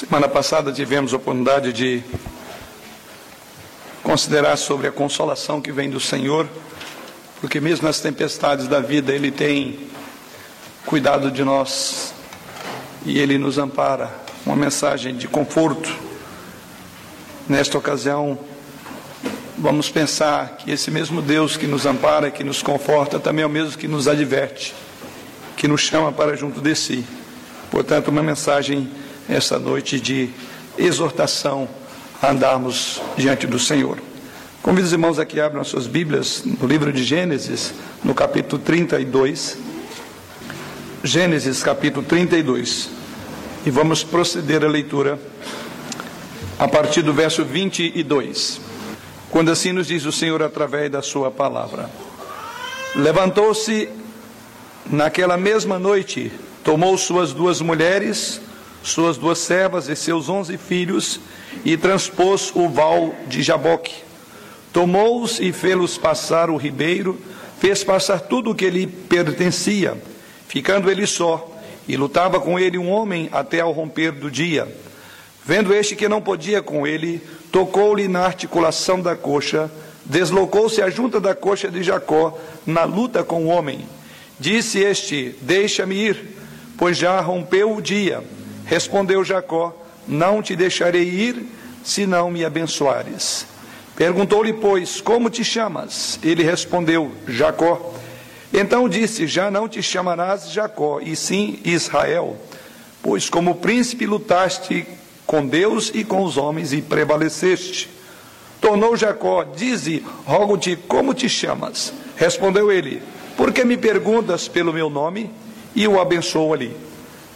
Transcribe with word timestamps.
Semana 0.00 0.26
passada 0.26 0.72
tivemos 0.72 1.12
a 1.12 1.18
oportunidade 1.18 1.74
de 1.74 2.02
considerar 4.02 4.56
sobre 4.56 4.86
a 4.86 4.90
consolação 4.90 5.60
que 5.60 5.70
vem 5.70 5.90
do 5.90 6.00
Senhor, 6.00 6.48
porque 7.38 7.60
mesmo 7.60 7.86
nas 7.86 8.00
tempestades 8.00 8.66
da 8.66 8.80
vida 8.80 9.12
Ele 9.12 9.30
tem 9.30 9.78
cuidado 10.86 11.30
de 11.30 11.44
nós 11.44 12.14
e 13.04 13.18
Ele 13.18 13.36
nos 13.36 13.58
ampara. 13.58 14.10
Uma 14.46 14.56
mensagem 14.56 15.14
de 15.14 15.28
conforto. 15.28 15.94
Nesta 17.46 17.76
ocasião, 17.76 18.38
vamos 19.58 19.90
pensar 19.90 20.56
que 20.56 20.70
esse 20.70 20.90
mesmo 20.90 21.20
Deus 21.20 21.58
que 21.58 21.66
nos 21.66 21.84
ampara, 21.84 22.30
que 22.30 22.42
nos 22.42 22.62
conforta, 22.62 23.20
também 23.20 23.42
é 23.42 23.46
o 23.46 23.50
mesmo 23.50 23.76
que 23.76 23.86
nos 23.86 24.08
adverte, 24.08 24.74
que 25.58 25.68
nos 25.68 25.82
chama 25.82 26.10
para 26.10 26.34
junto 26.38 26.58
de 26.58 26.74
si. 26.74 27.04
Portanto, 27.70 28.08
uma 28.08 28.22
mensagem 28.22 28.90
essa 29.30 29.58
noite 29.58 30.00
de 30.00 30.28
exortação 30.76 31.68
a 32.20 32.30
andarmos 32.30 33.00
diante 33.16 33.46
do 33.46 33.58
Senhor. 33.58 33.98
Convido 34.60 34.86
os 34.86 34.92
irmãos 34.92 35.18
a 35.18 35.22
abram 35.22 35.60
as 35.60 35.68
suas 35.68 35.86
Bíblias 35.86 36.42
no 36.44 36.66
livro 36.66 36.92
de 36.92 37.04
Gênesis, 37.04 37.72
no 38.02 38.12
capítulo 38.12 38.60
32. 38.60 39.56
Gênesis, 41.04 41.62
capítulo 41.62 42.04
32. 42.04 42.90
E 43.64 43.70
vamos 43.70 44.02
proceder 44.02 44.64
a 44.64 44.68
leitura 44.68 45.18
a 46.58 46.66
partir 46.66 47.02
do 47.02 47.14
verso 47.14 47.44
22. 47.44 48.60
Quando 49.30 49.50
assim 49.50 49.72
nos 49.72 49.86
diz 49.86 50.04
o 50.04 50.12
Senhor 50.12 50.42
através 50.42 50.90
da 50.90 51.00
sua 51.00 51.30
palavra. 51.30 51.88
Levantou-se 52.96 53.88
naquela 54.84 55.36
mesma 55.36 55.78
noite, 55.78 56.32
tomou 56.64 56.98
suas 56.98 57.32
duas 57.32 57.60
mulheres, 57.60 58.40
suas 58.82 59.16
duas 59.16 59.38
servas 59.38 59.88
e 59.88 59.96
seus 59.96 60.28
onze 60.28 60.56
filhos, 60.56 61.20
e 61.64 61.76
transpôs 61.76 62.52
o 62.54 62.68
val 62.68 63.14
de 63.26 63.42
Jaboque. 63.42 63.94
Tomou-os 64.72 65.40
e 65.40 65.52
fê-los 65.52 65.98
passar 65.98 66.48
o 66.48 66.56
ribeiro, 66.56 67.20
fez 67.58 67.84
passar 67.84 68.20
tudo 68.20 68.50
o 68.50 68.54
que 68.54 68.70
lhe 68.70 68.86
pertencia, 68.86 70.00
ficando 70.48 70.90
ele 70.90 71.06
só, 71.06 71.46
e 71.86 71.96
lutava 71.96 72.40
com 72.40 72.58
ele 72.58 72.78
um 72.78 72.88
homem 72.88 73.28
até 73.32 73.60
ao 73.60 73.72
romper 73.72 74.12
do 74.12 74.30
dia. 74.30 74.68
Vendo 75.44 75.74
este 75.74 75.96
que 75.96 76.08
não 76.08 76.22
podia 76.22 76.62
com 76.62 76.86
ele, 76.86 77.20
tocou-lhe 77.50 78.06
na 78.06 78.20
articulação 78.20 79.00
da 79.00 79.16
coxa, 79.16 79.70
deslocou-se 80.04 80.80
a 80.80 80.88
junta 80.88 81.20
da 81.20 81.34
coxa 81.34 81.70
de 81.70 81.82
Jacó 81.82 82.38
na 82.64 82.84
luta 82.84 83.24
com 83.24 83.46
o 83.46 83.48
homem. 83.48 83.80
Disse 84.38 84.78
este: 84.78 85.34
Deixa-me 85.40 85.94
ir, 85.94 86.36
pois 86.78 86.96
já 86.96 87.20
rompeu 87.20 87.74
o 87.76 87.82
dia. 87.82 88.22
Respondeu 88.70 89.24
Jacó: 89.24 89.74
Não 90.06 90.40
te 90.40 90.54
deixarei 90.54 91.02
ir, 91.02 91.44
se 91.82 92.06
não 92.06 92.30
me 92.30 92.44
abençoares. 92.44 93.44
Perguntou-lhe, 93.96 94.52
pois, 94.52 95.00
como 95.00 95.28
te 95.28 95.42
chamas? 95.42 96.20
Ele 96.22 96.44
respondeu: 96.44 97.10
Jacó. 97.26 97.92
Então 98.54 98.88
disse: 98.88 99.26
Já 99.26 99.50
não 99.50 99.68
te 99.68 99.82
chamarás 99.82 100.52
Jacó, 100.52 101.00
e 101.00 101.16
sim 101.16 101.58
Israel, 101.64 102.36
pois 103.02 103.28
como 103.28 103.56
príncipe 103.56 104.06
lutaste 104.06 104.86
com 105.26 105.44
Deus 105.44 105.90
e 105.92 106.04
com 106.04 106.22
os 106.22 106.36
homens 106.36 106.72
e 106.72 106.80
prevaleceste. 106.80 107.90
Tornou 108.60 108.96
Jacó: 108.96 109.42
Dize, 109.42 110.04
rogo-te, 110.24 110.76
como 110.76 111.12
te 111.12 111.28
chamas? 111.28 111.92
Respondeu 112.14 112.70
ele: 112.70 113.02
Por 113.36 113.52
que 113.52 113.64
me 113.64 113.76
perguntas 113.76 114.46
pelo 114.46 114.72
meu 114.72 114.88
nome? 114.88 115.28
E 115.74 115.88
o 115.88 116.00
abençoou 116.00 116.54
ali. 116.54 116.89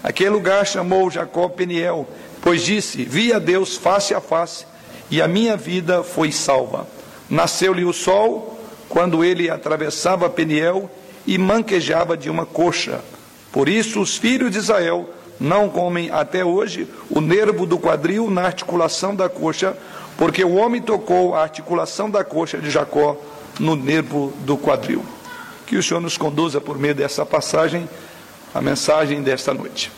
Aquele 0.05 0.29
lugar 0.29 0.67
chamou 0.67 1.11
Jacó 1.11 1.49
Peniel, 1.49 2.07
pois 2.43 2.63
disse: 2.63 3.03
Vi 3.05 3.33
a 3.33 3.39
Deus 3.39 3.75
face 3.75 4.13
a 4.13 4.21
face, 4.21 4.67
e 5.11 5.23
a 5.23 5.27
minha 5.27 5.57
vida 5.57 6.03
foi 6.03 6.31
salva. 6.31 6.87
Nasceu-lhe 7.31 7.87
o 7.87 7.93
sol 7.95 8.61
quando 8.87 9.25
ele 9.25 9.49
atravessava 9.49 10.29
Peniel 10.29 10.91
e 11.27 11.39
manquejava 11.39 12.19
de 12.19 12.29
uma 12.29 12.45
coxa. 12.45 13.01
Por 13.51 13.67
isso 13.67 13.99
os 13.99 14.19
filhos 14.19 14.51
de 14.51 14.59
Israel 14.59 15.09
não 15.41 15.71
comem 15.71 16.11
até 16.11 16.45
hoje 16.45 16.87
o 17.09 17.23
nervo 17.23 17.65
do 17.65 17.79
quadril 17.79 18.31
na 18.31 18.43
articulação 18.43 19.17
da 19.17 19.31
coxa, 19.31 19.75
porque 20.19 20.45
o 20.45 20.57
homem 20.57 20.83
tocou 20.83 21.35
a 21.35 21.41
articulação 21.41 22.11
da 22.11 22.23
coxa 22.23 22.59
de 22.59 22.71
Jacó 22.71 23.17
no 23.59 23.75
nervo 23.75 24.35
do 24.41 24.59
quadril. 24.59 25.03
Que 25.67 25.77
o 25.77 25.83
Senhor 25.83 26.01
nos 26.01 26.19
conduza 26.19 26.61
por 26.61 26.79
meio 26.79 26.95
dessa 26.95 27.25
passagem 27.25 27.89
a 28.55 28.61
mensagem 28.61 29.21
desta 29.23 29.53
noite. 29.53 29.91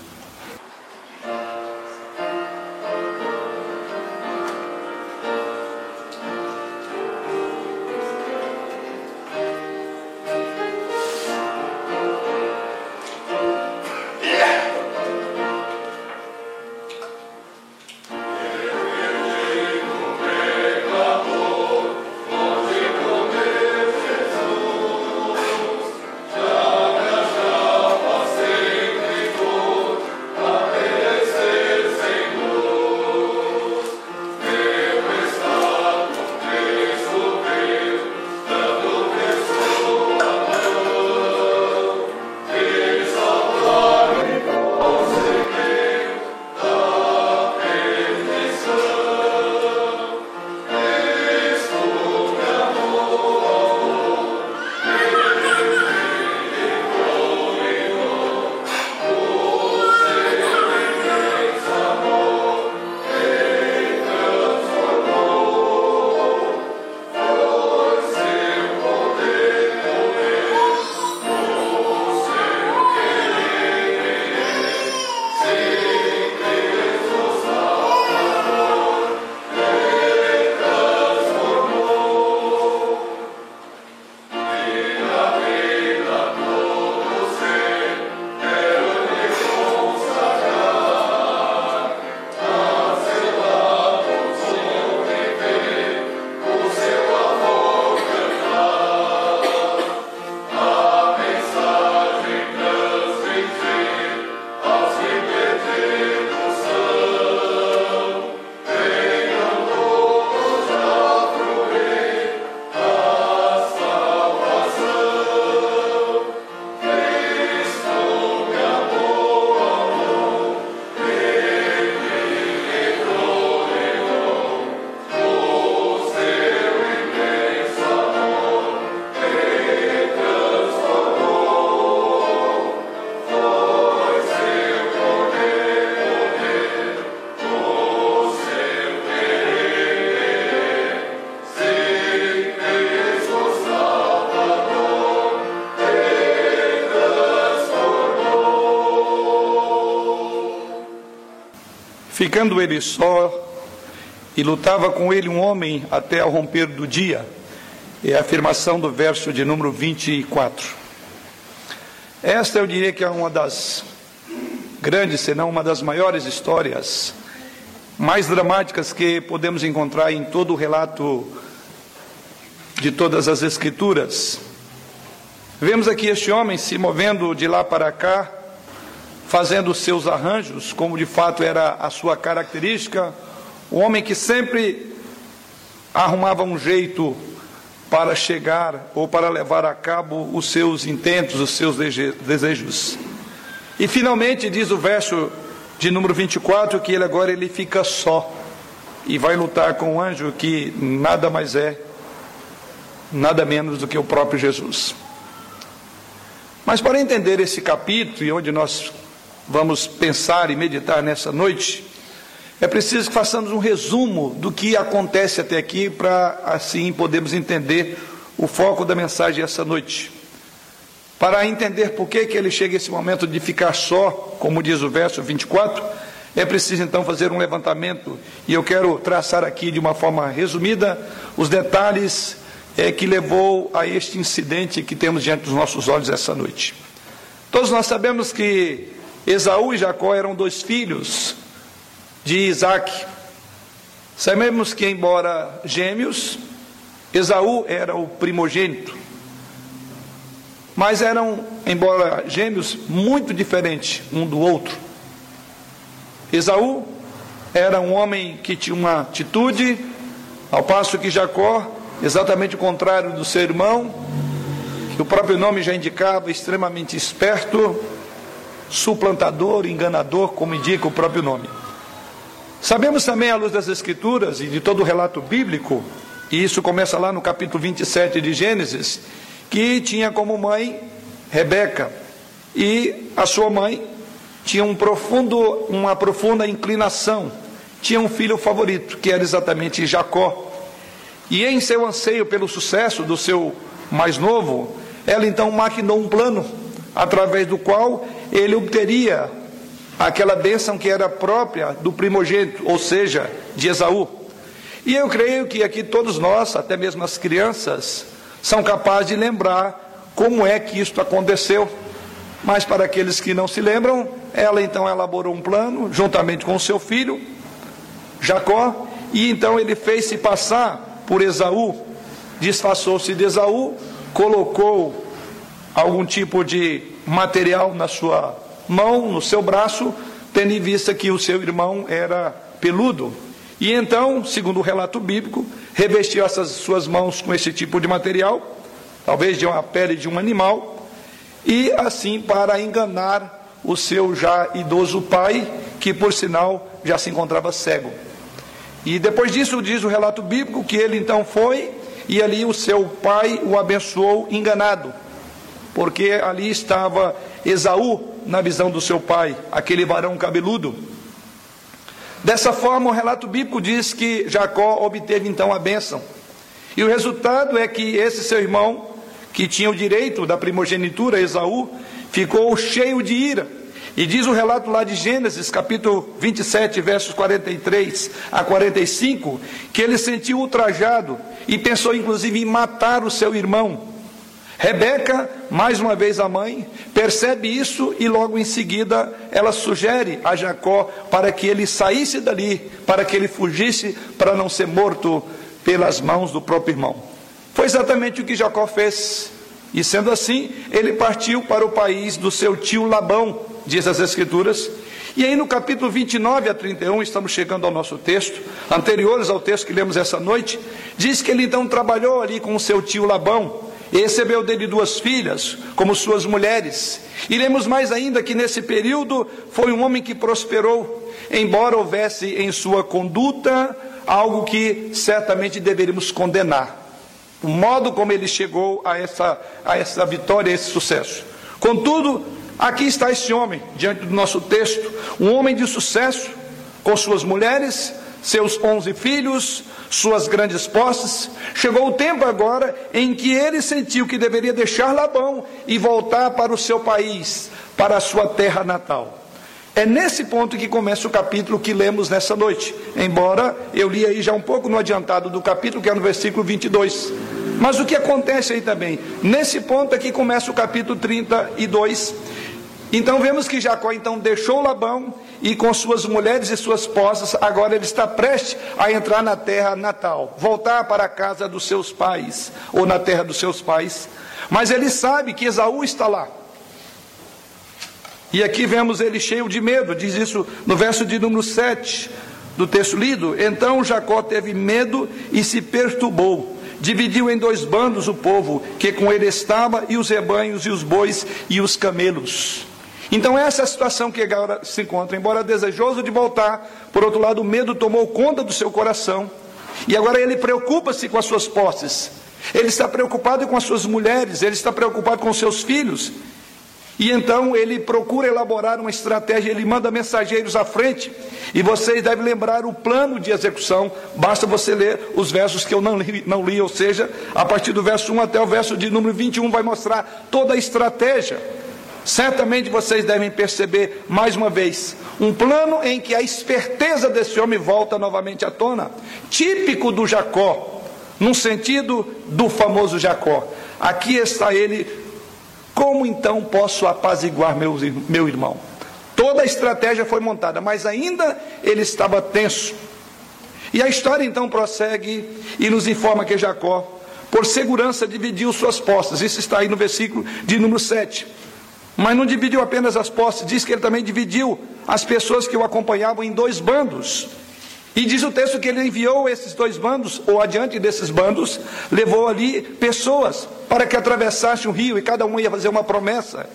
Ficando 152.17 152.63
ele 152.63 152.81
só, 152.81 153.31
e 154.35 154.43
lutava 154.43 154.91
com 154.91 155.13
ele 155.13 155.29
um 155.29 155.39
homem 155.39 155.85
até 155.91 156.21
ao 156.21 156.31
romper 156.31 156.65
do 156.65 156.87
dia. 156.87 157.29
É 158.03 158.15
a 158.15 158.21
afirmação 158.21 158.81
do 158.81 158.91
verso 158.91 159.35
de 159.35 159.45
número 159.45 159.71
24. 159.71 160.67
Esta 162.23 162.59
eu 162.59 162.67
diria 162.67 162.91
que 162.91 163.05
é 163.05 163.09
uma 163.11 163.29
das 163.29 163.85
grandes, 164.81 165.21
se 165.21 165.35
não 165.35 165.51
uma 165.51 165.63
das 165.63 165.83
maiores 165.83 166.25
histórias 166.25 167.13
mais 167.99 168.29
dramáticas 168.29 168.95
que 168.95 169.21
podemos 169.21 169.63
encontrar 169.63 170.11
em 170.11 170.25
todo 170.25 170.55
o 170.55 170.57
relato 170.57 171.31
de 172.81 172.93
todas 172.93 173.29
as 173.29 173.43
Escrituras. 173.43 174.41
Vemos 175.61 175.87
aqui 175.87 176.07
este 176.07 176.33
homem 176.33 176.57
se 176.57 176.79
movendo 176.79 177.35
de 177.35 177.47
lá 177.47 177.63
para 177.63 177.93
cá, 177.93 178.36
fazendo 179.29 179.75
seus 179.75 180.07
arranjos, 180.07 180.73
como 180.73 180.97
de 180.97 181.07
fato 181.07 181.43
era 181.43 181.75
a 181.75 181.91
sua 181.91 182.17
característica, 182.17 183.13
o 183.71 183.79
homem 183.79 184.03
que 184.03 184.15
sempre 184.15 184.95
arrumava 185.93 186.43
um 186.43 186.59
jeito 186.59 187.17
para 187.91 188.15
chegar 188.15 188.91
ou 188.95 189.09
para 189.09 189.29
levar 189.29 189.65
a 189.65 189.75
cabo 189.75 190.31
os 190.33 190.51
seus 190.51 190.87
intentos, 190.87 191.41
os 191.41 191.51
seus 191.51 191.77
desejos. 191.77 192.99
E 193.79 193.89
finalmente 193.89 194.49
diz 194.49 194.71
o 194.71 194.79
verso 194.79 195.31
de 195.79 195.91
número 195.91 196.15
24 196.15 196.81
que 196.81 196.93
ele 196.93 197.05
agora 197.05 197.33
ele 197.33 197.49
fica 197.49 197.85
só 197.85 198.33
e 199.07 199.19
vai 199.19 199.37
lutar 199.37 199.75
com 199.75 199.97
um 199.97 200.01
anjo 200.01 200.33
que 200.33 200.73
nada 200.77 201.31
mais 201.31 201.55
é, 201.55 201.79
nada 203.13 203.45
menos 203.45 203.79
do 203.79 203.89
que 203.89 203.99
o 203.99 204.05
próprio 204.05 204.39
Jesus. 204.39 204.95
Mas 206.65 206.81
para 206.81 207.01
entender 207.01 207.39
esse 207.39 207.61
capítulo 207.61 208.25
e 208.25 208.33
onde 208.33 208.51
nós 208.51 208.93
vamos 209.49 209.87
pensar 209.87 210.51
e 210.51 210.57
meditar 210.57 211.03
nessa 211.03 211.31
noite, 211.31 211.85
é 212.61 212.67
preciso 212.67 213.09
que 213.09 213.15
façamos 213.15 213.53
um 213.53 213.59
resumo 213.59 214.35
do 214.39 214.51
que 214.51 214.77
acontece 214.77 215.41
até 215.41 215.59
aqui 215.59 215.91
para 215.91 216.41
assim 216.45 216.93
podermos 216.93 217.33
entender 217.33 217.99
o 218.39 218.47
foco 218.47 218.85
da 218.85 218.95
mensagem 218.95 219.45
essa 219.45 219.65
noite. 219.65 220.11
Para 221.19 221.47
entender 221.47 221.91
por 221.91 222.09
que, 222.09 222.27
que 222.27 222.37
ele 222.37 222.51
chega 222.51 222.77
a 222.77 222.79
esse 222.79 222.91
momento 222.91 223.27
de 223.27 223.41
ficar 223.41 223.73
só, 223.75 224.11
como 224.39 224.63
diz 224.63 224.83
o 224.83 224.91
verso 224.91 225.23
24, 225.23 225.83
é 226.35 226.45
preciso 226.45 226.83
então 226.83 227.05
fazer 227.05 227.33
um 227.33 227.39
levantamento 227.39 228.19
e 228.47 228.53
eu 228.53 228.63
quero 228.63 228.99
traçar 228.99 229.43
aqui 229.43 229.71
de 229.71 229.79
uma 229.79 229.95
forma 229.95 230.29
resumida 230.29 230.99
os 231.37 231.49
detalhes 231.49 232.37
é, 232.77 232.93
que 232.93 233.07
levou 233.07 233.71
a 233.73 233.87
este 233.87 234.19
incidente 234.19 234.83
que 234.83 234.95
temos 234.95 235.23
diante 235.23 235.45
dos 235.45 235.55
nossos 235.55 235.89
olhos 235.89 236.11
essa 236.11 236.35
noite. 236.35 236.75
Todos 237.51 237.71
nós 237.71 237.87
sabemos 237.87 238.33
que 238.33 238.96
Esaú 239.27 239.75
e 239.75 239.79
Jacó 239.79 240.15
eram 240.15 240.35
dois 240.35 240.63
filhos 240.63 241.35
de 242.25 242.39
Isaac. 242.39 243.05
Sabemos 244.17 244.73
que, 244.73 244.89
embora 244.89 245.61
gêmeos, 245.65 246.39
Esaú 247.13 247.65
era 247.67 247.97
o 247.97 248.07
primogênito, 248.07 248.97
mas 250.77 251.03
eram, 251.03 251.45
embora 251.67 252.25
gêmeos, 252.29 252.77
muito 252.89 253.35
diferentes 253.35 254.03
um 254.13 254.27
do 254.27 254.39
outro. 254.39 254.77
Esaú 256.33 256.87
era 257.53 257.81
um 257.81 257.95
homem 257.95 258.39
que 258.43 258.55
tinha 258.55 258.75
uma 258.75 259.01
atitude, 259.01 259.79
ao 260.53 260.63
passo 260.63 260.99
que 260.99 261.11
Jacó 261.11 261.75
exatamente 262.03 262.55
o 262.55 262.59
contrário 262.59 263.13
do 263.15 263.25
seu 263.25 263.43
irmão, 263.43 263.95
que 264.95 265.03
o 265.03 265.05
próprio 265.05 265.39
nome 265.39 265.63
já 265.63 265.75
indicava, 265.75 266.31
extremamente 266.31 266.97
esperto, 266.97 267.83
suplantador, 268.69 269.67
enganador, 269.67 270.29
como 270.29 270.55
indica 270.55 270.87
o 270.87 270.91
próprio 270.91 271.23
nome. 271.23 271.49
Sabemos 272.61 273.05
também, 273.05 273.31
à 273.31 273.37
luz 273.37 273.53
das 273.53 273.69
Escrituras 273.69 274.41
e 274.41 274.47
de 274.47 274.61
todo 274.61 274.81
o 274.81 274.85
relato 274.85 275.21
bíblico, 275.21 275.85
e 276.31 276.43
isso 276.43 276.61
começa 276.61 276.99
lá 276.99 277.13
no 277.13 277.21
capítulo 277.21 277.63
27 277.63 278.21
de 278.21 278.33
Gênesis, 278.33 279.01
que 279.49 279.81
tinha 279.81 280.11
como 280.11 280.37
mãe 280.37 280.81
Rebeca, 281.31 281.93
e 282.55 283.11
a 283.17 283.27
sua 283.27 283.51
mãe 283.51 283.87
tinha 284.45 284.65
um 284.65 284.75
profundo, 284.75 285.39
uma 285.69 285.95
profunda 285.95 286.47
inclinação, 286.47 287.31
tinha 287.83 288.01
um 288.01 288.09
filho 288.09 288.39
favorito, 288.39 288.99
que 288.99 289.13
era 289.13 289.23
exatamente 289.23 289.87
Jacó. 289.87 290.51
E 291.31 291.45
em 291.45 291.61
seu 291.61 291.87
anseio 291.87 292.25
pelo 292.25 292.49
sucesso 292.49 293.03
do 293.03 293.17
seu 293.17 293.55
mais 293.91 294.19
novo, 294.19 294.75
ela 295.07 295.27
então 295.27 295.51
maquinou 295.51 296.01
um 296.01 296.09
plano 296.09 296.45
através 296.95 297.47
do 297.47 297.59
qual 297.59 298.07
ele 298.33 298.55
obteria 298.55 299.31
aquela 299.99 300.35
bênção 300.37 300.77
que 300.77 300.89
era 300.89 301.09
própria 301.09 301.73
do 301.73 301.93
primogênito, 301.93 302.63
ou 302.67 302.79
seja, 302.79 303.31
de 303.55 303.69
Esaú. 303.69 304.09
E 304.85 304.95
eu 304.95 305.09
creio 305.09 305.47
que 305.47 305.63
aqui 305.63 305.83
todos 305.83 306.19
nós, 306.19 306.55
até 306.55 306.77
mesmo 306.77 307.03
as 307.03 307.19
crianças, 307.19 308.07
são 308.43 308.63
capazes 308.63 309.09
de 309.09 309.17
lembrar 309.17 310.11
como 310.15 310.47
é 310.47 310.61
que 310.61 310.79
isto 310.79 311.01
aconteceu. 311.01 311.69
Mas 312.45 312.65
para 312.65 312.85
aqueles 312.85 313.21
que 313.21 313.35
não 313.35 313.49
se 313.49 313.61
lembram, 313.61 314.09
ela 314.33 314.63
então 314.63 314.89
elaborou 314.89 315.35
um 315.35 315.41
plano 315.41 315.93
juntamente 315.93 316.45
com 316.45 316.59
seu 316.59 316.79
filho, 316.79 317.21
Jacó, 318.21 318.87
e 319.13 319.31
então 319.31 319.59
ele 319.59 319.75
fez-se 319.75 320.19
passar 320.19 321.03
por 321.07 321.23
Esaú, 321.23 321.75
disfarçou-se 322.39 323.15
de 323.15 323.25
Esaú, 323.25 323.75
colocou 324.13 325.05
algum 325.75 326.05
tipo 326.05 326.45
de 326.45 326.96
material 327.07 327.75
na 327.75 327.89
sua 327.89 328.37
mão, 328.69 329.13
no 329.13 329.23
seu 329.23 329.41
braço, 329.41 329.95
tendo 330.33 330.53
em 330.53 330.61
vista 330.61 330.93
que 330.93 331.11
o 331.11 331.19
seu 331.19 331.43
irmão 331.43 331.87
era 331.89 332.31
peludo. 332.61 333.13
E 333.61 333.73
então, 333.73 334.25
segundo 334.25 334.59
o 334.59 334.63
relato 334.63 335.01
bíblico, 335.01 335.47
revestiu 335.73 336.25
essas 336.25 336.49
suas 336.51 336.87
mãos 336.87 337.23
com 337.23 337.33
esse 337.33 337.53
tipo 337.53 337.81
de 337.81 337.89
material, 337.89 338.57
talvez 339.05 339.39
de 339.39 339.47
uma 339.47 339.63
pele 339.63 339.97
de 339.97 340.09
um 340.09 340.19
animal, 340.19 340.87
e 341.45 341.73
assim 341.73 342.21
para 342.21 342.61
enganar 342.61 343.59
o 343.65 343.77
seu 343.77 344.15
já 344.15 344.51
idoso 344.55 345.01
pai, 345.01 345.51
que 345.81 345.95
por 345.95 346.13
sinal 346.13 346.69
já 346.85 346.99
se 346.99 347.09
encontrava 347.09 347.51
cego. 347.53 347.91
E 348.85 348.99
depois 348.99 349.33
disso 349.33 349.63
diz 349.63 349.83
o 349.83 349.89
relato 349.89 350.23
bíblico 350.23 350.63
que 350.63 350.77
ele 350.77 350.97
então 350.97 351.25
foi 351.25 351.71
e 352.09 352.23
ali 352.23 352.45
o 352.45 352.55
seu 352.55 352.85
pai 352.85 353.41
o 353.43 353.59
abençoou 353.59 354.29
enganado, 354.31 354.93
porque 355.77 356.13
ali 356.13 356.49
estava 356.49 357.15
Esaú 357.45 358.15
na 358.25 358.41
visão 358.41 358.71
do 358.71 358.81
seu 358.81 358.99
pai, 358.99 359.37
aquele 359.53 359.85
varão 359.85 360.17
cabeludo. 360.17 360.75
Dessa 362.25 362.51
forma, 362.51 362.89
o 362.89 362.95
relato 362.95 363.27
bíblico 363.27 363.61
diz 363.61 363.93
que 363.93 364.27
Jacó 364.27 364.83
obteve 364.87 365.29
então 365.29 365.53
a 365.53 365.59
bênção. 365.59 366.01
E 366.75 366.83
o 366.83 366.89
resultado 366.89 367.59
é 367.59 367.69
que 367.69 367.95
esse 367.95 368.25
seu 368.25 368.41
irmão, 368.41 368.89
que 369.35 369.47
tinha 369.47 369.69
o 369.69 369.77
direito 369.77 370.25
da 370.25 370.39
primogenitura, 370.39 371.21
Esaú, 371.21 371.69
ficou 372.11 372.57
cheio 372.57 373.03
de 373.03 373.13
ira 373.13 373.47
e 373.99 374.07
diz 374.07 374.27
o 374.27 374.33
relato 374.33 374.71
lá 374.71 374.83
de 374.83 374.95
Gênesis, 374.95 375.51
capítulo 375.51 376.09
27, 376.19 376.81
versos 376.81 377.13
43 377.13 378.11
a 378.33 378.43
45, 378.43 379.39
que 379.75 379.83
ele 379.83 379.99
sentiu 379.99 380.39
ultrajado 380.39 381.19
e 381.47 381.59
pensou 381.59 381.95
inclusive 381.95 382.41
em 382.41 382.47
matar 382.47 383.05
o 383.05 383.11
seu 383.11 383.35
irmão. 383.35 383.96
Rebeca, 384.59 385.29
mais 385.51 385.81
uma 385.81 385.95
vez 385.95 386.19
a 386.19 386.29
mãe, 386.29 386.67
percebe 386.95 387.49
isso 387.49 387.95
e 387.99 388.09
logo 388.09 388.39
em 388.39 388.45
seguida 388.45 389.13
ela 389.31 389.53
sugere 389.53 390.19
a 390.25 390.35
Jacó 390.35 390.85
para 391.11 391.31
que 391.31 391.47
ele 391.47 391.67
saísse 391.67 392.21
dali, 392.21 392.71
para 392.87 393.05
que 393.05 393.15
ele 393.15 393.29
fugisse, 393.29 393.97
para 394.17 394.35
não 394.35 394.49
ser 394.49 394.67
morto 394.67 395.23
pelas 395.63 396.01
mãos 396.01 396.33
do 396.33 396.41
próprio 396.41 396.73
irmão. 396.73 396.97
Foi 397.53 397.67
exatamente 397.67 398.23
o 398.23 398.25
que 398.25 398.35
Jacó 398.35 398.67
fez. 398.67 399.31
E 399.75 399.85
sendo 399.85 400.11
assim, 400.11 400.51
ele 400.71 400.95
partiu 400.95 401.43
para 401.43 401.65
o 401.65 401.71
país 401.71 402.17
do 402.17 402.31
seu 402.31 402.57
tio 402.57 402.87
Labão, 402.87 403.41
diz 403.67 403.87
as 403.87 404.01
Escrituras. 404.01 404.71
E 405.17 405.25
aí 405.25 405.37
no 405.37 405.47
capítulo 405.47 405.91
29 405.91 406.49
a 406.49 406.55
31, 406.55 407.03
estamos 407.03 407.33
chegando 407.33 407.67
ao 407.67 407.73
nosso 407.73 407.99
texto, 407.99 408.41
anteriores 408.71 409.29
ao 409.29 409.41
texto 409.41 409.67
que 409.67 409.73
lemos 409.73 409.97
essa 409.97 410.21
noite, 410.21 410.59
diz 410.97 411.21
que 411.21 411.31
ele 411.31 411.45
então 411.45 411.67
trabalhou 411.67 412.23
ali 412.23 412.41
com 412.41 412.55
o 412.55 412.61
seu 412.61 412.81
tio 412.81 413.05
Labão, 413.05 413.67
e 413.93 413.99
recebeu 413.99 414.43
dele 414.43 414.67
duas 414.67 414.99
filhas, 414.99 415.57
como 415.75 415.95
suas 415.95 416.25
mulheres. 416.25 417.01
E 417.31 417.39
lemos 417.39 417.67
mais 417.67 417.93
ainda 417.93 418.23
que 418.23 418.35
nesse 418.35 418.63
período 418.63 419.27
foi 419.53 419.73
um 419.73 419.83
homem 419.83 420.03
que 420.03 420.15
prosperou, 420.15 421.13
embora 421.31 421.77
houvesse 421.77 422.35
em 422.35 422.51
sua 422.53 422.83
conduta 422.83 423.77
algo 424.07 424.45
que 424.45 424.91
certamente 424.93 425.59
deveríamos 425.59 426.11
condenar 426.11 426.87
o 427.43 427.49
modo 427.49 427.93
como 427.93 428.13
ele 428.13 428.27
chegou 428.27 428.83
a 428.85 428.99
essa, 428.99 429.41
a 429.65 429.77
essa 429.77 430.05
vitória, 430.07 430.51
a 430.51 430.55
esse 430.55 430.71
sucesso. 430.71 431.25
Contudo, 431.61 432.25
aqui 432.59 432.85
está 432.85 433.11
esse 433.11 433.33
homem, 433.33 433.63
diante 433.77 434.05
do 434.05 434.15
nosso 434.15 434.41
texto, 434.41 434.91
um 435.21 435.33
homem 435.33 435.55
de 435.55 435.67
sucesso, 435.67 436.31
com 436.83 436.97
suas 436.97 437.23
mulheres, 437.23 437.95
seus 438.27 438.59
onze 438.61 438.93
filhos, 438.93 439.63
suas 439.89 440.27
grandes 440.27 440.67
posses. 440.67 441.31
Chegou 441.55 441.87
o 441.87 441.93
tempo 441.93 442.25
agora 442.25 442.75
em 442.93 443.15
que 443.15 443.33
ele 443.33 443.63
sentiu 443.63 444.05
que 444.05 444.19
deveria 444.19 444.53
deixar 444.53 444.93
Labão 444.93 445.45
e 445.65 445.79
voltar 445.79 446.31
para 446.31 446.53
o 446.53 446.59
seu 446.59 446.81
país, 446.81 447.51
para 447.77 447.97
a 447.97 448.01
sua 448.01 448.27
terra 448.27 448.65
natal. 448.65 449.23
É 449.77 449.87
nesse 449.87 450.25
ponto 450.25 450.57
que 450.57 450.67
começa 450.67 451.07
o 451.07 451.11
capítulo 451.11 451.61
que 451.61 451.73
lemos 451.73 452.11
nessa 452.11 452.35
noite. 452.35 452.75
Embora 452.97 453.57
eu 453.73 453.89
li 453.89 454.05
aí 454.05 454.21
já 454.21 454.33
um 454.33 454.41
pouco 454.41 454.69
no 454.69 454.77
adiantado 454.77 455.31
do 455.31 455.41
capítulo, 455.41 455.81
que 455.81 455.89
é 455.89 455.95
no 455.95 456.01
versículo 456.01 456.43
22. 456.43 457.13
Mas 457.61 457.79
o 457.79 457.85
que 457.85 457.95
acontece 457.95 458.55
aí 458.55 458.61
também? 458.61 458.99
Nesse 459.23 459.61
ponto 459.61 459.95
aqui 459.95 460.11
começa 460.11 460.51
o 460.51 460.55
capítulo 460.55 460.99
32. 460.99 462.13
Então 462.97 463.21
vemos 463.21 463.47
que 463.47 463.61
Jacó 463.61 463.93
então 463.93 464.19
deixou 464.19 464.63
Labão 464.63 465.13
e 465.43 465.55
com 465.55 465.73
suas 465.75 466.07
mulheres 466.07 466.49
e 466.49 466.57
suas 466.57 466.87
posses, 466.87 467.37
agora 467.43 467.75
ele 467.75 467.85
está 467.85 468.07
prestes 468.07 468.57
a 468.79 468.91
entrar 468.91 469.23
na 469.23 469.37
terra 469.37 469.77
natal, 469.77 470.35
voltar 470.39 470.83
para 470.85 471.05
a 471.05 471.09
casa 471.09 471.47
dos 471.47 471.67
seus 471.67 471.93
pais, 471.93 472.51
ou 472.73 472.87
na 472.87 472.99
terra 472.99 473.23
dos 473.23 473.37
seus 473.37 473.61
pais. 473.61 474.09
Mas 474.49 474.71
ele 474.71 474.89
sabe 474.89 475.35
que 475.35 475.45
Esaú 475.45 475.85
está 475.85 476.07
lá. 476.07 476.27
E 478.33 478.43
aqui 478.43 478.65
vemos 478.65 478.99
ele 479.03 479.21
cheio 479.21 479.47
de 479.47 479.61
medo, 479.61 479.95
diz 479.95 480.15
isso 480.15 480.47
no 480.65 480.75
verso 480.75 481.05
de 481.05 481.19
número 481.19 481.43
7 481.43 482.11
do 482.57 482.67
texto 482.67 482.97
lido. 482.97 483.39
Então 483.39 483.85
Jacó 483.85 484.23
teve 484.23 484.55
medo 484.55 485.07
e 485.31 485.45
se 485.45 485.61
perturbou. 485.61 486.57
Dividiu 486.81 487.29
em 487.29 487.37
dois 487.37 487.63
bandos 487.63 488.09
o 488.09 488.15
povo 488.15 488.65
que 488.79 488.91
com 488.91 489.13
ele 489.13 489.27
estava, 489.27 489.85
e 489.87 489.99
os 489.99 490.09
rebanhos, 490.09 490.65
e 490.65 490.71
os 490.71 490.83
bois, 490.83 491.27
e 491.51 491.61
os 491.61 491.77
camelos. 491.77 492.65
Então, 493.11 493.39
essa 493.39 493.63
é 493.63 493.65
a 493.65 493.67
situação 493.67 494.11
que 494.11 494.23
agora 494.23 494.61
se 494.65 494.83
encontra. 494.83 495.17
Embora 495.17 495.45
desejoso 495.45 496.03
de 496.03 496.11
voltar, 496.11 496.89
por 496.93 497.05
outro 497.05 497.21
lado, 497.21 497.41
o 497.41 497.45
medo 497.45 497.75
tomou 497.75 498.07
conta 498.09 498.43
do 498.43 498.53
seu 498.53 498.71
coração. 498.71 499.31
E 499.87 499.97
agora 499.97 500.21
ele 500.21 500.37
preocupa-se 500.37 501.09
com 501.09 501.19
as 501.19 501.25
suas 501.25 501.47
posses. 501.47 502.11
Ele 502.55 502.69
está 502.69 502.89
preocupado 502.89 503.47
com 503.47 503.57
as 503.57 503.65
suas 503.65 503.85
mulheres, 503.85 504.43
ele 504.43 504.55
está 504.55 504.73
preocupado 504.73 505.23
com 505.23 505.33
seus 505.33 505.63
filhos. 505.63 506.13
E 506.99 507.11
então 507.11 507.55
ele 507.55 507.79
procura 507.79 508.27
elaborar 508.27 508.81
uma 508.81 508.89
estratégia, 508.89 509.51
ele 509.51 509.65
manda 509.67 509.91
mensageiros 509.91 510.57
à 510.57 510.65
frente, 510.65 511.13
e 511.53 511.61
vocês 511.61 512.03
devem 512.03 512.25
lembrar 512.25 512.65
o 512.65 512.73
plano 512.73 513.21
de 513.21 513.31
execução, 513.31 513.93
basta 514.17 514.47
você 514.47 514.75
ler 514.75 515.13
os 515.15 515.31
versos 515.31 515.63
que 515.65 515.75
eu 515.75 515.83
não 515.83 515.99
li, 515.99 516.25
não 516.27 516.43
li, 516.43 516.59
ou 516.59 516.71
seja, 516.71 517.11
a 517.35 517.45
partir 517.45 517.73
do 517.73 517.83
verso 517.83 518.15
1 518.15 518.21
até 518.23 518.41
o 518.41 518.47
verso 518.47 518.77
de 518.79 518.89
número 518.89 519.15
21 519.15 519.51
vai 519.51 519.63
mostrar 519.63 520.27
toda 520.31 520.55
a 520.55 520.57
estratégia. 520.57 521.39
Certamente 522.07 522.71
vocês 522.71 523.05
devem 523.05 523.33
perceber 523.33 524.05
mais 524.09 524.37
uma 524.37 524.49
vez 524.49 524.95
um 525.21 525.35
plano 525.35 525.81
em 525.83 526.01
que 526.01 526.15
a 526.15 526.23
esperteza 526.23 527.11
desse 527.11 527.41
homem 527.41 527.59
volta 527.59 527.99
novamente 527.99 528.45
à 528.45 528.51
tona, 528.51 528.93
típico 529.29 529.91
do 529.91 530.07
Jacó, 530.07 530.83
num 531.19 531.35
sentido 531.35 532.07
do 532.27 532.49
famoso 532.49 532.97
Jacó. 532.97 533.53
Aqui 533.81 534.15
está 534.19 534.55
ele 534.55 534.87
como 535.75 536.07
então 536.07 536.45
posso 536.45 536.87
apaziguar 536.87 537.57
meu, 537.57 537.77
meu 538.09 538.29
irmão? 538.29 538.57
Toda 539.17 539.43
a 539.43 539.45
estratégia 539.45 540.05
foi 540.05 540.21
montada, 540.21 540.61
mas 540.61 540.87
ainda 540.87 541.37
ele 541.65 541.83
estava 541.83 542.23
tenso. 542.23 542.73
E 543.75 543.83
a 543.83 543.89
história 543.89 544.23
então 544.23 544.49
prossegue 544.49 545.29
e 545.59 545.69
nos 545.69 545.89
informa 545.89 546.25
que 546.25 546.39
Jacó, 546.39 546.87
por 547.33 547.45
segurança, 547.45 548.07
dividiu 548.07 548.53
suas 548.53 548.79
posses. 548.79 549.21
Isso 549.21 549.41
está 549.41 549.59
aí 549.59 549.69
no 549.69 549.77
versículo 549.77 550.25
de 550.45 550.57
número 550.57 550.79
7. 550.79 551.27
Mas 551.97 552.17
não 552.17 552.27
dividiu 552.27 552.61
apenas 552.61 552.97
as 552.97 553.09
posses, 553.09 553.47
diz 553.47 553.65
que 553.65 553.73
ele 553.73 553.81
também 553.81 554.05
dividiu 554.05 554.59
as 554.87 555.05
pessoas 555.05 555.49
que 555.49 555.57
o 555.57 555.65
acompanhavam 555.65 556.23
em 556.23 556.31
dois 556.31 556.61
bandos. 556.61 557.29
E 557.95 558.05
diz 558.05 558.23
o 558.23 558.31
texto 558.31 558.61
que 558.61 558.69
ele 558.69 558.83
enviou 558.83 559.27
esses 559.27 559.55
dois 559.55 559.79
bandos, 559.79 560.21
ou 560.27 560.43
adiante 560.43 560.79
desses 560.79 561.09
bandos, 561.09 561.59
levou 561.91 562.29
ali 562.29 562.61
pessoas 562.61 563.49
para 563.67 563.87
que 563.87 563.97
atravessassem 563.97 564.71
o 564.71 564.75
rio, 564.75 564.99
e 564.99 565.03
cada 565.03 565.25
um 565.25 565.41
ia 565.41 565.51
fazer 565.51 565.69
uma 565.69 565.83
promessa. 565.83 566.47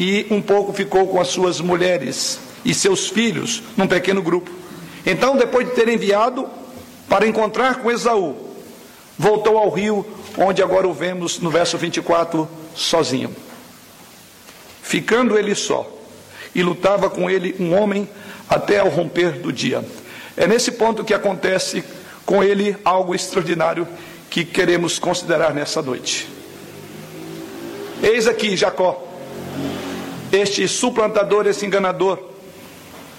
E 0.00 0.26
um 0.30 0.40
pouco 0.40 0.72
ficou 0.72 1.06
com 1.08 1.20
as 1.20 1.28
suas 1.28 1.60
mulheres 1.60 2.38
e 2.64 2.72
seus 2.72 3.08
filhos, 3.08 3.62
num 3.76 3.86
pequeno 3.86 4.22
grupo. 4.22 4.50
Então, 5.04 5.36
depois 5.36 5.68
de 5.68 5.74
ter 5.74 5.88
enviado 5.88 6.48
para 7.06 7.26
encontrar 7.26 7.82
com 7.82 7.90
Esaú, 7.90 8.36
voltou 9.18 9.58
ao 9.58 9.68
rio, 9.68 10.06
onde 10.38 10.62
agora 10.62 10.88
o 10.88 10.94
vemos 10.94 11.40
no 11.40 11.50
verso 11.50 11.76
24, 11.76 12.48
sozinho. 12.74 13.47
Ficando 14.88 15.38
ele 15.38 15.54
só, 15.54 15.86
e 16.54 16.62
lutava 16.62 17.10
com 17.10 17.28
ele 17.28 17.54
um 17.60 17.78
homem 17.78 18.08
até 18.48 18.78
ao 18.78 18.88
romper 18.88 19.32
do 19.32 19.52
dia. 19.52 19.84
É 20.34 20.46
nesse 20.46 20.72
ponto 20.72 21.04
que 21.04 21.12
acontece 21.12 21.84
com 22.24 22.42
ele 22.42 22.74
algo 22.82 23.14
extraordinário 23.14 23.86
que 24.30 24.46
queremos 24.46 24.98
considerar 24.98 25.52
nessa 25.52 25.82
noite. 25.82 26.26
Eis 28.02 28.26
aqui 28.26 28.56
Jacó, 28.56 29.06
este 30.32 30.66
suplantador, 30.66 31.46
esse 31.46 31.66
enganador, 31.66 32.18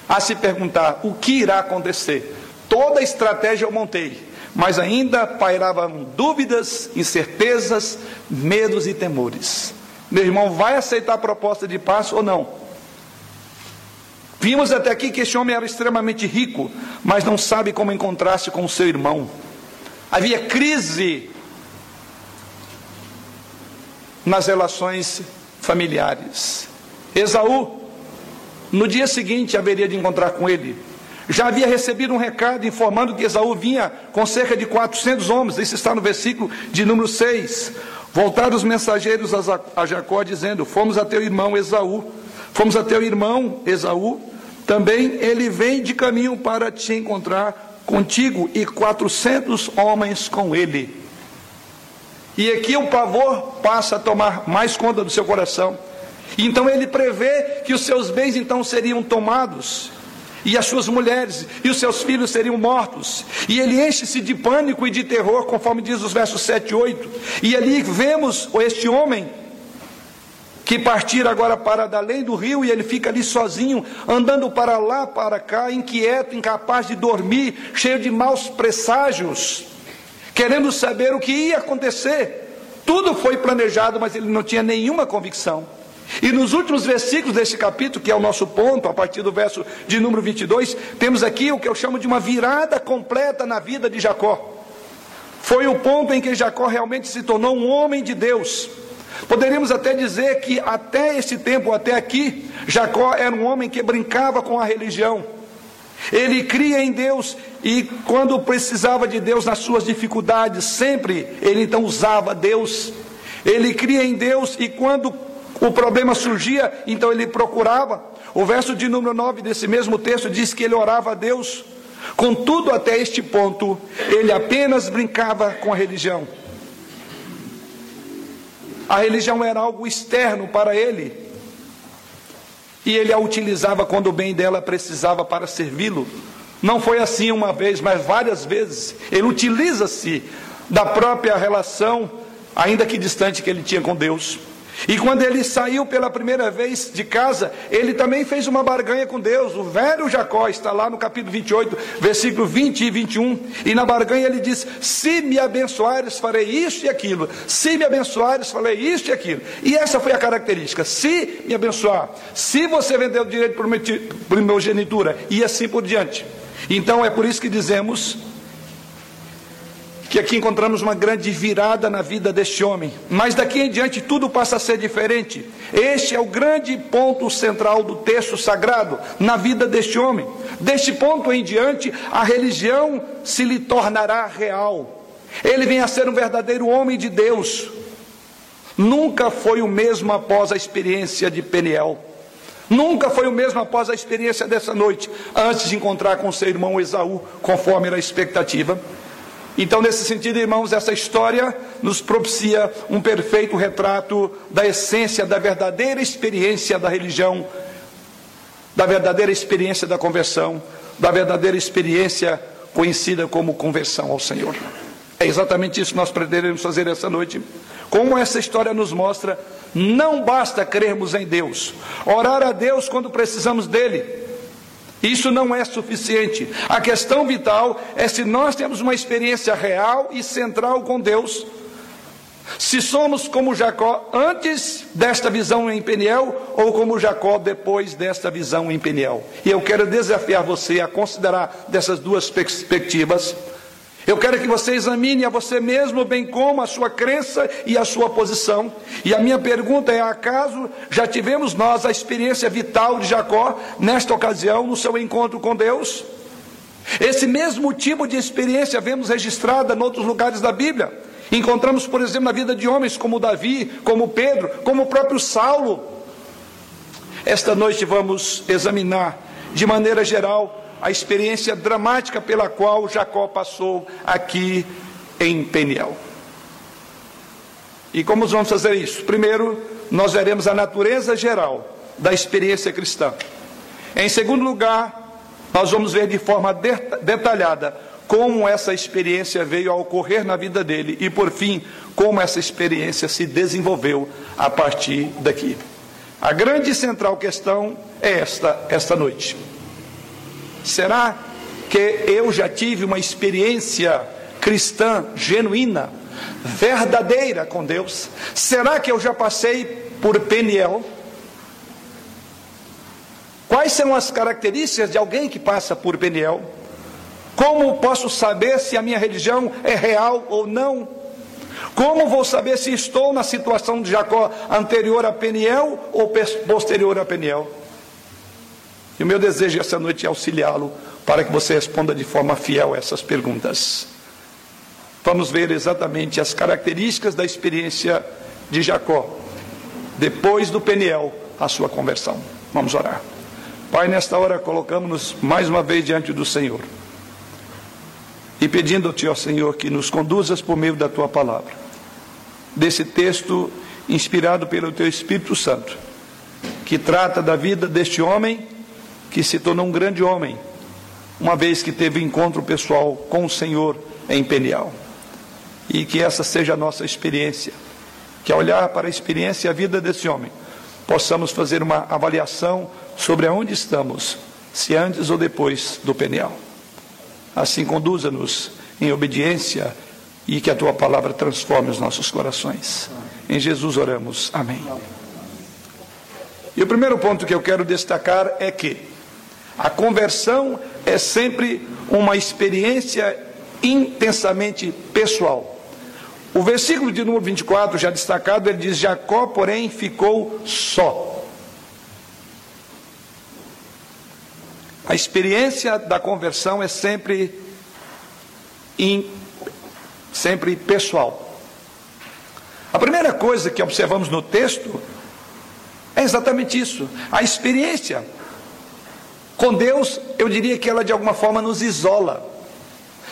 a 0.07 0.19
se 0.19 0.33
perguntar 0.33 1.01
o 1.03 1.13
que 1.13 1.33
irá 1.33 1.59
acontecer. 1.59 2.35
Toda 2.67 2.99
a 2.99 3.03
estratégia 3.03 3.65
eu 3.65 3.71
montei, 3.71 4.19
mas 4.55 4.79
ainda 4.79 5.27
pairavam 5.27 6.07
dúvidas, 6.17 6.89
incertezas, 6.95 7.99
medos 8.27 8.88
e 8.88 8.93
temores. 8.95 9.77
Meu 10.10 10.24
irmão 10.24 10.51
vai 10.51 10.75
aceitar 10.75 11.13
a 11.13 11.18
proposta 11.18 11.68
de 11.68 11.78
paz 11.78 12.12
ou 12.12 12.24
não? 12.24 12.48
Vimos 14.39 14.72
até 14.72 14.89
aqui 14.89 15.12
que 15.12 15.22
esse 15.22 15.38
homem 15.38 15.56
era 15.56 15.66
extremamente 15.66 16.25
rico, 16.25 16.72
mas 17.04 17.24
não 17.24 17.38
sabe 17.38 17.74
como 17.74 17.92
encontrar-se 17.92 18.50
com 18.50 18.63
o 18.63 18.70
seu 18.70 18.88
irmão. 18.88 19.30
Havia 20.10 20.46
crise 20.46 21.30
nas 24.25 24.48
relações 24.48 25.22
familiares. 25.62 26.68
Esaú, 27.13 27.82
no 28.72 28.88
dia 28.88 29.08
seguinte, 29.08 29.58
haveria 29.58 29.88
de 29.88 29.96
encontrar 29.96 30.32
com 30.32 30.50
ele. 30.50 30.75
Já 31.28 31.48
havia 31.48 31.68
recebido 31.68 32.13
um 32.13 32.18
recado 32.18 32.66
informando 32.66 33.13
que 33.13 33.24
Esaú 33.24 33.54
vinha 33.54 33.92
com 34.12 34.25
cerca 34.25 34.58
de 34.58 34.66
400 34.66 35.30
homens. 35.30 35.58
Isso 35.60 35.75
está 35.75 35.94
no 35.94 36.01
versículo 36.01 36.50
de 36.72 36.86
número 36.86 37.08
6. 37.08 37.74
Voltaram 38.13 38.56
os 38.56 38.63
mensageiros 38.63 39.32
a 39.75 39.86
Jacó, 39.86 40.24
dizendo: 40.24 40.66
Fomos 40.66 40.98
a 40.98 41.06
teu 41.06 41.22
irmão 41.22 41.56
Esaú. 41.56 42.12
Fomos 42.54 42.75
a 42.75 42.84
teu 42.84 43.01
irmão 43.04 43.62
Esaú 43.66 44.30
também 44.70 45.16
ele 45.16 45.50
vem 45.50 45.82
de 45.82 45.96
caminho 45.96 46.38
para 46.38 46.72
te 46.72 46.94
encontrar 46.94 47.82
contigo 47.88 48.48
e 48.54 48.68
quatrocentos 48.68 49.68
homens 49.75 50.30
com 50.30 50.56
ele. 50.56 50.96
E 52.38 52.51
aqui 52.51 52.78
o 52.78 52.86
pavor 52.86 53.56
passa 53.63 53.96
a 53.96 54.00
tomar 54.00 54.48
mais 54.48 54.78
conta 54.78 55.04
do 55.04 55.10
seu 55.10 55.25
coração. 55.25 55.75
Então 56.38 56.70
ele 56.70 56.86
prevê 56.86 57.63
que 57.66 57.74
os 57.74 57.82
seus 57.82 58.12
bens 58.12 58.36
então 58.36 58.63
seriam 58.63 59.01
tomados, 59.01 59.89
e 60.46 60.58
as 60.58 60.65
suas 60.65 60.88
mulheres 60.88 61.46
e 61.63 61.69
os 61.69 61.77
seus 61.77 62.01
filhos 62.01 62.31
seriam 62.31 62.58
mortos. 62.58 63.25
E 63.48 63.60
ele 63.60 63.86
enche-se 63.86 64.22
de 64.22 64.34
pânico 64.34 64.88
e 64.88 64.91
de 64.91 65.03
terror, 65.03 65.46
conforme 65.46 65.81
diz 65.81 66.01
os 66.01 66.13
versos 66.13 66.41
7 66.41 66.72
e 66.72 66.75
8. 66.75 67.10
E 67.43 67.55
ali 67.55 67.81
vemos 67.81 68.50
este 68.62 68.88
homem 68.88 69.29
que 70.69 70.77
partir 70.77 71.27
agora 71.27 71.58
para 71.58 71.89
além 71.98 72.24
do 72.24 72.36
rio 72.36 72.63
e 72.63 72.69
ele 72.69 72.84
fica 72.84 73.10
ali 73.10 73.24
sozinho, 73.24 73.84
andando 74.08 74.51
para 74.51 74.77
lá, 74.77 75.08
para 75.08 75.39
cá, 75.39 75.72
inquieto, 75.72 76.36
incapaz 76.36 76.86
de 76.86 76.96
dormir, 76.96 77.72
cheio 77.74 77.98
de 77.98 78.12
maus 78.12 78.50
presságios, 78.50 79.65
querendo 80.36 80.72
saber 80.72 81.12
o 81.15 81.19
que 81.19 81.31
ia 81.31 81.58
acontecer. 81.58 82.46
Tudo 82.86 83.15
foi 83.15 83.38
planejado, 83.38 84.00
mas 84.00 84.15
ele 84.15 84.29
não 84.29 84.43
tinha 84.43 84.62
nenhuma 84.62 85.08
convicção. 85.08 85.78
E 86.22 86.32
nos 86.32 86.54
últimos 86.54 86.86
versículos 86.86 87.36
desse 87.36 87.58
capítulo, 87.58 88.04
que 88.04 88.12
é 88.12 88.16
o 88.16 88.20
nosso 88.20 88.48
ponto, 88.48 88.88
a 88.88 88.94
partir 88.94 89.22
do 89.22 89.32
verso 89.32 89.66
de 89.88 90.00
número 90.00 90.22
22, 90.22 90.75
temos 90.98 91.24
aqui 91.24 91.51
o 91.51 91.60
que 91.60 91.68
eu 91.68 91.75
chamo 91.75 92.00
de 92.00 92.08
uma 92.08 92.20
virada 92.20 92.80
completa 92.80 93.46
na 93.46 93.60
vida 93.60 93.89
de 93.89 94.00
Jacó. 94.00 94.56
Foi 95.42 95.68
o 95.68 95.80
ponto 95.80 96.13
em 96.13 96.22
que 96.22 96.36
Jacó 96.36 96.68
realmente 96.68 97.08
se 97.08 97.24
tornou 97.24 97.56
um 97.56 97.70
homem 97.70 98.04
de 98.04 98.13
Deus 98.13 98.70
Poderíamos 99.28 99.72
até 99.72 99.94
dizer 99.94 100.39
que 100.42 100.60
até 100.60 101.18
esse 101.18 101.38
tempo, 101.38 101.72
até 101.72 101.96
aqui, 101.96 102.50
Jacó 102.68 103.13
era 103.13 103.36
um 103.36 103.44
homem 103.44 103.70
que 103.70 103.82
brincava 103.84 104.42
com 104.42 104.60
a 104.60 104.66
religião. 104.66 105.24
Ele 106.12 106.44
cria 106.44 106.82
em 106.82 106.92
Deus 106.92 107.36
e 107.63 107.84
quando 108.06 108.39
precisava 108.39 109.08
de 109.08 109.20
Deus 109.20 109.46
nas 109.46 109.60
suas 109.60 109.84
dificuldades, 109.84 110.63
sempre 110.63 111.28
ele 111.42 111.63
então 111.63 111.84
usava 111.84 112.34
Deus. 112.34 112.94
Ele 113.46 113.74
cria 113.74 114.04
em 114.04 114.13
Deus 114.13 114.56
e 114.60 114.70
quando 114.70 115.12
o 115.62 115.72
problema 115.72 116.16
surgia, 116.16 116.72
então 116.88 117.12
ele 117.12 117.28
procurava. 117.28 118.04
O 118.34 118.46
verso 118.46 118.75
de 118.75 118.88
número 118.88 119.13
9 119.13 119.42
desse 119.42 119.68
mesmo 119.68 119.98
texto 119.98 120.30
diz 120.30 120.54
que 120.54 120.63
ele 120.63 120.75
orava 120.75 121.12
a 121.12 121.16
Deus. 121.16 121.66
Contudo, 122.16 122.72
até 122.72 122.98
este 122.98 123.22
ponto, 123.22 123.78
ele 124.08 124.32
apenas 124.32 124.89
brincava 124.89 125.51
com 125.51 125.74
a 125.74 125.75
religião. 125.75 126.28
A 128.88 129.00
religião 129.00 129.44
era 129.44 129.60
algo 129.60 129.86
externo 129.86 130.48
para 130.48 130.75
ele. 130.75 131.30
E 132.86 132.96
ele 132.96 133.12
a 133.12 133.20
utilizava 133.20 133.86
quando 133.86 134.08
o 134.08 134.13
bem 134.13 134.34
dela 134.34 134.62
precisava 134.62 135.25
para 135.25 135.46
servi-lo. 135.46 136.08
Não 136.62 136.82
foi 136.82 137.00
assim 137.00 137.32
uma 137.32 137.54
vez, 137.54 137.82
mas 137.82 138.06
várias 138.06 138.46
vezes. 138.46 138.96
Ele 139.12 139.24
utiliza-se 139.24 140.24
da 140.70 140.86
própria 140.86 141.36
relação, 141.36 142.10
ainda 142.56 142.86
que 142.86 142.98
distante, 142.98 143.44
que 143.44 143.50
ele 143.50 143.62
tinha 143.62 143.82
com 143.82 143.96
Deus. 143.96 144.39
E 144.88 144.98
quando 144.98 145.21
ele 145.21 145.43
saiu 145.43 145.86
pela 145.86 146.09
primeira 146.09 146.50
vez 146.50 146.89
de 146.93 147.03
casa, 147.03 147.51
ele 147.69 147.93
também 147.93 148.24
fez 148.24 148.48
uma 148.48 148.63
barganha 148.63 149.05
com 149.05 149.19
Deus. 149.19 149.55
O 149.55 149.63
velho 149.63 150.09
Jacó 150.09 150.48
está 150.48 150.71
lá 150.71 150.89
no 150.89 150.98
capítulo 150.98 151.31
28, 151.31 151.77
versículo 152.00 152.45
20 152.45 152.86
e 152.86 152.91
21. 152.91 153.39
E 153.65 153.75
na 153.75 153.86
barganha 153.86 154.27
ele 154.27 154.39
diz: 154.39 154.65
Se 154.81 155.21
me 155.21 155.38
abençoares, 155.38 156.19
farei 156.19 156.45
isso 156.45 156.86
e 156.86 156.89
aquilo. 156.89 157.29
Se 157.48 157.77
me 157.77 157.86
abençoares, 157.86 158.51
farei 158.51 158.75
isso 158.75 159.09
e 159.09 159.13
aquilo. 159.13 159.41
E 159.63 159.75
essa 159.75 160.00
foi 160.00 160.12
a 160.12 160.17
característica: 160.17 160.83
se 160.83 161.41
me 161.45 161.53
abençoar, 161.53 162.09
se 162.33 162.67
você 162.67 162.98
vender 162.98 163.21
o 163.21 163.25
direito 163.25 163.55
por 163.55 163.67
primogenitura, 164.29 165.17
e 165.29 165.43
assim 165.43 165.67
por 165.67 165.83
diante. 165.83 166.25
Então 166.69 167.03
é 167.03 167.09
por 167.09 167.25
isso 167.25 167.41
que 167.41 167.50
dizemos 167.50 168.28
que 170.10 170.18
aqui 170.18 170.38
encontramos 170.38 170.82
uma 170.82 170.96
grande 170.96 171.30
virada 171.30 171.89
na 171.89 172.01
vida 172.01 172.34
deste 172.34 172.63
homem. 172.63 172.92
Mas 173.10 173.36
daqui 173.36 173.60
em 173.62 173.70
diante 173.70 174.01
tudo 174.01 174.28
passa 174.28 174.56
a 174.56 174.60
ser 174.60 174.78
diferente. 174.78 175.48
Este 175.72 176.16
é 176.16 176.20
o 176.20 176.25
grande 176.25 176.75
ponto 176.78 177.30
central 177.30 177.84
do 177.84 177.98
texto 177.98 178.36
sagrado 178.36 179.00
na 179.20 179.38
vida 179.38 179.68
deste 179.68 180.00
homem. 180.00 180.25
Deste 180.60 180.94
ponto 180.94 181.32
em 181.32 181.44
diante, 181.44 181.94
a 182.12 182.24
religião 182.24 183.04
se 183.24 183.44
lhe 183.44 183.60
tornará 183.60 184.25
real. 184.25 185.06
Ele 185.44 185.68
vem 185.68 185.80
a 185.80 185.88
ser 185.88 186.10
um 186.10 186.13
verdadeiro 186.13 186.68
homem 186.68 186.98
de 186.98 187.08
Deus. 187.08 187.70
Nunca 188.75 189.30
foi 189.30 189.62
o 189.62 189.68
mesmo 189.68 190.12
após 190.12 190.51
a 190.51 190.56
experiência 190.56 191.30
de 191.30 191.44
Peniel. 191.44 192.00
Nunca 192.68 193.10
foi 193.10 193.28
o 193.28 193.32
mesmo 193.32 193.60
após 193.60 193.89
a 193.89 193.94
experiência 193.96 194.48
dessa 194.48 194.75
noite, 194.75 195.10
antes 195.36 195.70
de 195.70 195.75
encontrar 195.75 196.18
com 196.18 196.32
seu 196.32 196.48
irmão 196.48 196.80
Esaú, 196.80 197.22
conforme 197.42 197.88
era 197.88 197.96
a 197.96 198.00
expectativa. 198.00 198.80
Então, 199.62 199.82
nesse 199.82 200.06
sentido, 200.06 200.39
irmãos, 200.39 200.72
essa 200.72 200.94
história 200.94 201.54
nos 201.84 202.00
propicia 202.00 202.72
um 202.89 203.01
perfeito 203.01 203.58
retrato 203.58 204.32
da 204.50 204.66
essência, 204.66 205.25
da 205.25 205.38
verdadeira 205.38 206.01
experiência 206.01 206.80
da 206.80 206.88
religião, 206.88 207.46
da 208.74 208.86
verdadeira 208.86 209.30
experiência 209.30 209.86
da 209.86 209.98
conversão, 209.98 210.63
da 210.98 211.12
verdadeira 211.12 211.58
experiência 211.58 212.42
conhecida 212.74 213.28
como 213.28 213.54
conversão 213.54 214.10
ao 214.12 214.18
Senhor. 214.18 214.56
É 215.20 215.28
exatamente 215.28 215.82
isso 215.82 215.92
que 215.92 215.98
nós 215.98 216.10
pretendemos 216.10 216.62
fazer 216.62 216.88
essa 216.88 217.10
noite. 217.10 217.42
Como 217.89 218.18
essa 218.18 218.39
história 218.39 218.74
nos 218.74 218.94
mostra, 218.94 219.38
não 219.75 220.24
basta 220.24 220.66
crermos 220.66 221.13
em 221.13 221.28
Deus, 221.28 221.74
orar 222.06 222.42
a 222.44 222.54
Deus 222.54 222.88
quando 222.88 223.10
precisamos 223.10 223.68
dele 223.68 224.18
isso 225.01 225.32
não 225.32 225.56
é 225.56 225.63
suficiente. 225.63 226.48
A 226.68 226.82
questão 226.82 227.25
vital 227.25 227.79
é 227.96 228.08
se 228.08 228.24
nós 228.25 228.56
temos 228.56 228.82
uma 228.82 228.94
experiência 228.94 229.53
real 229.53 230.10
e 230.12 230.22
central 230.22 230.82
com 230.82 231.00
Deus. 231.00 231.46
Se 232.58 232.82
somos 232.82 233.27
como 233.27 233.53
Jacó 233.53 234.10
antes 234.12 234.86
desta 234.96 235.29
visão 235.29 235.72
em 235.72 235.82
Peniel 235.82 236.53
ou 236.58 236.74
como 236.74 237.00
Jacó 237.00 237.38
depois 237.38 237.94
desta 237.94 238.32
visão 238.32 238.72
em 238.72 238.79
Peniel. 238.79 239.24
E 239.46 239.51
eu 239.51 239.62
quero 239.62 239.86
desafiar 239.86 240.44
você 240.44 240.82
a 240.82 240.88
considerar 240.88 241.65
dessas 241.68 242.00
duas 242.00 242.29
perspectivas 242.29 243.36
eu 244.08 244.18
quero 244.18 244.39
que 244.39 244.48
você 244.48 244.74
examine 244.74 245.25
a 245.25 245.29
você 245.29 245.60
mesmo, 245.60 246.03
bem 246.06 246.25
como 246.25 246.62
a 246.62 246.68
sua 246.68 246.89
crença 246.89 247.50
e 247.65 247.77
a 247.77 247.86
sua 247.86 248.10
posição. 248.10 248.74
E 249.06 249.13
a 249.13 249.20
minha 249.20 249.38
pergunta 249.38 249.91
é: 249.91 250.01
acaso 250.01 250.70
já 250.89 251.06
tivemos 251.06 251.53
nós 251.53 251.86
a 251.86 251.91
experiência 251.91 252.50
vital 252.50 253.00
de 253.00 253.08
Jacó 253.08 253.60
nesta 253.79 254.13
ocasião, 254.13 254.65
no 254.65 254.75
seu 254.75 254.98
encontro 254.98 255.39
com 255.39 255.56
Deus? 255.56 256.03
Esse 257.00 257.27
mesmo 257.27 257.72
tipo 257.74 258.08
de 258.08 258.18
experiência 258.18 258.82
vemos 258.82 259.10
registrada 259.10 259.75
em 259.75 259.82
outros 259.82 260.06
lugares 260.06 260.41
da 260.41 260.51
Bíblia. 260.51 260.91
Encontramos, 261.32 261.86
por 261.86 262.01
exemplo, 262.01 262.25
na 262.25 262.32
vida 262.32 262.56
de 262.56 262.68
homens 262.68 262.98
como 262.98 263.20
Davi, 263.20 263.65
como 263.84 264.08
Pedro, 264.08 264.50
como 264.63 264.84
o 264.84 264.88
próprio 264.88 265.20
Saulo. 265.20 265.84
Esta 267.25 267.53
noite 267.53 267.86
vamos 267.86 268.44
examinar 268.48 269.20
de 269.53 269.68
maneira 269.68 270.03
geral 270.03 270.65
a 270.81 270.89
experiência 270.89 271.55
dramática 271.55 272.21
pela 272.21 272.50
qual 272.50 272.88
Jacó 272.88 273.27
passou 273.27 273.88
aqui 274.06 274.65
em 275.19 275.43
Peniel. 275.43 275.95
E 277.93 278.04
como 278.04 278.27
vamos 278.27 278.49
fazer 278.49 278.75
isso? 278.75 279.04
Primeiro, 279.04 279.62
nós 279.89 280.13
veremos 280.13 280.47
a 280.47 280.54
natureza 280.54 281.15
geral 281.15 281.75
da 281.97 282.13
experiência 282.13 282.71
cristã. 282.71 283.13
Em 283.95 284.08
segundo 284.08 284.43
lugar, 284.43 285.21
nós 285.54 285.71
vamos 285.71 285.93
ver 285.93 286.08
de 286.08 286.19
forma 286.19 286.54
detalhada 286.54 287.75
como 288.08 288.47
essa 288.47 288.73
experiência 288.73 289.45
veio 289.45 289.71
a 289.71 289.75
ocorrer 289.75 290.23
na 290.23 290.36
vida 290.36 290.63
dele 290.63 290.97
e, 290.99 291.10
por 291.10 291.30
fim, 291.30 291.62
como 291.95 292.19
essa 292.19 292.39
experiência 292.39 293.08
se 293.08 293.25
desenvolveu 293.25 294.10
a 294.38 294.49
partir 294.49 295.06
daqui. 295.19 295.56
A 296.19 296.34
grande 296.34 296.73
central 296.73 297.17
questão 297.17 297.77
é 298.01 298.19
esta, 298.19 298.65
esta 298.69 298.95
noite. 298.95 299.38
Será 300.69 301.17
que 301.67 302.03
eu 302.05 302.32
já 302.32 302.47
tive 302.47 302.86
uma 302.86 302.99
experiência 302.99 304.03
cristã 304.39 305.03
genuína, 305.15 305.89
verdadeira 306.45 307.43
com 307.43 307.65
Deus? 307.65 308.08
Será 308.36 308.79
que 308.79 308.91
eu 308.91 308.99
já 308.99 309.12
passei 309.12 309.65
por 309.99 310.19
Peniel? 310.19 310.84
Quais 313.47 313.73
são 313.73 313.95
as 313.95 314.12
características 314.12 314.91
de 314.91 314.97
alguém 314.99 315.27
que 315.27 315.39
passa 315.39 315.75
por 315.75 315.97
Peniel? 315.97 316.39
Como 317.36 317.79
posso 317.79 318.08
saber 318.08 318.60
se 318.60 318.77
a 318.77 318.82
minha 318.84 318.99
religião 318.99 319.51
é 319.63 319.73
real 319.73 320.27
ou 320.29 320.45
não? 320.45 320.88
Como 321.73 322.08
vou 322.08 322.23
saber 322.23 322.60
se 322.60 322.71
estou 322.71 323.12
na 323.12 323.23
situação 323.23 323.82
de 323.82 323.89
Jacó 323.89 324.29
anterior 324.51 325.03
a 325.03 325.12
Peniel 325.12 325.79
ou 325.91 326.13
posterior 326.45 326.99
a 326.99 327.05
Peniel? 327.05 327.59
E 328.99 329.03
o 329.03 329.05
meu 329.05 329.17
desejo 329.17 329.59
essa 329.59 329.79
noite 329.79 330.05
é 330.05 330.09
auxiliá-lo 330.09 330.73
para 331.05 331.23
que 331.23 331.31
você 331.31 331.53
responda 331.53 331.95
de 331.95 332.03
forma 332.03 332.35
fiel 332.35 332.75
essas 332.75 333.01
perguntas. 333.01 333.88
Vamos 335.03 335.31
ver 335.31 335.49
exatamente 335.51 336.19
as 336.19 336.33
características 336.33 337.15
da 337.15 337.23
experiência 337.23 338.05
de 338.51 338.62
Jacó, 338.62 339.17
depois 339.97 340.49
do 340.49 340.59
Peniel, 340.59 341.13
a 341.39 341.47
sua 341.47 341.69
conversão. 341.69 342.21
Vamos 342.53 342.73
orar. 342.73 343.01
Pai, 343.71 343.88
nesta 343.88 344.17
hora 344.17 344.38
colocamos-nos 344.38 345.15
mais 345.21 345.47
uma 345.47 345.63
vez 345.63 345.85
diante 345.85 346.12
do 346.12 346.25
Senhor 346.25 346.59
e 348.41 348.47
pedindo-te, 348.47 349.07
ó 349.07 349.15
Senhor, 349.15 349.55
que 349.55 349.69
nos 349.69 349.89
conduzas 349.89 350.41
por 350.41 350.55
meio 350.55 350.75
da 350.75 350.88
tua 350.88 351.07
palavra, 351.07 351.53
desse 352.55 352.85
texto 352.85 353.51
inspirado 353.88 354.47
pelo 354.47 354.71
teu 354.71 354.88
Espírito 354.88 355.35
Santo, 355.35 355.77
que 356.65 356.77
trata 356.77 357.21
da 357.21 357.35
vida 357.35 357.67
deste 357.67 358.01
homem 358.01 358.47
que 359.10 359.24
se 359.24 359.39
tornou 359.39 359.65
um 359.65 359.72
grande 359.72 360.04
homem, 360.04 360.38
uma 361.19 361.36
vez 361.36 361.62
que 361.62 361.72
teve 361.72 362.02
encontro 362.02 362.41
pessoal 362.41 362.95
com 362.95 363.26
o 363.26 363.30
Senhor 363.30 363.78
em 364.08 364.24
Peniel. 364.24 364.74
E 365.69 365.86
que 365.86 366.02
essa 366.02 366.24
seja 366.24 366.54
a 366.54 366.58
nossa 366.58 366.84
experiência, 366.84 367.54
que 368.24 368.32
ao 368.32 368.39
olhar 368.39 368.69
para 368.69 368.88
a 368.88 368.89
experiência 368.89 369.48
e 369.48 369.50
a 369.50 369.54
vida 369.54 369.80
desse 369.80 370.08
homem, 370.08 370.32
possamos 370.88 371.32
fazer 371.32 371.62
uma 371.62 371.86
avaliação 371.89 372.69
sobre 372.98 373.28
aonde 373.28 373.54
estamos, 373.54 374.17
se 374.54 374.76
antes 374.76 375.10
ou 375.10 375.17
depois 375.17 375.80
do 375.84 375.93
Peniel. 375.93 376.32
Assim 377.36 377.63
conduza-nos 377.63 378.52
em 378.82 378.91
obediência 378.91 379.76
e 380.28 380.41
que 380.41 380.50
a 380.50 380.56
tua 380.56 380.74
palavra 380.74 381.13
transforme 381.13 381.69
os 381.69 381.80
nossos 381.80 382.10
corações. 382.10 382.89
Em 383.30 383.39
Jesus 383.39 383.78
oramos. 383.78 384.30
Amém. 384.34 384.63
E 386.58 386.63
o 386.63 386.67
primeiro 386.67 386.98
ponto 386.98 387.26
que 387.26 387.34
eu 387.34 387.41
quero 387.41 387.63
destacar 387.63 388.34
é 388.39 388.52
que 388.52 388.88
a 389.60 389.69
conversão 389.69 390.58
é 390.86 390.98
sempre 390.98 391.67
uma 391.89 392.15
experiência 392.15 393.17
intensamente 393.62 394.72
pessoal. 394.93 395.60
O 396.34 396.41
versículo 396.41 396.93
de 396.93 397.04
número 397.04 397.26
24, 397.26 397.78
já 397.78 397.89
destacado, 397.89 398.50
ele 398.50 398.60
diz: 398.60 398.78
Jacó, 398.78 399.28
porém, 399.28 399.69
ficou 399.69 400.39
só. 400.45 401.26
A 404.88 404.95
experiência 404.95 405.78
da 405.78 406.00
conversão 406.00 406.63
é 406.63 406.67
sempre, 406.69 407.38
in, 408.78 409.12
sempre 410.13 410.56
pessoal. 410.56 411.38
A 412.72 412.80
primeira 412.80 413.12
coisa 413.12 413.50
que 413.50 413.62
observamos 413.62 414.08
no 414.08 414.22
texto 414.22 414.82
é 415.98 416.04
exatamente 416.04 416.58
isso: 416.58 416.89
a 417.12 417.22
experiência 417.22 418.06
com 419.39 419.54
Deus, 419.54 420.02
eu 420.17 420.28
diria 420.28 420.58
que 420.58 420.69
ela 420.69 420.84
de 420.84 420.91
alguma 420.91 421.13
forma 421.13 421.41
nos 421.41 421.62
isola, 421.62 422.30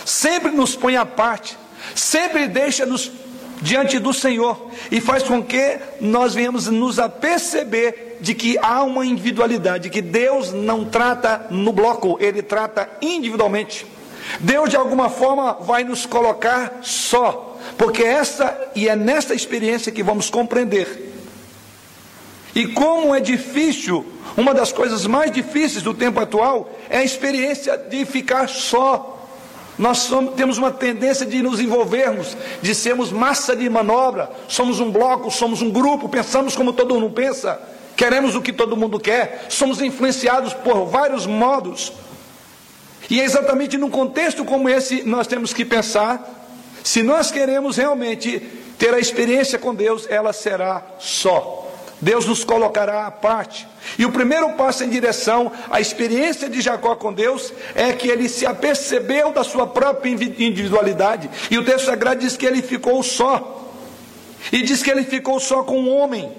sempre 0.06 0.52
nos 0.52 0.76
põe 0.76 0.98
à 0.98 1.06
parte, 1.06 1.58
sempre 1.96 2.48
deixa-nos 2.50 3.10
diante 3.62 3.98
do 3.98 4.14
Senhor 4.14 4.70
e 4.92 5.00
faz 5.00 5.24
com 5.24 5.42
que 5.42 5.80
nós 6.02 6.36
venhamos 6.36 6.68
nos 6.68 7.00
aperceber 7.00 8.18
de 8.20 8.36
que 8.36 8.58
há 8.58 8.84
uma 8.84 9.06
individualidade, 9.06 9.90
que 9.90 10.02
Deus 10.02 10.52
não 10.52 10.84
trata 10.84 11.48
no 11.50 11.72
bloco, 11.72 12.18
ele 12.20 12.42
trata 12.42 12.90
individualmente. 13.02 13.88
Deus 14.42 14.70
de 14.70 14.76
alguma 14.76 15.10
forma 15.10 15.54
vai 15.54 15.86
nos 15.86 16.06
colocar 16.06 16.80
só, 16.82 17.58
porque 17.78 18.04
essa 18.04 18.70
e 18.76 18.90
é 18.90 18.98
nesta 18.98 19.34
experiência 19.34 19.94
que 19.94 20.04
vamos 20.04 20.30
compreender 20.30 21.08
E 22.54 22.68
como 22.68 23.16
é 23.16 23.22
difícil, 23.22 24.06
uma 24.38 24.54
das 24.54 24.72
coisas 24.72 25.08
mais 25.08 25.32
difíceis 25.32 25.84
do 25.84 25.96
tempo 25.96 26.20
atual 26.20 26.70
é 26.92 27.00
a 27.00 27.04
experiência 27.04 27.76
de 27.76 28.06
ficar 28.06 28.48
só. 28.48 29.16
Nós 29.80 29.98
somos, 29.98 30.36
temos 30.36 30.60
uma 30.60 30.72
tendência 30.72 31.26
de 31.26 31.42
nos 31.42 31.60
envolvermos, 31.60 32.38
de 32.62 32.76
sermos 32.76 33.12
massa 33.12 33.56
de 33.56 33.68
manobra, 33.68 34.30
somos 34.48 34.80
um 34.80 34.92
bloco, 34.92 35.32
somos 35.32 35.64
um 35.64 35.72
grupo, 35.72 36.08
pensamos 36.08 36.56
como 36.56 36.72
todo 36.72 36.94
mundo 36.94 37.10
pensa, 37.10 37.60
queremos 37.96 38.36
o 38.36 38.42
que 38.42 38.54
todo 38.54 38.78
mundo 38.78 39.00
quer, 39.00 39.48
somos 39.50 39.82
influenciados 39.82 40.54
por 40.54 40.86
vários 40.86 41.26
modos. 41.26 41.92
E 43.10 43.20
é 43.20 43.24
exatamente 43.24 43.78
num 43.78 43.90
contexto 43.90 44.46
como 44.46 44.70
esse 44.70 45.02
nós 45.04 45.26
temos 45.26 45.52
que 45.52 45.66
pensar, 45.66 46.46
se 46.84 47.02
nós 47.02 47.32
queremos 47.32 47.78
realmente 47.78 48.40
ter 48.78 48.94
a 48.94 49.00
experiência 49.00 49.58
com 49.58 49.74
Deus, 49.74 50.06
ela 50.10 50.32
será 50.32 50.84
só. 51.00 51.67
Deus 52.00 52.26
nos 52.26 52.44
colocará 52.44 53.08
à 53.08 53.12
parte. 53.12 53.68
E 53.98 54.06
o 54.06 54.12
primeiro 54.12 54.54
passo 54.54 54.84
em 54.84 54.90
direção 54.90 55.52
à 55.70 55.82
experiência 55.82 56.50
de 56.50 56.62
Jacó 56.62 56.96
com 56.96 57.12
Deus 57.12 57.52
é 57.74 57.92
que 57.92 58.08
ele 58.08 58.30
se 58.30 58.46
apercebeu 58.46 59.32
da 59.32 59.44
sua 59.44 59.66
própria 59.66 60.12
individualidade. 60.12 61.30
E 61.50 61.58
o 61.58 61.66
texto 61.66 61.86
sagrado 61.86 62.20
diz 62.20 62.38
que 62.38 62.46
ele 62.46 62.62
ficou 62.62 63.02
só. 63.02 63.74
E 64.52 64.62
diz 64.62 64.84
que 64.84 64.92
ele 64.92 65.04
ficou 65.04 65.40
só 65.40 65.64
com 65.64 65.80
um 65.80 65.98
homem. 65.98 66.32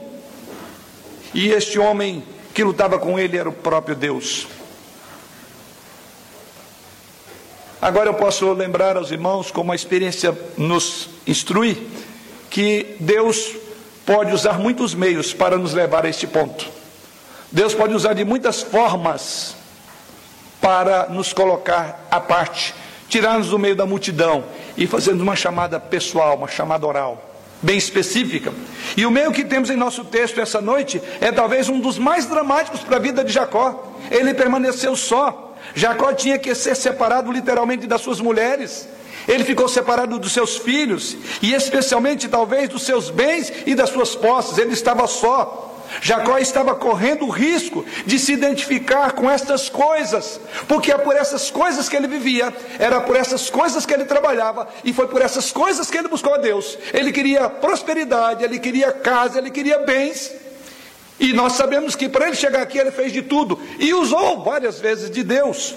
E 1.35 1.51
este 1.51 1.79
homem 1.79 2.23
que 2.55 2.63
lutava 2.63 2.99
com 2.99 3.19
ele 3.19 3.37
era 3.37 3.49
o 3.49 3.53
próprio 3.53 3.97
Deus. 3.97 4.47
Agora 7.81 8.11
eu 8.11 8.15
posso 8.15 8.53
lembrar 8.53 8.97
aos 8.97 9.11
irmãos, 9.11 9.51
como 9.51 9.73
a 9.73 9.75
experiência 9.75 10.37
nos 10.57 11.09
instrui, 11.27 11.87
que 12.51 12.97
Deus 12.99 13.55
pode 14.09 14.33
usar 14.33 14.59
muitos 14.59 14.95
meios 14.95 15.35
para 15.35 15.59
nos 15.59 15.75
levar 15.75 16.07
a 16.07 16.09
este 16.09 16.27
ponto. 16.27 16.67
Deus 17.53 17.75
pode 17.75 17.93
usar 17.93 18.15
de 18.15 18.25
muitas 18.25 18.63
formas 18.63 19.55
para 20.63 21.11
nos 21.11 21.35
colocar 21.35 22.07
à 22.11 22.19
parte, 22.19 22.75
tirar-nos 23.07 23.49
do 23.49 23.59
meio 23.59 23.77
da 23.77 23.85
multidão 23.85 24.45
e 24.79 24.87
fazendo 24.87 25.21
uma 25.21 25.37
chamada 25.37 25.79
pessoal, 25.79 26.39
uma 26.39 26.49
chamada 26.49 26.87
oral, 26.87 27.23
bem 27.61 27.77
específica. 27.77 28.51
E 28.97 29.05
o 29.05 29.11
meio 29.11 29.31
que 29.31 29.45
temos 29.45 29.69
em 29.69 29.77
nosso 29.77 30.03
texto 30.07 30.41
essa 30.41 30.63
noite 30.63 31.03
é 31.21 31.31
talvez 31.31 31.69
um 31.69 31.79
dos 31.79 31.99
mais 31.99 32.25
dramáticos 32.25 32.81
para 32.81 32.97
a 32.97 33.01
vida 33.01 33.23
de 33.23 33.31
Jacó. 33.31 33.93
Ele 34.11 34.33
permaneceu 34.33 34.97
só. 34.97 35.55
Jacó 35.75 36.15
tinha 36.15 36.39
que 36.39 36.55
ser 36.55 36.75
separado 36.75 37.31
literalmente 37.31 37.87
das 37.87 38.01
suas 38.01 38.23
mulheres. 38.23 38.89
Ele 39.29 39.45
ficou 39.45 39.69
separado 39.69 40.19
dos 40.19 40.33
seus 40.33 40.57
filhos 40.57 41.15
e 41.43 41.53
especialmente 41.53 42.27
talvez 42.27 42.71
dos 42.71 42.83
seus 42.83 43.11
bens 43.11 43.53
e 43.67 43.75
das 43.75 43.91
suas 43.91 44.15
posses. 44.15 44.57
Ele 44.57 44.73
estava 44.73 45.07
só. 45.07 45.67
Jacó 46.01 46.39
estava 46.39 46.75
correndo 46.75 47.25
o 47.27 47.31
risco 47.31 47.85
de 48.07 48.19
se 48.19 48.33
identificar 48.33 49.13
com 49.13 49.31
estas 49.31 49.69
coisas, 49.69 50.39
porque 50.67 50.93
é 50.93 50.99
por 50.99 51.17
essas 51.17 51.51
coisas 51.51 51.89
que 51.89 51.97
ele 51.97 52.07
vivia, 52.07 52.55
era 52.79 53.01
por 53.01 53.17
essas 53.17 53.49
coisas 53.49 53.87
que 53.87 53.95
ele 53.95 54.05
trabalhava, 54.05 54.69
e 54.85 54.93
foi 54.93 55.09
por 55.09 55.23
essas 55.23 55.51
coisas 55.51 55.91
que 55.91 55.97
ele 55.97 56.09
buscou 56.09 56.35
a 56.35 56.39
Deus. 56.39 56.77
Ele 56.93 57.11
queria 57.11 57.49
prosperidade, 57.49 58.45
ele 58.45 58.59
queria 58.59 58.93
casa, 58.93 59.39
ele 59.39 59.51
queria 59.51 59.79
bens, 59.79 60.31
e 61.19 61.33
nós 61.33 61.55
sabemos 61.55 61.97
que 61.97 62.09
para 62.09 62.27
ele 62.27 62.37
chegar 62.37 62.63
aqui 62.63 62.79
ele 62.79 62.93
fez 62.93 63.13
de 63.13 63.23
tudo 63.23 63.59
e 63.79 63.93
usou 63.93 64.45
várias 64.45 64.79
vezes 64.79 65.11
de 65.11 65.25
Deus. 65.25 65.75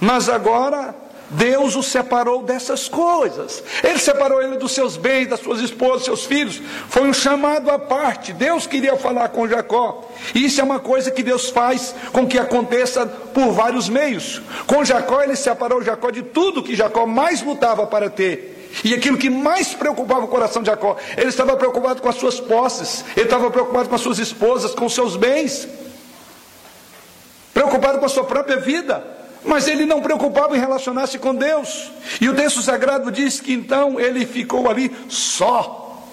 Mas 0.00 0.28
agora 0.28 0.94
Deus 1.30 1.74
o 1.74 1.82
separou 1.82 2.42
dessas 2.42 2.88
coisas. 2.88 3.62
Ele 3.82 3.98
separou 3.98 4.40
ele 4.40 4.56
dos 4.56 4.72
seus 4.72 4.96
bens, 4.96 5.26
das 5.26 5.40
suas 5.40 5.60
esposas, 5.60 6.04
seus 6.04 6.24
filhos. 6.24 6.60
Foi 6.88 7.02
um 7.02 7.12
chamado 7.12 7.70
à 7.70 7.78
parte. 7.78 8.32
Deus 8.32 8.66
queria 8.66 8.96
falar 8.96 9.28
com 9.30 9.48
Jacó. 9.48 10.08
E 10.34 10.44
isso 10.44 10.60
é 10.60 10.64
uma 10.64 10.78
coisa 10.78 11.10
que 11.10 11.22
Deus 11.22 11.50
faz 11.50 11.94
com 12.12 12.26
que 12.26 12.38
aconteça 12.38 13.06
por 13.06 13.52
vários 13.52 13.88
meios. 13.88 14.40
Com 14.66 14.84
Jacó, 14.84 15.22
ele 15.22 15.36
separou 15.36 15.82
Jacó 15.82 16.10
de 16.10 16.22
tudo 16.22 16.62
que 16.62 16.76
Jacó 16.76 17.06
mais 17.06 17.42
lutava 17.42 17.86
para 17.86 18.08
ter. 18.08 18.54
E 18.84 18.94
aquilo 18.94 19.16
que 19.16 19.30
mais 19.30 19.74
preocupava 19.74 20.26
o 20.26 20.28
coração 20.28 20.62
de 20.62 20.68
Jacó, 20.68 20.96
ele 21.16 21.28
estava 21.28 21.56
preocupado 21.56 22.02
com 22.02 22.08
as 22.08 22.16
suas 22.16 22.38
posses, 22.38 23.04
ele 23.16 23.24
estava 23.24 23.50
preocupado 23.50 23.88
com 23.88 23.94
as 23.94 24.00
suas 24.00 24.18
esposas, 24.18 24.74
com 24.74 24.84
os 24.84 24.94
seus 24.94 25.16
bens, 25.16 25.66
preocupado 27.54 27.98
com 27.98 28.04
a 28.04 28.08
sua 28.08 28.24
própria 28.24 28.58
vida. 28.58 29.16
Mas 29.46 29.68
ele 29.68 29.86
não 29.86 30.02
preocupava 30.02 30.56
em 30.56 30.60
relacionar-se 30.60 31.18
com 31.18 31.34
Deus. 31.34 31.90
E 32.20 32.28
o 32.28 32.34
texto 32.34 32.60
sagrado 32.60 33.12
diz 33.12 33.40
que 33.40 33.52
então 33.52 34.00
ele 34.00 34.26
ficou 34.26 34.68
ali 34.68 34.94
só. 35.08 36.04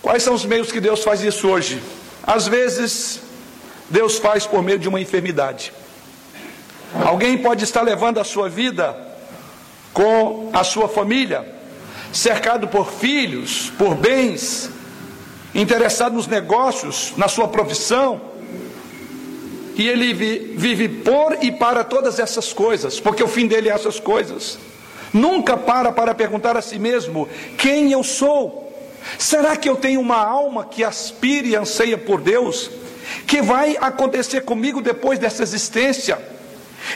Quais 0.00 0.22
são 0.22 0.34
os 0.34 0.44
meios 0.44 0.72
que 0.72 0.80
Deus 0.80 1.02
faz 1.02 1.20
isso 1.20 1.48
hoje? 1.48 1.82
Às 2.22 2.48
vezes, 2.48 3.20
Deus 3.90 4.18
faz 4.18 4.46
por 4.46 4.62
meio 4.62 4.78
de 4.78 4.88
uma 4.88 5.00
enfermidade. 5.00 5.72
Alguém 7.04 7.36
pode 7.38 7.64
estar 7.64 7.82
levando 7.82 8.18
a 8.18 8.24
sua 8.24 8.48
vida 8.48 8.96
com 9.92 10.50
a 10.52 10.64
sua 10.64 10.88
família, 10.88 11.46
cercado 12.12 12.68
por 12.68 12.90
filhos, 12.90 13.72
por 13.76 13.94
bens, 13.94 14.70
interessado 15.54 16.14
nos 16.14 16.26
negócios, 16.26 17.12
na 17.16 17.28
sua 17.28 17.48
profissão, 17.48 18.20
e 19.76 19.86
ele 19.86 20.14
vive 20.14 20.88
por 20.88 21.36
e 21.42 21.52
para 21.52 21.84
todas 21.84 22.18
essas 22.18 22.52
coisas, 22.52 22.98
porque 22.98 23.22
o 23.22 23.28
fim 23.28 23.46
dele 23.46 23.68
é 23.68 23.72
essas 23.72 24.00
coisas. 24.00 24.58
Nunca 25.12 25.56
para 25.56 25.92
para 25.92 26.14
perguntar 26.14 26.56
a 26.56 26.62
si 26.62 26.78
mesmo: 26.78 27.28
quem 27.58 27.92
eu 27.92 28.02
sou? 28.02 28.64
Será 29.18 29.54
que 29.54 29.68
eu 29.68 29.76
tenho 29.76 30.00
uma 30.00 30.16
alma 30.16 30.64
que 30.64 30.82
aspire 30.82 31.50
e 31.50 31.56
anseia 31.56 31.98
por 31.98 32.20
Deus? 32.20 32.70
Que 33.26 33.42
vai 33.42 33.76
acontecer 33.80 34.40
comigo 34.42 34.80
depois 34.80 35.18
dessa 35.18 35.42
existência? 35.42 36.18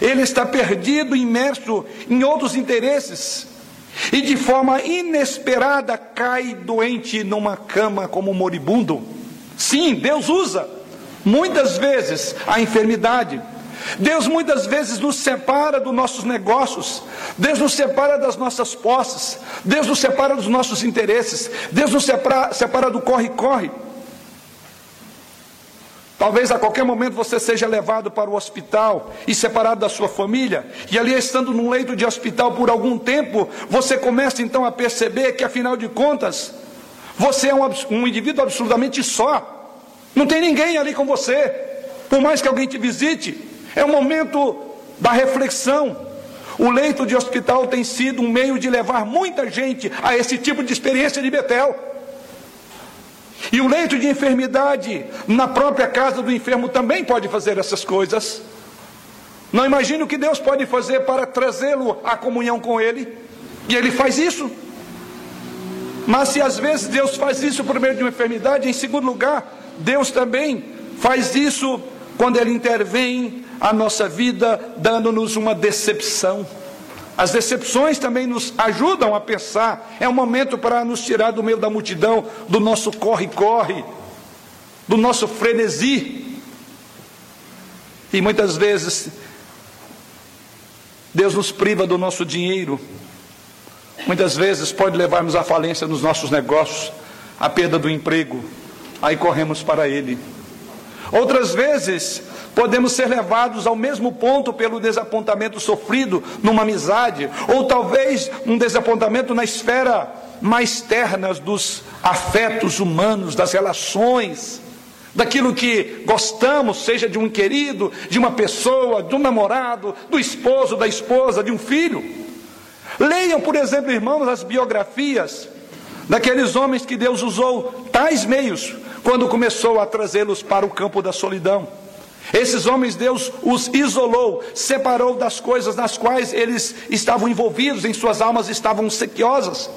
Ele 0.01 0.23
está 0.23 0.47
perdido, 0.47 1.14
imerso 1.14 1.85
em 2.09 2.25
outros 2.25 2.57
interesses, 2.57 3.47
e 4.12 4.23
de 4.23 4.37
forma 4.37 4.81
inesperada 4.83 5.99
cai 5.99 6.55
doente 6.55 7.23
numa 7.25 7.57
cama 7.57 8.09
como 8.09 8.33
moribundo. 8.33 9.03
Sim, 9.57 9.95
Deus 9.97 10.29
usa 10.29 10.80
muitas 11.24 11.78
vezes 11.78 12.35
a 12.46 12.61
enfermidade. 12.61 13.40
Deus 13.98 14.26
muitas 14.26 14.66
vezes 14.66 14.98
nos 14.98 15.16
separa 15.16 15.80
dos 15.80 15.94
nossos 15.94 16.24
negócios, 16.24 17.02
Deus 17.37 17.59
nos 17.59 17.72
separa 17.72 18.18
das 18.18 18.37
nossas 18.37 18.74
posses, 18.74 19.38
Deus 19.64 19.87
nos 19.87 19.98
separa 19.98 20.37
dos 20.37 20.46
nossos 20.46 20.83
interesses, 20.83 21.50
Deus 21.72 21.90
nos 21.90 22.04
separa, 22.04 22.52
separa 22.52 22.90
do 22.90 23.00
corre-corre. 23.00 23.70
Talvez 26.18 26.52
a 26.52 26.59
qualquer 26.59 26.85
momento 26.85 27.14
você 27.14 27.40
seja 27.40 27.66
levado 27.66 28.11
para 28.11 28.28
o 28.28 28.35
hospital 28.35 29.11
e 29.26 29.35
separado 29.35 29.80
da 29.80 29.88
sua 29.88 30.06
família, 30.06 30.66
e 30.92 30.98
ali 30.98 31.14
estando 31.14 31.50
num 31.50 31.70
leito 31.70 31.96
de 31.96 32.04
hospital 32.04 32.52
por 32.52 32.68
algum 32.68 32.98
tempo, 32.98 33.48
você 33.70 33.96
começa 33.96 34.42
então 34.42 34.62
a 34.62 34.70
perceber 34.70 35.33
que 35.33 35.42
afinal 35.42 35.78
de 35.78 35.88
contas, 35.88 36.52
você 37.16 37.48
é 37.48 37.54
um, 37.54 37.62
um 37.90 38.06
indivíduo 38.06 38.44
absolutamente 38.44 39.02
só. 39.02 39.60
Não 40.14 40.27
tem 40.27 40.40
ninguém 40.40 40.77
ali 40.77 40.94
com 40.94 41.07
você, 41.07 41.53
por 42.09 42.20
mais 42.20 42.42
que 42.42 42.49
alguém 42.49 42.66
te 42.66 42.79
visite. 42.79 43.38
É 43.75 43.85
o 43.85 43.88
momento 43.88 44.70
da 44.99 45.12
reflexão. 45.12 46.09
O 46.59 46.70
leito 46.70 47.07
de 47.07 47.16
hospital 47.16 47.66
tem 47.66 47.83
sido 47.83 48.20
um 48.20 48.29
meio 48.29 48.59
de 48.59 48.68
levar 48.68 49.07
muita 49.07 49.51
gente 49.51 49.90
a 50.03 50.16
esse 50.16 50.37
tipo 50.37 50.62
de 50.62 50.73
experiência 50.73 51.23
de 51.23 51.31
Betel. 51.31 51.75
E 53.51 53.61
o 53.61 53.68
leito 53.68 53.99
de 53.99 54.07
enfermidade 54.07 55.07
na 55.27 55.49
própria 55.49 55.88
casa 55.88 56.23
do 56.23 56.31
enfermo 56.31 56.68
também 56.68 57.03
pode 57.03 57.29
fazer 57.29 57.57
essas 57.57 57.85
coisas. 57.85 58.42
Não 59.53 59.64
imagino 59.64 60.05
o 60.05 60.09
que 60.09 60.18
Deus 60.18 60.38
pode 60.38 60.66
fazer 60.66 61.01
para 61.01 61.27
trazê-lo 61.27 61.99
à 62.05 62.16
comunhão 62.16 62.61
com 62.61 62.81
Ele. 62.81 63.09
E 63.68 63.75
Ele 63.75 63.90
faz 63.90 64.18
isso. 64.18 64.51
Mas 66.07 66.31
se 66.31 66.40
às 66.40 66.59
vezes 66.59 66.88
Deus 66.88 67.16
faz 67.16 67.42
isso 67.42 67.64
por 67.64 67.79
meio 67.81 67.94
de 67.94 68.03
uma 68.03 68.11
enfermidade, 68.11 68.68
em 68.68 68.73
segundo 68.73 69.07
lugar, 69.07 69.60
Deus 69.81 70.11
também 70.11 70.64
faz 70.99 71.35
isso 71.35 71.81
quando 72.16 72.38
Ele 72.38 72.51
intervém 72.51 73.45
a 73.61 73.73
nossa 73.73 74.09
vida, 74.09 74.73
dando-nos 74.77 75.37
uma 75.37 75.55
decepção. 75.55 76.47
As 77.16 77.33
decepções 77.33 77.99
também 77.99 78.27
nos 78.27 78.55
ajudam 78.57 79.14
a 79.14 79.21
pensar. 79.21 79.97
É 80.01 80.09
um 80.09 80.12
momento 80.12 80.57
para 80.57 80.85
nos 80.85 81.03
tirar 81.03 81.33
do 81.33 81.43
meio 81.43 81.59
da 81.59 81.69
multidão, 81.69 82.27
do 82.49 82.59
nosso 82.59 82.90
corre-corre, 82.93 83.85
do 84.88 84.97
nosso 84.97 85.29
frenesi. 85.29 86.38
E 88.12 88.21
muitas 88.21 88.57
vezes, 88.57 89.09
Deus 91.12 91.35
nos 91.35 91.53
priva 91.53 91.87
do 91.87 91.99
nosso 91.99 92.25
dinheiro. 92.25 92.81
Muitas 94.07 94.37
vezes 94.37 94.73
pode 94.73 94.97
levar-nos 94.97 95.37
à 95.37 95.45
falência 95.45 95.87
nos 95.87 96.03
nossos 96.03 96.31
negócios, 96.31 96.90
à 97.38 97.51
perda 97.51 97.79
do 97.79 97.90
emprego, 97.90 98.43
aí 99.01 99.17
corremos 99.17 99.63
para 99.63 99.89
Ele. 99.89 100.19
Outras 101.13 101.53
vezes, 101.53 102.23
podemos 102.55 102.93
ser 102.93 103.09
levados 103.09 103.67
ao 103.67 103.75
mesmo 103.75 104.13
ponto 104.13 104.53
pelo 104.53 104.79
desapontamento 104.79 105.59
sofrido 105.59 106.23
numa 106.43 106.63
amizade, 106.63 107.29
ou 107.49 107.65
talvez 107.65 108.31
um 108.47 108.57
desapontamento 108.57 109.35
na 109.35 109.43
esfera 109.43 110.13
mais 110.41 110.81
ternas 110.81 111.39
dos 111.39 111.83
afetos 112.03 112.81
humanos, 112.81 113.35
das 113.35 113.53
relações, 113.53 114.61
daquilo 115.15 115.53
que 115.53 116.05
gostamos, 116.07 116.85
seja 116.85 117.09
de 117.09 117.19
um 117.19 117.29
querido, 117.29 117.93
de 118.09 118.19
uma 118.19 118.31
pessoa, 118.31 119.03
de 119.03 119.15
um 119.15 119.19
namorado, 119.19 119.95
do 120.09 120.19
esposo, 120.19 120.77
da 120.77 120.87
esposa, 120.87 121.43
de 121.43 121.51
um 121.51 121.59
filho. 121.59 122.03
Leiam, 122.99 123.41
por 123.41 123.57
exemplo, 123.57 123.91
irmãos, 123.91 124.29
as 124.29 124.43
biografias 124.43 125.49
daqueles 126.09 126.57
homens 126.57 126.87
que 126.87 126.97
Deus 126.97 127.23
usou 127.23 127.89
tais 127.93 128.25
meios 128.25 128.75
quando 129.03 129.29
começou 129.29 129.81
a 129.81 129.87
trazê-los 129.87 130.43
para 130.43 130.67
o 130.67 130.71
campo 130.71 131.03
da 131.03 131.13
solidão. 131.13 131.69
Esses 132.33 132.67
homens 132.67 132.95
Deus 132.95 133.33
os 133.43 133.69
isolou, 133.69 134.45
separou 134.55 135.17
das 135.17 135.41
coisas 135.41 135.75
nas 135.75 135.99
quais 135.99 136.33
eles 136.33 136.75
estavam 136.89 137.29
envolvidos, 137.29 137.85
em 137.85 137.93
suas 137.93 138.21
almas 138.21 138.49
estavam 138.49 138.89
sequiosas. 138.89 139.69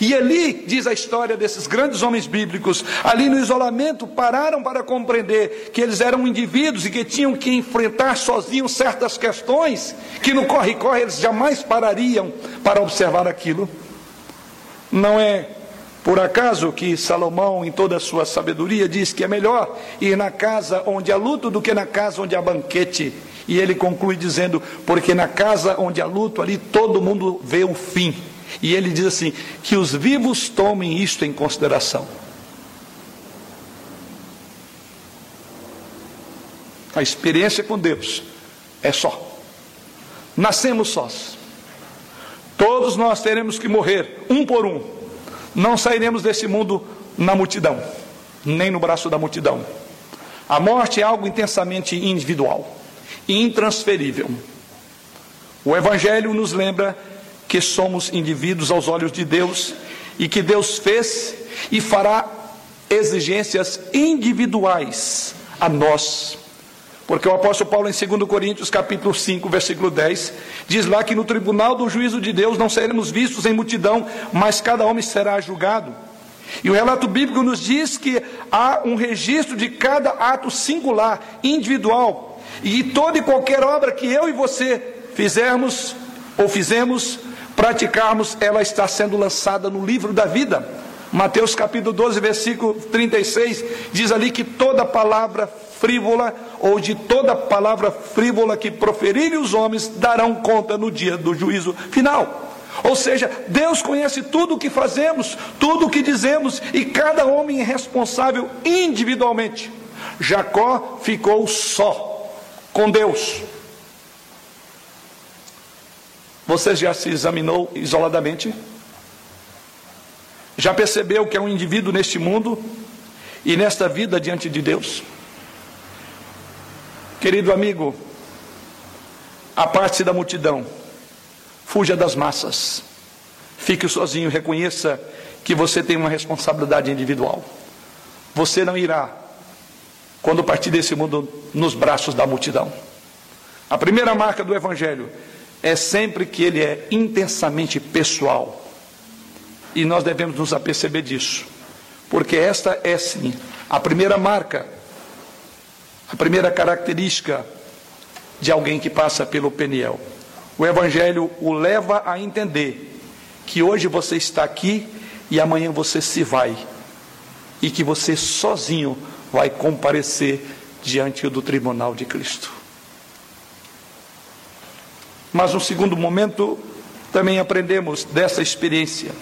E 0.00 0.14
ali, 0.14 0.64
diz 0.66 0.86
a 0.86 0.92
história 0.92 1.36
desses 1.36 1.66
grandes 1.66 2.02
homens 2.02 2.26
bíblicos, 2.26 2.84
ali 3.04 3.28
no 3.28 3.38
isolamento, 3.38 4.06
pararam 4.06 4.62
para 4.62 4.82
compreender 4.82 5.70
que 5.72 5.80
eles 5.80 6.00
eram 6.00 6.26
indivíduos 6.26 6.84
e 6.84 6.90
que 6.90 7.04
tinham 7.04 7.34
que 7.34 7.50
enfrentar 7.50 8.16
sozinhos 8.16 8.72
certas 8.72 9.16
questões, 9.16 9.94
que 10.22 10.34
no 10.34 10.46
corre-corre 10.46 11.02
eles 11.02 11.18
jamais 11.18 11.62
parariam 11.62 12.32
para 12.62 12.82
observar 12.82 13.26
aquilo. 13.26 13.68
Não 14.92 15.18
é 15.18 15.48
por 16.02 16.18
acaso 16.18 16.72
que 16.72 16.96
Salomão, 16.96 17.64
em 17.64 17.70
toda 17.70 17.96
a 17.96 18.00
sua 18.00 18.24
sabedoria, 18.24 18.88
diz 18.88 19.12
que 19.12 19.22
é 19.22 19.28
melhor 19.28 19.78
ir 20.00 20.16
na 20.16 20.30
casa 20.30 20.82
onde 20.86 21.12
há 21.12 21.16
luto 21.16 21.50
do 21.50 21.60
que 21.60 21.74
na 21.74 21.84
casa 21.84 22.22
onde 22.22 22.34
há 22.34 22.40
banquete. 22.40 23.12
E 23.46 23.58
ele 23.58 23.74
conclui 23.74 24.16
dizendo: 24.16 24.62
porque 24.86 25.14
na 25.14 25.28
casa 25.28 25.76
onde 25.78 26.00
há 26.00 26.06
luto, 26.06 26.40
ali 26.40 26.56
todo 26.56 27.02
mundo 27.02 27.40
vê 27.44 27.64
o 27.64 27.74
fim. 27.74 28.14
E 28.62 28.74
ele 28.74 28.90
diz 28.90 29.06
assim: 29.06 29.32
que 29.62 29.76
os 29.76 29.94
vivos 29.94 30.48
tomem 30.48 30.98
isto 30.98 31.24
em 31.24 31.32
consideração. 31.32 32.06
A 36.94 37.02
experiência 37.02 37.62
com 37.62 37.78
Deus 37.78 38.22
é 38.82 38.90
só. 38.90 39.38
Nascemos 40.36 40.88
sós. 40.88 41.36
Todos 42.56 42.96
nós 42.96 43.22
teremos 43.22 43.58
que 43.58 43.68
morrer, 43.68 44.24
um 44.30 44.46
por 44.46 44.64
um. 44.64 44.99
Não 45.54 45.76
sairemos 45.76 46.22
desse 46.22 46.46
mundo 46.46 46.84
na 47.16 47.34
multidão, 47.34 47.82
nem 48.44 48.70
no 48.70 48.80
braço 48.80 49.10
da 49.10 49.18
multidão. 49.18 49.64
A 50.48 50.58
morte 50.58 51.00
é 51.00 51.04
algo 51.04 51.26
intensamente 51.26 51.96
individual, 51.96 52.76
intransferível. 53.28 54.28
O 55.64 55.76
Evangelho 55.76 56.32
nos 56.34 56.52
lembra 56.52 56.96
que 57.46 57.60
somos 57.60 58.12
indivíduos 58.12 58.70
aos 58.70 58.88
olhos 58.88 59.12
de 59.12 59.24
Deus 59.24 59.74
e 60.18 60.28
que 60.28 60.42
Deus 60.42 60.78
fez 60.78 61.34
e 61.70 61.80
fará 61.80 62.28
exigências 62.88 63.80
individuais 63.92 65.34
a 65.60 65.68
nós. 65.68 66.39
Porque 67.10 67.28
o 67.28 67.34
apóstolo 67.34 67.68
Paulo 67.68 67.88
em 67.88 67.92
2 67.92 68.22
Coríntios 68.28 68.70
capítulo 68.70 69.12
5, 69.12 69.48
versículo 69.48 69.90
10, 69.90 70.32
diz 70.68 70.86
lá 70.86 71.02
que 71.02 71.12
no 71.12 71.24
tribunal 71.24 71.74
do 71.74 71.88
juízo 71.88 72.20
de 72.20 72.32
Deus 72.32 72.56
não 72.56 72.68
seremos 72.68 73.10
vistos 73.10 73.44
em 73.44 73.52
multidão, 73.52 74.06
mas 74.32 74.60
cada 74.60 74.86
homem 74.86 75.02
será 75.02 75.40
julgado. 75.40 75.92
E 76.62 76.70
o 76.70 76.72
relato 76.72 77.08
bíblico 77.08 77.42
nos 77.42 77.58
diz 77.58 77.98
que 77.98 78.22
há 78.48 78.82
um 78.84 78.94
registro 78.94 79.56
de 79.56 79.70
cada 79.70 80.10
ato 80.10 80.52
singular, 80.52 81.20
individual, 81.42 82.40
e 82.62 82.84
toda 82.84 83.18
e 83.18 83.22
qualquer 83.22 83.64
obra 83.64 83.90
que 83.90 84.06
eu 84.06 84.28
e 84.28 84.32
você 84.32 84.80
fizermos 85.12 85.96
ou 86.38 86.48
fizemos 86.48 87.18
praticarmos, 87.56 88.36
ela 88.40 88.62
está 88.62 88.86
sendo 88.86 89.16
lançada 89.16 89.68
no 89.68 89.84
livro 89.84 90.12
da 90.12 90.26
vida. 90.26 90.64
Mateus 91.10 91.56
capítulo 91.56 91.92
12, 91.92 92.20
versículo 92.20 92.74
36, 92.74 93.64
diz 93.92 94.12
ali 94.12 94.30
que 94.30 94.44
toda 94.44 94.84
palavra 94.84 95.52
frívola 95.80 96.34
ou 96.60 96.78
de 96.78 96.94
toda 96.94 97.34
palavra 97.34 97.90
frívola 97.90 98.54
que 98.54 98.70
proferirem 98.70 99.38
os 99.38 99.54
homens 99.54 99.88
darão 99.88 100.34
conta 100.34 100.76
no 100.76 100.90
dia 100.90 101.16
do 101.16 101.34
juízo 101.34 101.74
final. 101.90 102.52
Ou 102.84 102.94
seja, 102.94 103.30
Deus 103.48 103.80
conhece 103.80 104.22
tudo 104.22 104.54
o 104.54 104.58
que 104.58 104.68
fazemos, 104.68 105.36
tudo 105.58 105.86
o 105.86 105.90
que 105.90 106.02
dizemos, 106.02 106.62
e 106.74 106.84
cada 106.84 107.24
homem 107.24 107.60
é 107.60 107.64
responsável 107.64 108.48
individualmente. 108.64 109.72
Jacó 110.20 110.98
ficou 111.02 111.46
só 111.46 112.30
com 112.72 112.90
Deus. 112.90 113.42
Você 116.46 116.76
já 116.76 116.92
se 116.92 117.08
examinou 117.08 117.70
isoladamente? 117.74 118.54
Já 120.58 120.74
percebeu 120.74 121.26
que 121.26 121.36
é 121.36 121.40
um 121.40 121.48
indivíduo 121.48 121.92
neste 121.92 122.18
mundo 122.18 122.62
e 123.44 123.56
nesta 123.56 123.88
vida 123.88 124.20
diante 124.20 124.48
de 124.50 124.60
Deus? 124.60 125.02
Querido 127.20 127.52
amigo, 127.52 127.94
aparte-se 129.54 130.02
da 130.02 130.12
multidão, 130.12 130.66
fuja 131.66 131.94
das 131.94 132.14
massas, 132.14 132.82
fique 133.58 133.86
sozinho, 133.88 134.30
reconheça 134.30 134.98
que 135.44 135.54
você 135.54 135.82
tem 135.82 135.98
uma 135.98 136.08
responsabilidade 136.08 136.90
individual. 136.90 137.44
Você 138.34 138.64
não 138.64 138.74
irá, 138.74 139.14
quando 140.22 140.42
partir 140.42 140.70
desse 140.70 140.94
mundo, 140.94 141.28
nos 141.52 141.74
braços 141.74 142.14
da 142.14 142.26
multidão. 142.26 142.72
A 143.68 143.76
primeira 143.76 144.14
marca 144.14 144.42
do 144.42 144.54
Evangelho 144.54 145.10
é 145.62 145.76
sempre 145.76 146.24
que 146.24 146.42
ele 146.42 146.62
é 146.62 146.88
intensamente 146.90 147.78
pessoal. 147.78 148.66
E 149.74 149.84
nós 149.84 150.02
devemos 150.02 150.36
nos 150.36 150.54
aperceber 150.54 151.02
disso, 151.02 151.44
porque 152.08 152.36
esta 152.36 152.80
é 152.82 152.96
sim 152.96 153.34
a 153.68 153.78
primeira 153.78 154.18
marca, 154.18 154.66
a 156.12 156.16
primeira 156.16 156.50
característica 156.50 157.46
de 158.40 158.50
alguém 158.50 158.80
que 158.80 158.90
passa 158.90 159.24
pelo 159.24 159.50
Peniel. 159.50 160.00
O 160.58 160.66
Evangelho 160.66 161.30
o 161.40 161.52
leva 161.52 162.02
a 162.04 162.18
entender 162.18 163.00
que 163.46 163.62
hoje 163.62 163.86
você 163.86 164.16
está 164.16 164.42
aqui 164.42 164.88
e 165.30 165.40
amanhã 165.40 165.70
você 165.70 166.00
se 166.00 166.24
vai, 166.24 166.56
e 167.62 167.70
que 167.70 167.84
você 167.84 168.16
sozinho 168.16 168.98
vai 169.32 169.48
comparecer 169.48 170.44
diante 170.82 171.28
do 171.28 171.40
tribunal 171.40 171.94
de 171.94 172.04
Cristo. 172.04 172.52
Mas 175.32 175.54
no 175.54 175.60
segundo 175.60 175.96
momento, 175.96 176.58
também 177.12 177.38
aprendemos 177.38 178.02
dessa 178.04 178.42
experiência. 178.42 179.12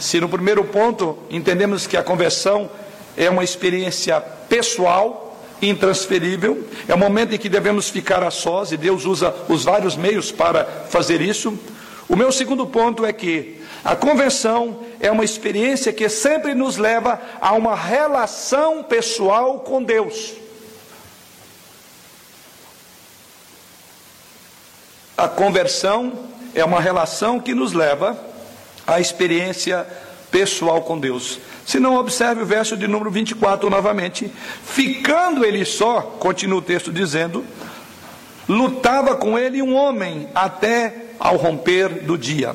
Se 0.00 0.20
no 0.20 0.28
primeiro 0.28 0.64
ponto 0.64 1.18
entendemos 1.30 1.86
que 1.86 1.96
a 1.96 2.02
conversão 2.02 2.68
é 3.16 3.30
uma 3.30 3.44
experiência 3.44 4.20
pessoal, 4.20 5.23
intransferível, 5.68 6.66
é 6.88 6.94
o 6.94 6.98
momento 6.98 7.34
em 7.34 7.38
que 7.38 7.48
devemos 7.48 7.88
ficar 7.88 8.22
a 8.22 8.30
sós 8.30 8.72
e 8.72 8.76
Deus 8.76 9.04
usa 9.04 9.34
os 9.48 9.64
vários 9.64 9.96
meios 9.96 10.30
para 10.30 10.64
fazer 10.88 11.20
isso. 11.20 11.58
O 12.08 12.16
meu 12.16 12.30
segundo 12.30 12.66
ponto 12.66 13.04
é 13.04 13.12
que 13.12 13.60
a 13.84 13.94
conversão 13.94 14.80
é 15.00 15.10
uma 15.10 15.24
experiência 15.24 15.92
que 15.92 16.08
sempre 16.08 16.54
nos 16.54 16.76
leva 16.76 17.20
a 17.40 17.52
uma 17.52 17.74
relação 17.74 18.82
pessoal 18.82 19.60
com 19.60 19.82
Deus. 19.82 20.32
A 25.16 25.28
conversão 25.28 26.12
é 26.54 26.64
uma 26.64 26.80
relação 26.80 27.38
que 27.38 27.54
nos 27.54 27.72
leva 27.72 28.18
à 28.86 29.00
experiência 29.00 29.86
pessoal 30.30 30.82
com 30.82 30.98
Deus. 30.98 31.38
Se 31.66 31.80
não 31.80 31.96
observe 31.96 32.42
o 32.42 32.46
verso 32.46 32.76
de 32.76 32.86
número 32.86 33.10
24 33.10 33.70
novamente. 33.70 34.30
Ficando 34.64 35.44
ele 35.44 35.64
só, 35.64 36.02
continua 36.02 36.58
o 36.58 36.62
texto 36.62 36.92
dizendo, 36.92 37.44
lutava 38.48 39.16
com 39.16 39.38
ele 39.38 39.62
um 39.62 39.74
homem 39.74 40.28
até 40.34 41.04
ao 41.18 41.36
romper 41.36 42.02
do 42.02 42.18
dia. 42.18 42.54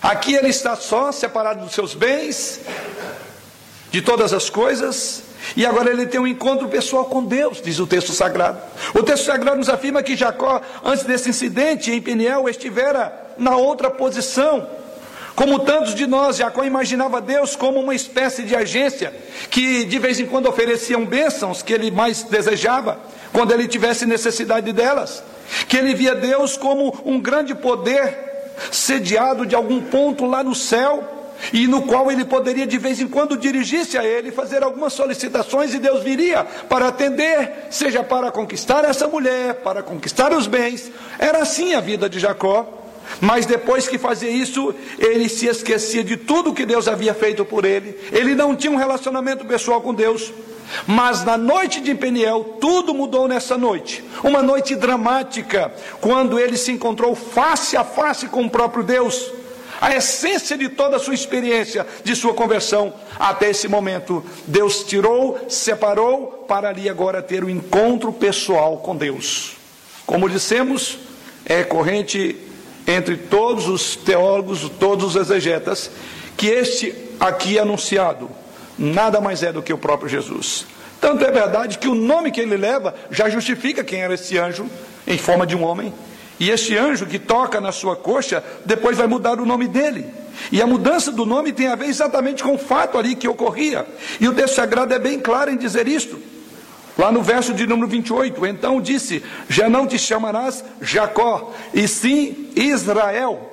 Aqui 0.00 0.34
ele 0.34 0.48
está 0.48 0.76
só, 0.76 1.10
separado 1.12 1.64
dos 1.64 1.74
seus 1.74 1.94
bens, 1.94 2.60
de 3.90 4.00
todas 4.00 4.32
as 4.32 4.48
coisas, 4.48 5.24
e 5.56 5.66
agora 5.66 5.90
ele 5.90 6.06
tem 6.06 6.20
um 6.20 6.26
encontro 6.26 6.68
pessoal 6.68 7.06
com 7.06 7.24
Deus, 7.24 7.60
diz 7.60 7.78
o 7.78 7.86
texto 7.86 8.12
sagrado. 8.12 8.58
O 8.94 9.02
texto 9.02 9.24
sagrado 9.24 9.58
nos 9.58 9.68
afirma 9.68 10.02
que 10.02 10.16
Jacó, 10.16 10.60
antes 10.84 11.04
desse 11.04 11.30
incidente 11.30 11.90
em 11.90 12.00
Peniel, 12.00 12.48
estivera 12.48 13.34
na 13.36 13.56
outra 13.56 13.90
posição. 13.90 14.66
Como 15.38 15.60
tantos 15.60 15.94
de 15.94 16.04
nós, 16.04 16.38
Jacó 16.38 16.64
imaginava 16.64 17.20
Deus 17.20 17.54
como 17.54 17.78
uma 17.78 17.94
espécie 17.94 18.42
de 18.42 18.56
agência 18.56 19.14
que 19.48 19.84
de 19.84 19.96
vez 19.96 20.18
em 20.18 20.26
quando 20.26 20.48
ofereciam 20.48 21.06
bênçãos 21.06 21.62
que 21.62 21.72
ele 21.72 21.92
mais 21.92 22.24
desejava, 22.24 22.98
quando 23.32 23.52
ele 23.52 23.68
tivesse 23.68 24.04
necessidade 24.04 24.72
delas. 24.72 25.22
Que 25.68 25.76
ele 25.76 25.94
via 25.94 26.16
Deus 26.16 26.56
como 26.56 26.92
um 27.04 27.20
grande 27.20 27.54
poder 27.54 28.18
sediado 28.72 29.46
de 29.46 29.54
algum 29.54 29.80
ponto 29.80 30.26
lá 30.26 30.42
no 30.42 30.56
céu 30.56 31.04
e 31.52 31.68
no 31.68 31.82
qual 31.82 32.10
ele 32.10 32.24
poderia 32.24 32.66
de 32.66 32.76
vez 32.76 33.00
em 33.00 33.06
quando 33.06 33.36
dirigir-se 33.36 33.96
a 33.96 34.04
ele, 34.04 34.32
fazer 34.32 34.64
algumas 34.64 34.92
solicitações 34.92 35.72
e 35.72 35.78
Deus 35.78 36.02
viria 36.02 36.44
para 36.68 36.88
atender, 36.88 37.68
seja 37.70 38.02
para 38.02 38.32
conquistar 38.32 38.84
essa 38.84 39.06
mulher, 39.06 39.54
para 39.62 39.84
conquistar 39.84 40.32
os 40.32 40.48
bens. 40.48 40.90
Era 41.16 41.38
assim 41.38 41.74
a 41.74 41.80
vida 41.80 42.08
de 42.08 42.18
Jacó. 42.18 42.77
Mas 43.20 43.46
depois 43.46 43.88
que 43.88 43.98
fazia 43.98 44.30
isso, 44.30 44.74
ele 44.98 45.28
se 45.28 45.46
esquecia 45.46 46.04
de 46.04 46.16
tudo 46.16 46.54
que 46.54 46.66
Deus 46.66 46.86
havia 46.86 47.14
feito 47.14 47.44
por 47.44 47.64
ele. 47.64 47.98
Ele 48.12 48.34
não 48.34 48.54
tinha 48.54 48.72
um 48.72 48.76
relacionamento 48.76 49.44
pessoal 49.44 49.80
com 49.80 49.94
Deus. 49.94 50.32
Mas 50.86 51.24
na 51.24 51.36
noite 51.36 51.80
de 51.80 51.94
Peniel, 51.94 52.56
tudo 52.60 52.94
mudou 52.94 53.26
nessa 53.26 53.56
noite. 53.56 54.04
Uma 54.22 54.42
noite 54.42 54.74
dramática, 54.74 55.72
quando 56.00 56.38
ele 56.38 56.56
se 56.56 56.72
encontrou 56.72 57.14
face 57.14 57.76
a 57.76 57.84
face 57.84 58.28
com 58.28 58.44
o 58.44 58.50
próprio 58.50 58.84
Deus. 58.84 59.32
A 59.80 59.94
essência 59.94 60.58
de 60.58 60.68
toda 60.68 60.96
a 60.96 60.98
sua 60.98 61.14
experiência, 61.14 61.86
de 62.02 62.14
sua 62.16 62.34
conversão, 62.34 62.92
até 63.18 63.50
esse 63.50 63.68
momento, 63.68 64.24
Deus 64.46 64.82
tirou, 64.82 65.38
separou, 65.48 66.44
para 66.48 66.68
ali 66.68 66.88
agora 66.88 67.22
ter 67.22 67.44
um 67.44 67.50
encontro 67.50 68.12
pessoal 68.12 68.78
com 68.78 68.96
Deus. 68.96 69.56
Como 70.04 70.28
dissemos, 70.28 70.98
é 71.44 71.62
corrente 71.62 72.47
entre 72.88 73.16
todos 73.18 73.68
os 73.68 73.94
teólogos, 73.94 74.68
todos 74.80 75.14
os 75.14 75.16
exegetas, 75.16 75.90
que 76.38 76.46
este 76.46 76.94
aqui 77.20 77.58
anunciado 77.58 78.30
nada 78.78 79.20
mais 79.20 79.42
é 79.42 79.52
do 79.52 79.62
que 79.62 79.72
o 79.72 79.78
próprio 79.78 80.08
Jesus. 80.08 80.64
Tanto 80.98 81.24
é 81.24 81.30
verdade 81.30 81.78
que 81.78 81.86
o 81.86 81.94
nome 81.94 82.30
que 82.30 82.40
ele 82.40 82.56
leva 82.56 82.94
já 83.10 83.28
justifica 83.28 83.84
quem 83.84 84.00
era 84.00 84.14
esse 84.14 84.38
anjo 84.38 84.66
em 85.06 85.18
forma 85.18 85.46
de 85.46 85.54
um 85.54 85.62
homem. 85.62 85.92
E 86.40 86.50
este 86.50 86.76
anjo 86.76 87.06
que 87.06 87.18
toca 87.18 87.60
na 87.60 87.72
sua 87.72 87.94
coxa, 87.94 88.42
depois 88.64 88.96
vai 88.96 89.06
mudar 89.06 89.40
o 89.40 89.44
nome 89.44 89.68
dele. 89.68 90.06
E 90.52 90.62
a 90.62 90.66
mudança 90.66 91.10
do 91.10 91.26
nome 91.26 91.52
tem 91.52 91.66
a 91.66 91.74
ver 91.74 91.86
exatamente 91.86 92.42
com 92.42 92.54
o 92.54 92.58
fato 92.58 92.96
ali 92.96 93.16
que 93.16 93.28
ocorria. 93.28 93.84
E 94.20 94.28
o 94.28 94.34
texto 94.34 94.54
sagrado 94.54 94.94
é 94.94 94.98
bem 94.98 95.18
claro 95.18 95.50
em 95.50 95.56
dizer 95.56 95.86
isto. 95.88 96.18
Lá 96.98 97.12
no 97.12 97.22
verso 97.22 97.54
de 97.54 97.64
número 97.64 97.86
28, 97.86 98.44
então 98.44 98.80
disse: 98.80 99.22
Já 99.48 99.70
não 99.70 99.86
te 99.86 99.96
chamarás 99.96 100.64
Jacó, 100.82 101.54
e 101.72 101.86
sim 101.86 102.50
Israel. 102.56 103.52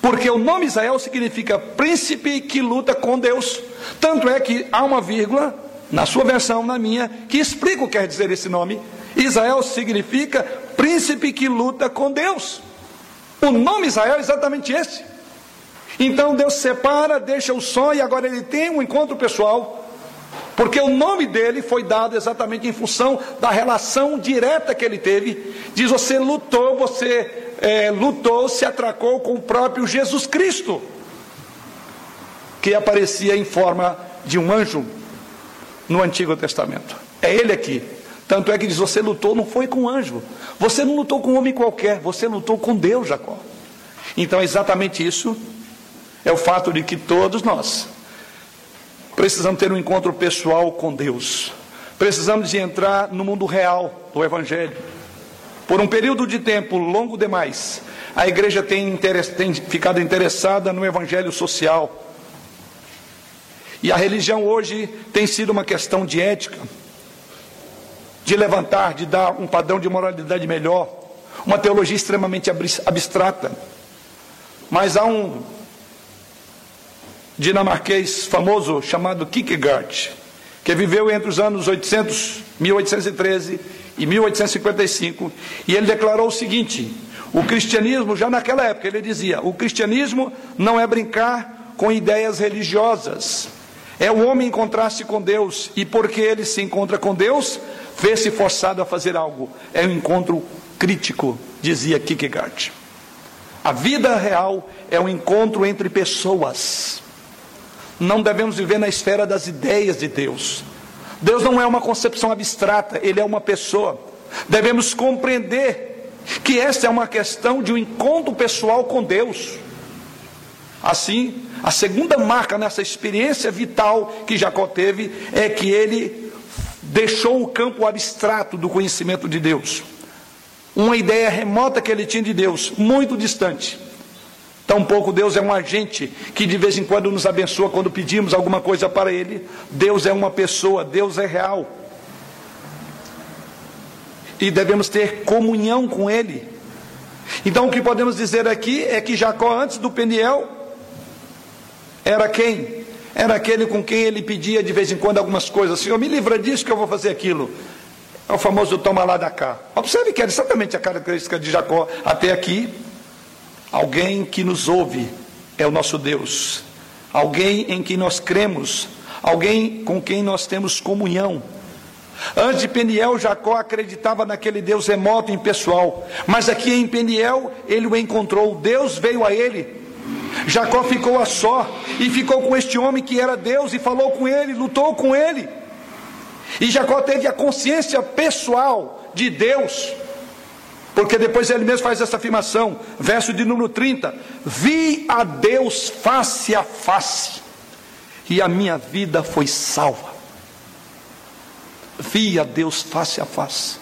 Porque 0.00 0.30
o 0.30 0.38
nome 0.38 0.66
Israel 0.66 0.96
significa 1.00 1.58
príncipe 1.58 2.40
que 2.40 2.62
luta 2.62 2.94
com 2.94 3.18
Deus. 3.18 3.60
Tanto 4.00 4.28
é 4.28 4.38
que 4.38 4.64
há 4.70 4.84
uma 4.84 5.00
vírgula, 5.00 5.52
na 5.90 6.06
sua 6.06 6.22
versão, 6.22 6.64
na 6.64 6.78
minha, 6.78 7.10
que 7.28 7.38
explica 7.38 7.82
o 7.82 7.88
que 7.88 7.98
quer 7.98 8.06
dizer 8.06 8.30
esse 8.30 8.48
nome. 8.48 8.80
Israel 9.16 9.60
significa 9.64 10.44
príncipe 10.76 11.32
que 11.32 11.48
luta 11.48 11.90
com 11.90 12.12
Deus. 12.12 12.62
O 13.42 13.50
nome 13.50 13.88
Israel 13.88 14.14
é 14.14 14.20
exatamente 14.20 14.72
esse. 14.72 15.02
Então 15.98 16.36
Deus 16.36 16.54
separa, 16.54 17.18
deixa 17.18 17.52
o 17.52 17.60
som 17.60 17.92
e 17.92 18.00
agora 18.00 18.28
ele 18.28 18.42
tem 18.42 18.70
um 18.70 18.80
encontro 18.80 19.16
pessoal. 19.16 19.85
Porque 20.56 20.80
o 20.80 20.88
nome 20.88 21.26
dele 21.26 21.60
foi 21.60 21.82
dado 21.82 22.16
exatamente 22.16 22.66
em 22.66 22.72
função 22.72 23.20
da 23.38 23.50
relação 23.50 24.18
direta 24.18 24.74
que 24.74 24.84
ele 24.84 24.96
teve. 24.96 25.54
Diz: 25.74 25.90
você 25.90 26.18
lutou, 26.18 26.78
você 26.78 27.52
é, 27.60 27.90
lutou, 27.90 28.48
se 28.48 28.64
atracou 28.64 29.20
com 29.20 29.34
o 29.34 29.42
próprio 29.42 29.86
Jesus 29.86 30.26
Cristo 30.26 30.80
que 32.62 32.74
aparecia 32.74 33.36
em 33.36 33.44
forma 33.44 33.96
de 34.24 34.40
um 34.40 34.50
anjo 34.52 34.84
no 35.88 36.02
Antigo 36.02 36.36
Testamento. 36.36 36.96
É 37.22 37.32
ele 37.32 37.52
aqui. 37.52 37.80
Tanto 38.26 38.50
é 38.50 38.58
que 38.58 38.66
diz: 38.66 38.78
você 38.78 39.00
lutou, 39.00 39.34
não 39.34 39.46
foi 39.46 39.66
com 39.66 39.82
um 39.82 39.88
anjo. 39.88 40.22
Você 40.58 40.84
não 40.84 40.96
lutou 40.96 41.20
com 41.20 41.34
um 41.34 41.38
homem 41.38 41.52
qualquer, 41.52 42.00
você 42.00 42.26
lutou 42.26 42.58
com 42.58 42.74
Deus, 42.74 43.06
Jacó. 43.06 43.36
Então, 44.16 44.42
exatamente 44.42 45.06
isso 45.06 45.36
é 46.24 46.32
o 46.32 46.36
fato 46.36 46.72
de 46.72 46.82
que 46.82 46.96
todos 46.96 47.42
nós 47.42 47.86
precisamos 49.16 49.58
ter 49.58 49.72
um 49.72 49.78
encontro 49.78 50.12
pessoal 50.12 50.70
com 50.70 50.94
Deus. 50.94 51.50
Precisamos 51.98 52.50
de 52.50 52.58
entrar 52.58 53.08
no 53.08 53.24
mundo 53.24 53.46
real 53.46 54.10
do 54.12 54.22
Evangelho. 54.22 54.76
Por 55.66 55.80
um 55.80 55.88
período 55.88 56.26
de 56.26 56.38
tempo 56.38 56.76
longo 56.76 57.16
demais, 57.16 57.80
a 58.14 58.28
igreja 58.28 58.62
tem, 58.62 58.96
tem 58.96 59.54
ficado 59.54 60.00
interessada 60.00 60.72
no 60.72 60.84
Evangelho 60.84 61.32
social 61.32 62.04
e 63.82 63.90
a 63.90 63.96
religião 63.96 64.44
hoje 64.44 64.86
tem 65.12 65.26
sido 65.26 65.50
uma 65.50 65.64
questão 65.64 66.04
de 66.04 66.20
ética, 66.20 66.58
de 68.24 68.36
levantar, 68.36 68.94
de 68.94 69.06
dar 69.06 69.30
um 69.30 69.46
padrão 69.46 69.80
de 69.80 69.88
moralidade 69.88 70.46
melhor, 70.46 70.88
uma 71.44 71.58
teologia 71.58 71.96
extremamente 71.96 72.50
abstrata. 72.50 73.52
Mas 74.70 74.96
há 74.96 75.04
um 75.04 75.42
dinamarquês 77.38 78.26
famoso 78.26 78.80
chamado 78.82 79.26
Kierkegaard, 79.26 80.12
que 80.64 80.74
viveu 80.74 81.10
entre 81.10 81.28
os 81.28 81.38
anos 81.38 81.68
800, 81.68 82.42
1813 82.58 83.60
e 83.98 84.06
1855, 84.06 85.32
e 85.68 85.74
ele 85.74 85.86
declarou 85.86 86.28
o 86.28 86.32
seguinte: 86.32 86.90
o 87.32 87.42
cristianismo, 87.44 88.16
já 88.16 88.30
naquela 88.30 88.64
época, 88.64 88.88
ele 88.88 89.00
dizia: 89.00 89.40
o 89.40 89.52
cristianismo 89.52 90.32
não 90.56 90.80
é 90.80 90.86
brincar 90.86 91.74
com 91.76 91.92
ideias 91.92 92.38
religiosas, 92.38 93.48
é 93.98 94.10
o 94.10 94.26
homem 94.26 94.48
encontrar-se 94.48 95.04
com 95.04 95.20
Deus, 95.20 95.70
e 95.76 95.84
porque 95.84 96.20
ele 96.20 96.44
se 96.44 96.62
encontra 96.62 96.98
com 96.98 97.14
Deus, 97.14 97.60
vê-se 98.00 98.30
forçado 98.30 98.80
a 98.80 98.86
fazer 98.86 99.16
algo. 99.16 99.50
É 99.72 99.86
um 99.86 99.92
encontro 99.92 100.42
crítico, 100.78 101.38
dizia 101.60 101.98
Kierkegaard. 101.98 102.72
A 103.64 103.72
vida 103.72 104.14
real 104.16 104.70
é 104.90 105.00
um 105.00 105.08
encontro 105.08 105.66
entre 105.66 105.88
pessoas. 105.88 107.02
Não 107.98 108.22
devemos 108.22 108.56
viver 108.56 108.78
na 108.78 108.88
esfera 108.88 109.26
das 109.26 109.46
ideias 109.46 109.98
de 109.98 110.08
Deus. 110.08 110.62
Deus 111.20 111.42
não 111.42 111.60
é 111.60 111.66
uma 111.66 111.80
concepção 111.80 112.30
abstrata, 112.30 113.00
ele 113.02 113.20
é 113.20 113.24
uma 113.24 113.40
pessoa. 113.40 113.98
Devemos 114.48 114.92
compreender 114.92 116.10
que 116.44 116.60
esta 116.60 116.86
é 116.86 116.90
uma 116.90 117.06
questão 117.06 117.62
de 117.62 117.72
um 117.72 117.78
encontro 117.78 118.34
pessoal 118.34 118.84
com 118.84 119.02
Deus. 119.02 119.54
Assim, 120.82 121.42
a 121.62 121.70
segunda 121.70 122.18
marca 122.18 122.58
nessa 122.58 122.82
experiência 122.82 123.50
vital 123.50 124.24
que 124.26 124.36
Jacó 124.36 124.66
teve 124.66 125.10
é 125.32 125.48
que 125.48 125.70
ele 125.70 126.32
deixou 126.82 127.42
o 127.42 127.48
campo 127.48 127.86
abstrato 127.86 128.56
do 128.56 128.68
conhecimento 128.68 129.28
de 129.28 129.40
Deus. 129.40 129.82
Uma 130.74 130.96
ideia 130.96 131.30
remota 131.30 131.80
que 131.80 131.90
ele 131.90 132.04
tinha 132.04 132.22
de 132.22 132.34
Deus, 132.34 132.72
muito 132.76 133.16
distante. 133.16 133.78
Tampouco 134.66 135.12
Deus 135.12 135.36
é 135.36 135.40
um 135.40 135.52
agente 135.52 136.08
que 136.34 136.44
de 136.44 136.56
vez 136.56 136.76
em 136.76 136.84
quando 136.84 137.10
nos 137.10 137.24
abençoa 137.24 137.70
quando 137.70 137.90
pedimos 137.90 138.34
alguma 138.34 138.60
coisa 138.60 138.88
para 138.88 139.12
Ele. 139.12 139.46
Deus 139.70 140.06
é 140.06 140.12
uma 140.12 140.30
pessoa, 140.30 140.84
Deus 140.84 141.18
é 141.18 141.26
real. 141.26 141.70
E 144.40 144.50
devemos 144.50 144.88
ter 144.88 145.22
comunhão 145.24 145.86
com 145.86 146.10
Ele. 146.10 146.48
Então 147.44 147.68
o 147.68 147.70
que 147.70 147.80
podemos 147.80 148.16
dizer 148.16 148.48
aqui 148.48 148.84
é 148.84 149.00
que 149.00 149.16
Jacó, 149.16 149.56
antes 149.56 149.78
do 149.78 149.90
Peniel, 149.90 150.48
era 152.04 152.28
quem? 152.28 152.84
Era 153.14 153.34
aquele 153.34 153.66
com 153.66 153.82
quem 153.82 154.02
ele 154.02 154.20
pedia 154.20 154.62
de 154.62 154.72
vez 154.72 154.92
em 154.92 154.96
quando 154.96 155.18
algumas 155.18 155.48
coisas. 155.48 155.80
Senhor, 155.80 155.98
me 155.98 156.06
livra 156.06 156.38
disso 156.38 156.64
que 156.64 156.70
eu 156.70 156.76
vou 156.76 156.86
fazer 156.86 157.08
aquilo. 157.08 157.50
É 158.28 158.32
o 158.32 158.38
famoso 158.38 158.76
toma 158.78 159.04
lá 159.04 159.16
da 159.16 159.30
cá. 159.30 159.58
Observe 159.74 160.12
que 160.12 160.20
era 160.20 160.30
exatamente 160.30 160.76
a 160.76 160.80
característica 160.80 161.38
de 161.38 161.50
Jacó 161.50 161.88
até 162.04 162.32
aqui. 162.32 162.72
Alguém 163.76 164.24
que 164.24 164.42
nos 164.42 164.70
ouve 164.70 165.06
é 165.58 165.66
o 165.66 165.70
nosso 165.70 165.98
Deus. 165.98 166.62
Alguém 167.12 167.66
em 167.68 167.82
quem 167.82 167.98
nós 167.98 168.18
cremos. 168.18 168.88
Alguém 169.22 169.84
com 169.84 170.00
quem 170.00 170.22
nós 170.22 170.46
temos 170.46 170.80
comunhão. 170.80 171.42
Antes 172.34 172.62
de 172.62 172.68
Peniel, 172.68 173.18
Jacó 173.18 173.54
acreditava 173.54 174.24
naquele 174.24 174.62
Deus 174.62 174.86
remoto 174.86 175.30
e 175.30 175.34
impessoal. 175.34 176.08
Mas 176.26 176.48
aqui 176.48 176.72
em 176.72 176.88
Peniel, 176.88 177.52
ele 177.68 177.86
o 177.86 177.94
encontrou. 177.94 178.54
Deus 178.54 178.96
veio 178.96 179.22
a 179.22 179.34
ele 179.34 179.84
Jacó 180.46 180.82
ficou 180.84 181.18
a 181.18 181.26
só 181.26 181.68
e 182.00 182.08
ficou 182.08 182.40
com 182.40 182.56
este 182.56 182.78
homem 182.78 183.02
que 183.02 183.20
era 183.20 183.36
Deus 183.36 183.74
e 183.74 183.78
falou 183.78 184.12
com 184.12 184.26
ele, 184.26 184.54
lutou 184.54 184.94
com 184.94 185.14
ele. 185.14 185.46
E 186.60 186.70
Jacó 186.70 187.02
teve 187.02 187.26
a 187.26 187.32
consciência 187.32 188.00
pessoal 188.00 189.10
de 189.12 189.28
Deus, 189.28 189.92
porque 190.96 191.18
depois 191.18 191.50
ele 191.50 191.62
mesmo 191.62 191.82
faz 191.82 192.00
essa 192.00 192.16
afirmação, 192.16 192.80
verso 192.98 193.30
de 193.34 193.44
número 193.44 193.68
30: 193.68 194.14
Vi 194.46 195.04
a 195.06 195.24
Deus 195.24 195.90
face 195.90 196.54
a 196.54 196.64
face, 196.64 197.42
e 198.30 198.40
a 198.40 198.48
minha 198.48 198.78
vida 198.78 199.22
foi 199.22 199.46
salva. 199.46 200.14
Vi 201.98 202.40
a 202.40 202.44
Deus 202.44 202.80
face 202.80 203.20
a 203.20 203.26
face, 203.26 203.76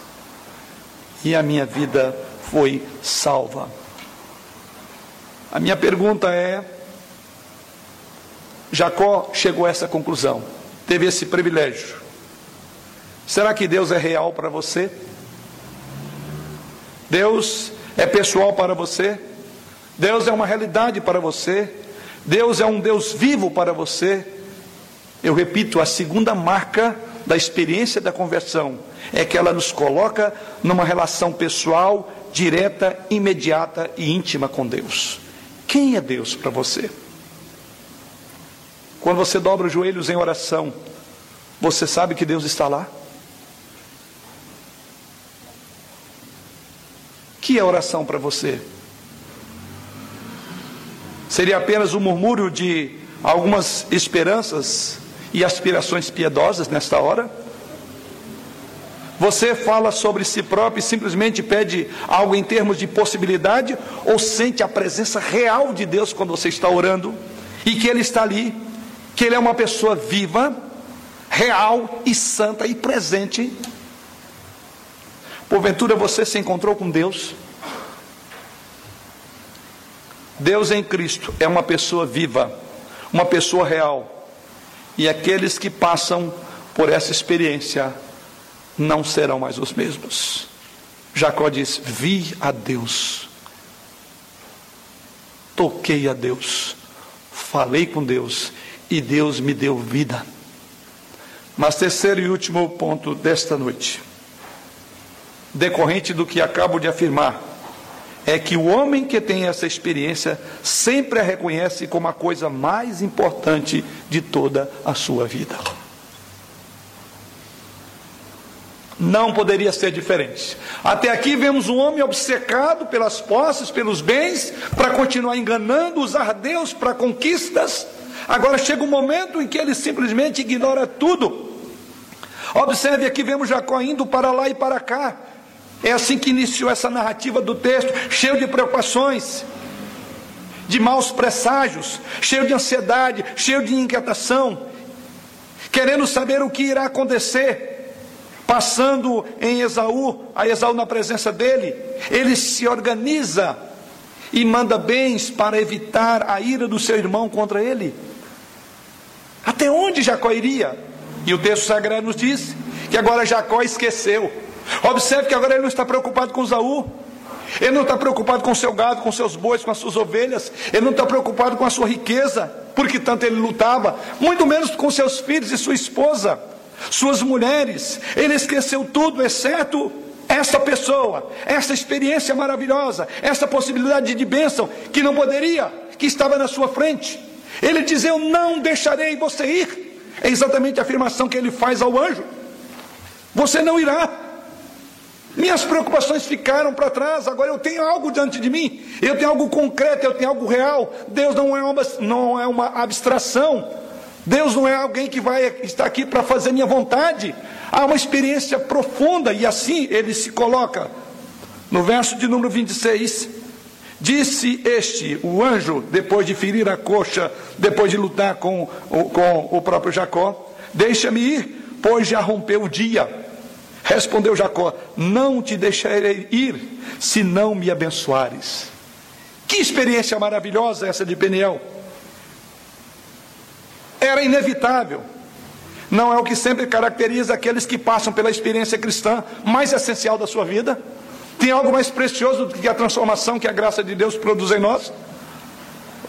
e 1.25 1.37
a 1.37 1.43
minha 1.43 1.65
vida 1.65 2.19
foi 2.51 2.85
salva. 3.01 3.71
A 5.53 5.61
minha 5.61 5.77
pergunta 5.77 6.35
é: 6.35 6.65
Jacó 8.73 9.31
chegou 9.33 9.67
a 9.67 9.71
essa 9.71 9.87
conclusão, 9.87 10.43
teve 10.85 11.07
esse 11.07 11.27
privilégio. 11.27 11.95
Será 13.25 13.55
que 13.55 13.69
Deus 13.69 13.93
é 13.93 13.99
real 13.99 14.33
para 14.33 14.49
você? 14.49 14.91
Deus 17.09 17.73
é 17.97 18.07
pessoal 18.07 18.53
para 18.53 18.75
você? 18.75 19.19
Deus 19.99 20.27
é 20.27 20.33
uma 20.33 20.47
realidade 20.47 21.01
para 21.01 21.21
você? 21.21 21.73
Deus 22.25 22.61
é 22.61 22.67
um 22.67 22.81
Deus 22.81 23.13
vivo 23.13 23.51
para 23.51 23.73
você? 23.73 24.27
Eu 25.23 25.35
repito, 25.35 25.81
a 25.81 25.87
segunda 25.87 26.35
marca 26.35 26.97
da 27.27 27.37
experiência 27.37 28.01
da 28.01 28.13
conversão 28.13 28.79
é 29.13 29.25
que 29.25 29.39
ela 29.39 29.53
nos 29.53 29.73
coloca 29.73 30.35
numa 30.63 30.85
relação 30.85 31.33
pessoal 31.33 32.11
direta, 32.33 32.99
imediata 33.09 33.91
e 33.97 34.11
íntima 34.11 34.49
com 34.49 34.67
Deus. 34.67 35.21
Quem 35.67 35.97
é 35.97 36.01
Deus 36.01 36.35
para 36.35 36.51
você? 36.51 36.91
Quando 39.01 39.19
você 39.19 39.39
dobra 39.39 39.67
os 39.67 39.73
joelhos 39.73 40.11
em 40.11 40.17
oração, 40.17 40.73
você 41.61 41.87
sabe 41.87 42.15
que 42.15 42.25
Deus 42.25 42.45
está 42.45 42.69
lá? 42.69 42.89
Que 47.45 47.59
é 47.59 47.63
oração 47.63 48.07
para 48.07 48.17
você? 48.17 48.59
Seria 51.29 51.59
apenas 51.59 51.93
um 51.93 52.01
murmúrio 52.01 52.51
de 52.51 52.93
algumas 53.23 53.85
esperanças 53.91 54.97
e 55.31 55.45
aspirações 55.45 56.09
piedosas 56.09 56.69
nesta 56.69 56.99
hora? 56.99 57.31
Você 59.21 59.55
fala 59.55 59.91
sobre 59.91 60.25
si 60.25 60.43
próprio 60.43 60.79
e 60.79 60.83
simplesmente 60.83 61.43
pede 61.43 61.87
algo 62.09 62.35
em 62.35 62.43
termos 62.43 62.79
de 62.79 62.87
possibilidade? 62.87 63.77
Ou 64.07 64.19
sente 64.19 64.63
a 64.63 64.69
presença 64.69 65.21
real 65.21 65.75
de 65.75 65.85
Deus 65.85 66.15
quando 66.15 66.31
você 66.31 66.49
está 66.49 66.71
orando? 66.71 67.15
E 67.67 67.75
que 67.75 67.89
Ele 67.89 68.01
está 68.01 68.23
ali, 68.23 68.55
que 69.15 69.23
Ele 69.23 69.35
é 69.35 69.39
uma 69.39 69.53
pessoa 69.53 69.95
viva, 69.95 70.57
real 71.29 72.01
e 72.07 72.15
santa 72.15 72.67
e 72.67 72.75
presente? 72.75 73.53
Porventura 75.49 75.95
você 75.95 76.25
se 76.25 76.39
encontrou 76.39 76.75
com 76.75 76.91
Deus? 76.91 77.35
Deus 80.39 80.71
em 80.71 80.83
Cristo 80.83 81.33
é 81.39 81.47
uma 81.47 81.63
pessoa 81.63 82.05
viva, 82.05 82.53
uma 83.13 83.25
pessoa 83.25 83.67
real. 83.67 84.29
E 84.97 85.09
aqueles 85.09 85.59
que 85.59 85.71
passam 85.71 86.33
por 86.75 86.89
essa 86.89 87.13
experiência 87.13 87.95
não 88.77 89.05
serão 89.05 89.39
mais 89.39 89.59
os 89.59 89.73
mesmos. 89.73 90.49
Jacó 91.15 91.49
diz: 91.49 91.81
Vi 91.83 92.35
a 92.41 92.51
Deus, 92.51 93.29
toquei 95.55 96.09
a 96.09 96.13
Deus, 96.13 96.77
falei 97.33 97.87
com 97.87 98.03
Deus 98.03 98.53
e 98.91 99.01
Deus 99.01 99.39
me 99.39 99.55
deu 99.55 99.79
vida. 99.79 100.25
Mas 101.57 101.77
terceiro 101.77 102.21
e 102.21 102.29
último 102.29 102.69
ponto 102.71 103.15
desta 103.15 103.57
noite, 103.57 104.03
decorrente 105.55 106.13
do 106.13 106.27
que 106.27 106.41
acabo 106.43 106.79
de 106.79 106.89
afirmar, 106.89 107.41
é 108.27 108.39
que 108.39 108.57
o 108.57 108.65
homem 108.65 109.05
que 109.05 109.21
tem 109.21 109.47
essa 109.47 109.67
experiência 109.67 110.41
sempre 110.63 111.21
a 111.21 111.23
reconhece 111.23 111.87
como 111.87 112.09
a 112.09 112.13
coisa 112.13 112.49
mais 112.49 113.03
importante 113.03 113.85
de 114.09 114.21
toda 114.21 114.71
a 114.85 114.95
sua 114.95 115.27
vida. 115.27 115.57
Não 118.99 119.33
poderia 119.33 119.73
ser 119.73 119.91
diferente. 119.91 120.57
Até 120.83 121.11
aqui 121.11 121.37
vemos 121.37 121.69
um 121.69 121.77
homem 121.77 122.03
obcecado 122.03 122.87
pelas 122.87 123.21
posses, 123.21 123.71
pelos 123.71 124.01
bens, 124.01 124.53
para 124.75 124.91
continuar 124.91 125.37
enganando, 125.37 126.01
usar 126.01 126.33
Deus 126.33 126.73
para 126.73 126.95
conquistas. 126.95 127.87
Agora 128.27 128.57
chega 128.57 128.83
um 128.83 128.89
momento 128.89 129.43
em 129.43 129.47
que 129.47 129.59
ele 129.59 129.75
simplesmente 129.75 130.41
ignora 130.41 130.87
tudo. 130.87 131.53
Observe 132.55 133.05
aqui, 133.05 133.23
vemos 133.23 133.49
Jacó 133.49 133.81
indo 133.81 134.07
para 134.07 134.31
lá 134.31 134.49
e 134.49 134.55
para 134.55 134.79
cá. 134.79 135.17
É 135.85 135.93
assim 135.93 136.19
que 136.19 136.31
iniciou 136.31 136.71
essa 136.71 136.91
narrativa 136.91 137.41
do 137.41 137.55
texto, 137.55 137.93
cheio 138.11 138.39
de 138.39 138.47
preocupações, 138.49 139.45
de 140.67 140.81
maus 140.81 141.13
presságios, 141.13 142.01
cheio 142.21 142.47
de 142.47 142.55
ansiedade, 142.55 143.25
cheio 143.37 143.63
de 143.63 143.75
inquietação, 143.75 144.67
querendo 145.71 146.07
saber 146.07 146.43
o 146.43 146.51
que 146.51 146.63
irá 146.63 146.87
acontecer 146.87 147.75
passando 148.47 149.25
em 149.41 149.61
Esaú, 149.61 150.27
a 150.35 150.47
Esaú 150.47 150.75
na 150.75 150.87
presença 150.87 151.33
dele, 151.33 151.75
ele 152.11 152.37
se 152.37 152.69
organiza 152.69 153.57
e 154.33 154.45
manda 154.45 154.77
bens 154.77 155.31
para 155.31 155.61
evitar 155.61 156.29
a 156.29 156.41
ira 156.41 156.69
do 156.69 156.79
seu 156.79 156.97
irmão 156.97 157.29
contra 157.29 157.63
ele. 157.63 157.95
Até 159.45 159.71
onde 159.71 160.03
Jacó 160.03 160.31
iria? 160.31 160.79
E 161.27 161.33
o 161.33 161.39
texto 161.39 161.67
sagrado 161.67 162.07
nos 162.07 162.17
diz 162.17 162.55
que 162.91 162.97
agora 162.97 163.25
Jacó 163.25 163.63
esqueceu. 163.63 164.44
Observe 164.83 165.29
que 165.29 165.35
agora 165.35 165.55
ele 165.55 165.63
não 165.63 165.69
está 165.69 165.85
preocupado 165.85 166.33
com 166.33 166.43
Esaú. 166.43 166.91
Ele 167.61 167.73
não 167.73 167.83
está 167.83 167.97
preocupado 167.97 168.43
com 168.43 168.55
seu 168.55 168.73
gado, 168.73 169.03
com 169.03 169.13
seus 169.13 169.37
bois, 169.37 169.63
com 169.63 169.71
as 169.71 169.79
suas 169.79 169.97
ovelhas. 169.97 170.51
Ele 170.73 170.85
não 170.85 170.91
está 170.91 171.07
preocupado 171.07 171.57
com 171.57 171.65
a 171.65 171.71
sua 171.71 171.87
riqueza, 171.87 172.51
porque 172.75 172.99
tanto 172.99 173.25
ele 173.25 173.37
lutava. 173.37 173.97
Muito 174.19 174.47
menos 174.47 174.71
com 174.71 174.91
seus 174.91 175.21
filhos 175.21 175.53
e 175.53 175.59
sua 175.59 175.75
esposa 175.75 176.39
suas 176.91 177.23
mulheres, 177.23 178.01
ele 178.17 178.35
esqueceu 178.35 178.85
tudo, 178.85 179.23
exceto 179.23 179.93
essa 180.29 180.59
pessoa, 180.59 181.31
essa 181.45 181.73
experiência 181.73 182.35
maravilhosa, 182.35 183.07
essa 183.23 183.47
possibilidade 183.47 184.15
de 184.15 184.25
bênção 184.25 184.69
que 184.93 185.03
não 185.03 185.15
poderia, 185.15 185.73
que 185.99 186.07
estava 186.07 186.37
na 186.37 186.49
sua 186.49 186.69
frente. 186.69 187.21
Ele 187.63 187.83
diz: 187.83 188.05
Eu 188.05 188.19
não 188.19 188.59
deixarei 188.59 189.17
você 189.17 189.47
ir. 189.47 190.01
É 190.23 190.29
exatamente 190.29 190.79
a 190.79 190.83
afirmação 190.83 191.29
que 191.29 191.37
ele 191.37 191.51
faz 191.51 191.83
ao 191.83 191.99
anjo: 191.99 192.25
Você 193.35 193.63
não 193.63 193.79
irá. 193.79 194.24
Minhas 195.37 195.65
preocupações 195.65 196.25
ficaram 196.25 196.73
para 196.73 196.91
trás, 196.91 197.27
agora 197.27 197.51
eu 197.51 197.59
tenho 197.59 197.83
algo 197.83 198.13
diante 198.13 198.39
de 198.39 198.49
mim, 198.49 198.85
eu 199.03 199.17
tenho 199.17 199.31
algo 199.31 199.49
concreto, 199.49 200.07
eu 200.07 200.15
tenho 200.15 200.31
algo 200.31 200.47
real. 200.47 200.93
Deus 201.09 201.35
não 201.35 201.57
é 201.57 201.63
uma, 201.63 201.83
não 202.01 202.41
é 202.41 202.47
uma 202.47 202.67
abstração, 202.67 203.69
Deus 204.25 204.55
não 204.55 204.67
é 204.67 204.75
alguém 204.75 205.09
que 205.09 205.21
vai 205.21 205.45
estar 205.63 205.87
aqui 205.87 206.07
para 206.07 206.23
fazer 206.23 206.53
minha 206.53 206.67
vontade. 206.67 207.35
Há 207.71 207.85
uma 207.85 207.97
experiência 207.97 208.59
profunda 208.59 209.33
e 209.33 209.45
assim 209.45 209.89
ele 209.91 210.15
se 210.15 210.31
coloca. 210.31 210.89
No 211.69 211.83
verso 211.83 212.17
de 212.17 212.29
número 212.29 212.49
26, 212.49 213.29
disse 214.01 214.63
este, 214.65 215.19
o 215.25 215.43
anjo, 215.43 215.83
depois 215.91 216.25
de 216.25 216.35
ferir 216.35 216.69
a 216.69 216.77
coxa, 216.77 217.33
depois 217.59 217.91
de 217.91 217.97
lutar 217.97 218.37
com, 218.37 218.69
com 218.89 219.49
o 219.51 219.61
próprio 219.61 219.93
Jacó: 219.93 220.49
Deixa-me 220.73 221.21
ir, 221.21 221.79
pois 221.83 222.07
já 222.07 222.21
rompeu 222.21 222.63
o 222.63 222.69
dia. 222.69 223.24
Respondeu 223.85 224.35
Jacó: 224.35 224.75
Não 224.97 225.41
te 225.41 225.57
deixarei 225.57 226.27
ir, 226.33 226.81
se 226.99 227.23
não 227.23 227.55
me 227.55 227.71
abençoares. 227.71 228.67
Que 229.47 229.59
experiência 229.59 230.19
maravilhosa 230.19 230.89
essa 230.89 231.05
de 231.05 231.15
Peniel! 231.15 231.61
era 234.07 234.23
inevitável. 234.23 235.01
Não 235.91 236.13
é 236.13 236.19
o 236.19 236.25
que 236.25 236.35
sempre 236.35 236.67
caracteriza 236.67 237.35
aqueles 237.35 237.67
que 237.67 237.79
passam 237.79 238.13
pela 238.13 238.31
experiência 238.31 238.79
cristã 238.79 239.23
mais 239.45 239.73
essencial 239.73 240.19
da 240.19 240.27
sua 240.27 240.45
vida? 240.45 240.79
Tem 241.39 241.51
algo 241.51 241.73
mais 241.73 241.91
precioso 241.91 242.47
do 242.47 242.55
que 242.55 242.69
a 242.69 242.75
transformação 242.75 243.39
que 243.39 243.49
a 243.49 243.53
graça 243.53 243.83
de 243.83 243.95
Deus 243.95 244.17
produz 244.17 244.51
em 244.51 244.59
nós? 244.59 244.93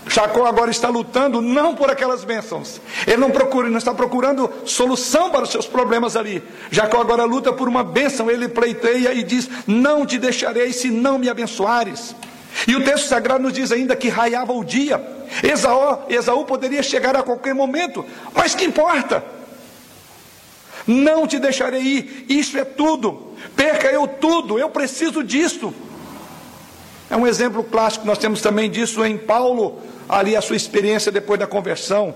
Jacó 0.07 0.45
agora 0.45 0.69
está 0.69 0.87
lutando 0.87 1.41
não 1.41 1.75
por 1.75 1.89
aquelas 1.89 2.23
bênçãos. 2.23 2.79
Ele 3.07 3.17
não 3.17 3.31
procura, 3.31 3.69
não 3.69 3.77
está 3.77 3.93
procurando 3.93 4.51
solução 4.65 5.31
para 5.31 5.43
os 5.43 5.49
seus 5.49 5.65
problemas 5.65 6.15
ali. 6.15 6.43
Jacó 6.69 7.01
agora 7.01 7.23
luta 7.23 7.51
por 7.51 7.67
uma 7.67 7.83
bênção. 7.83 8.29
Ele 8.29 8.47
pleiteia 8.47 9.13
e 9.13 9.23
diz: 9.23 9.49
Não 9.65 10.05
te 10.05 10.17
deixarei 10.17 10.71
se 10.73 10.91
não 10.91 11.17
me 11.17 11.29
abençoares. 11.29 12.15
E 12.67 12.75
o 12.75 12.83
texto 12.83 13.07
sagrado 13.07 13.43
nos 13.43 13.53
diz 13.53 13.71
ainda 13.71 13.95
que 13.95 14.07
raiava 14.07 14.53
o 14.53 14.63
dia. 14.63 15.01
Esaú, 15.43 16.03
Esaú 16.07 16.45
poderia 16.45 16.81
chegar 16.83 17.15
a 17.15 17.23
qualquer 17.23 17.53
momento, 17.53 18.05
mas 18.33 18.55
que 18.55 18.63
importa? 18.63 19.23
Não 20.87 21.25
te 21.27 21.39
deixarei 21.39 21.81
ir, 21.81 22.25
isso 22.29 22.57
é 22.57 22.63
tudo. 22.63 23.33
Perca 23.55 23.87
eu 23.87 24.07
tudo, 24.07 24.59
eu 24.59 24.69
preciso 24.69 25.23
disso. 25.23 25.73
É 27.09 27.15
um 27.15 27.27
exemplo 27.27 27.63
clássico, 27.63 28.05
nós 28.05 28.17
temos 28.17 28.41
também 28.41 28.69
disso 28.69 29.05
em 29.05 29.17
Paulo, 29.17 29.79
ali 30.09 30.35
a 30.35 30.41
sua 30.41 30.55
experiência 30.55 31.11
depois 31.11 31.39
da 31.39 31.45
conversão 31.45 32.13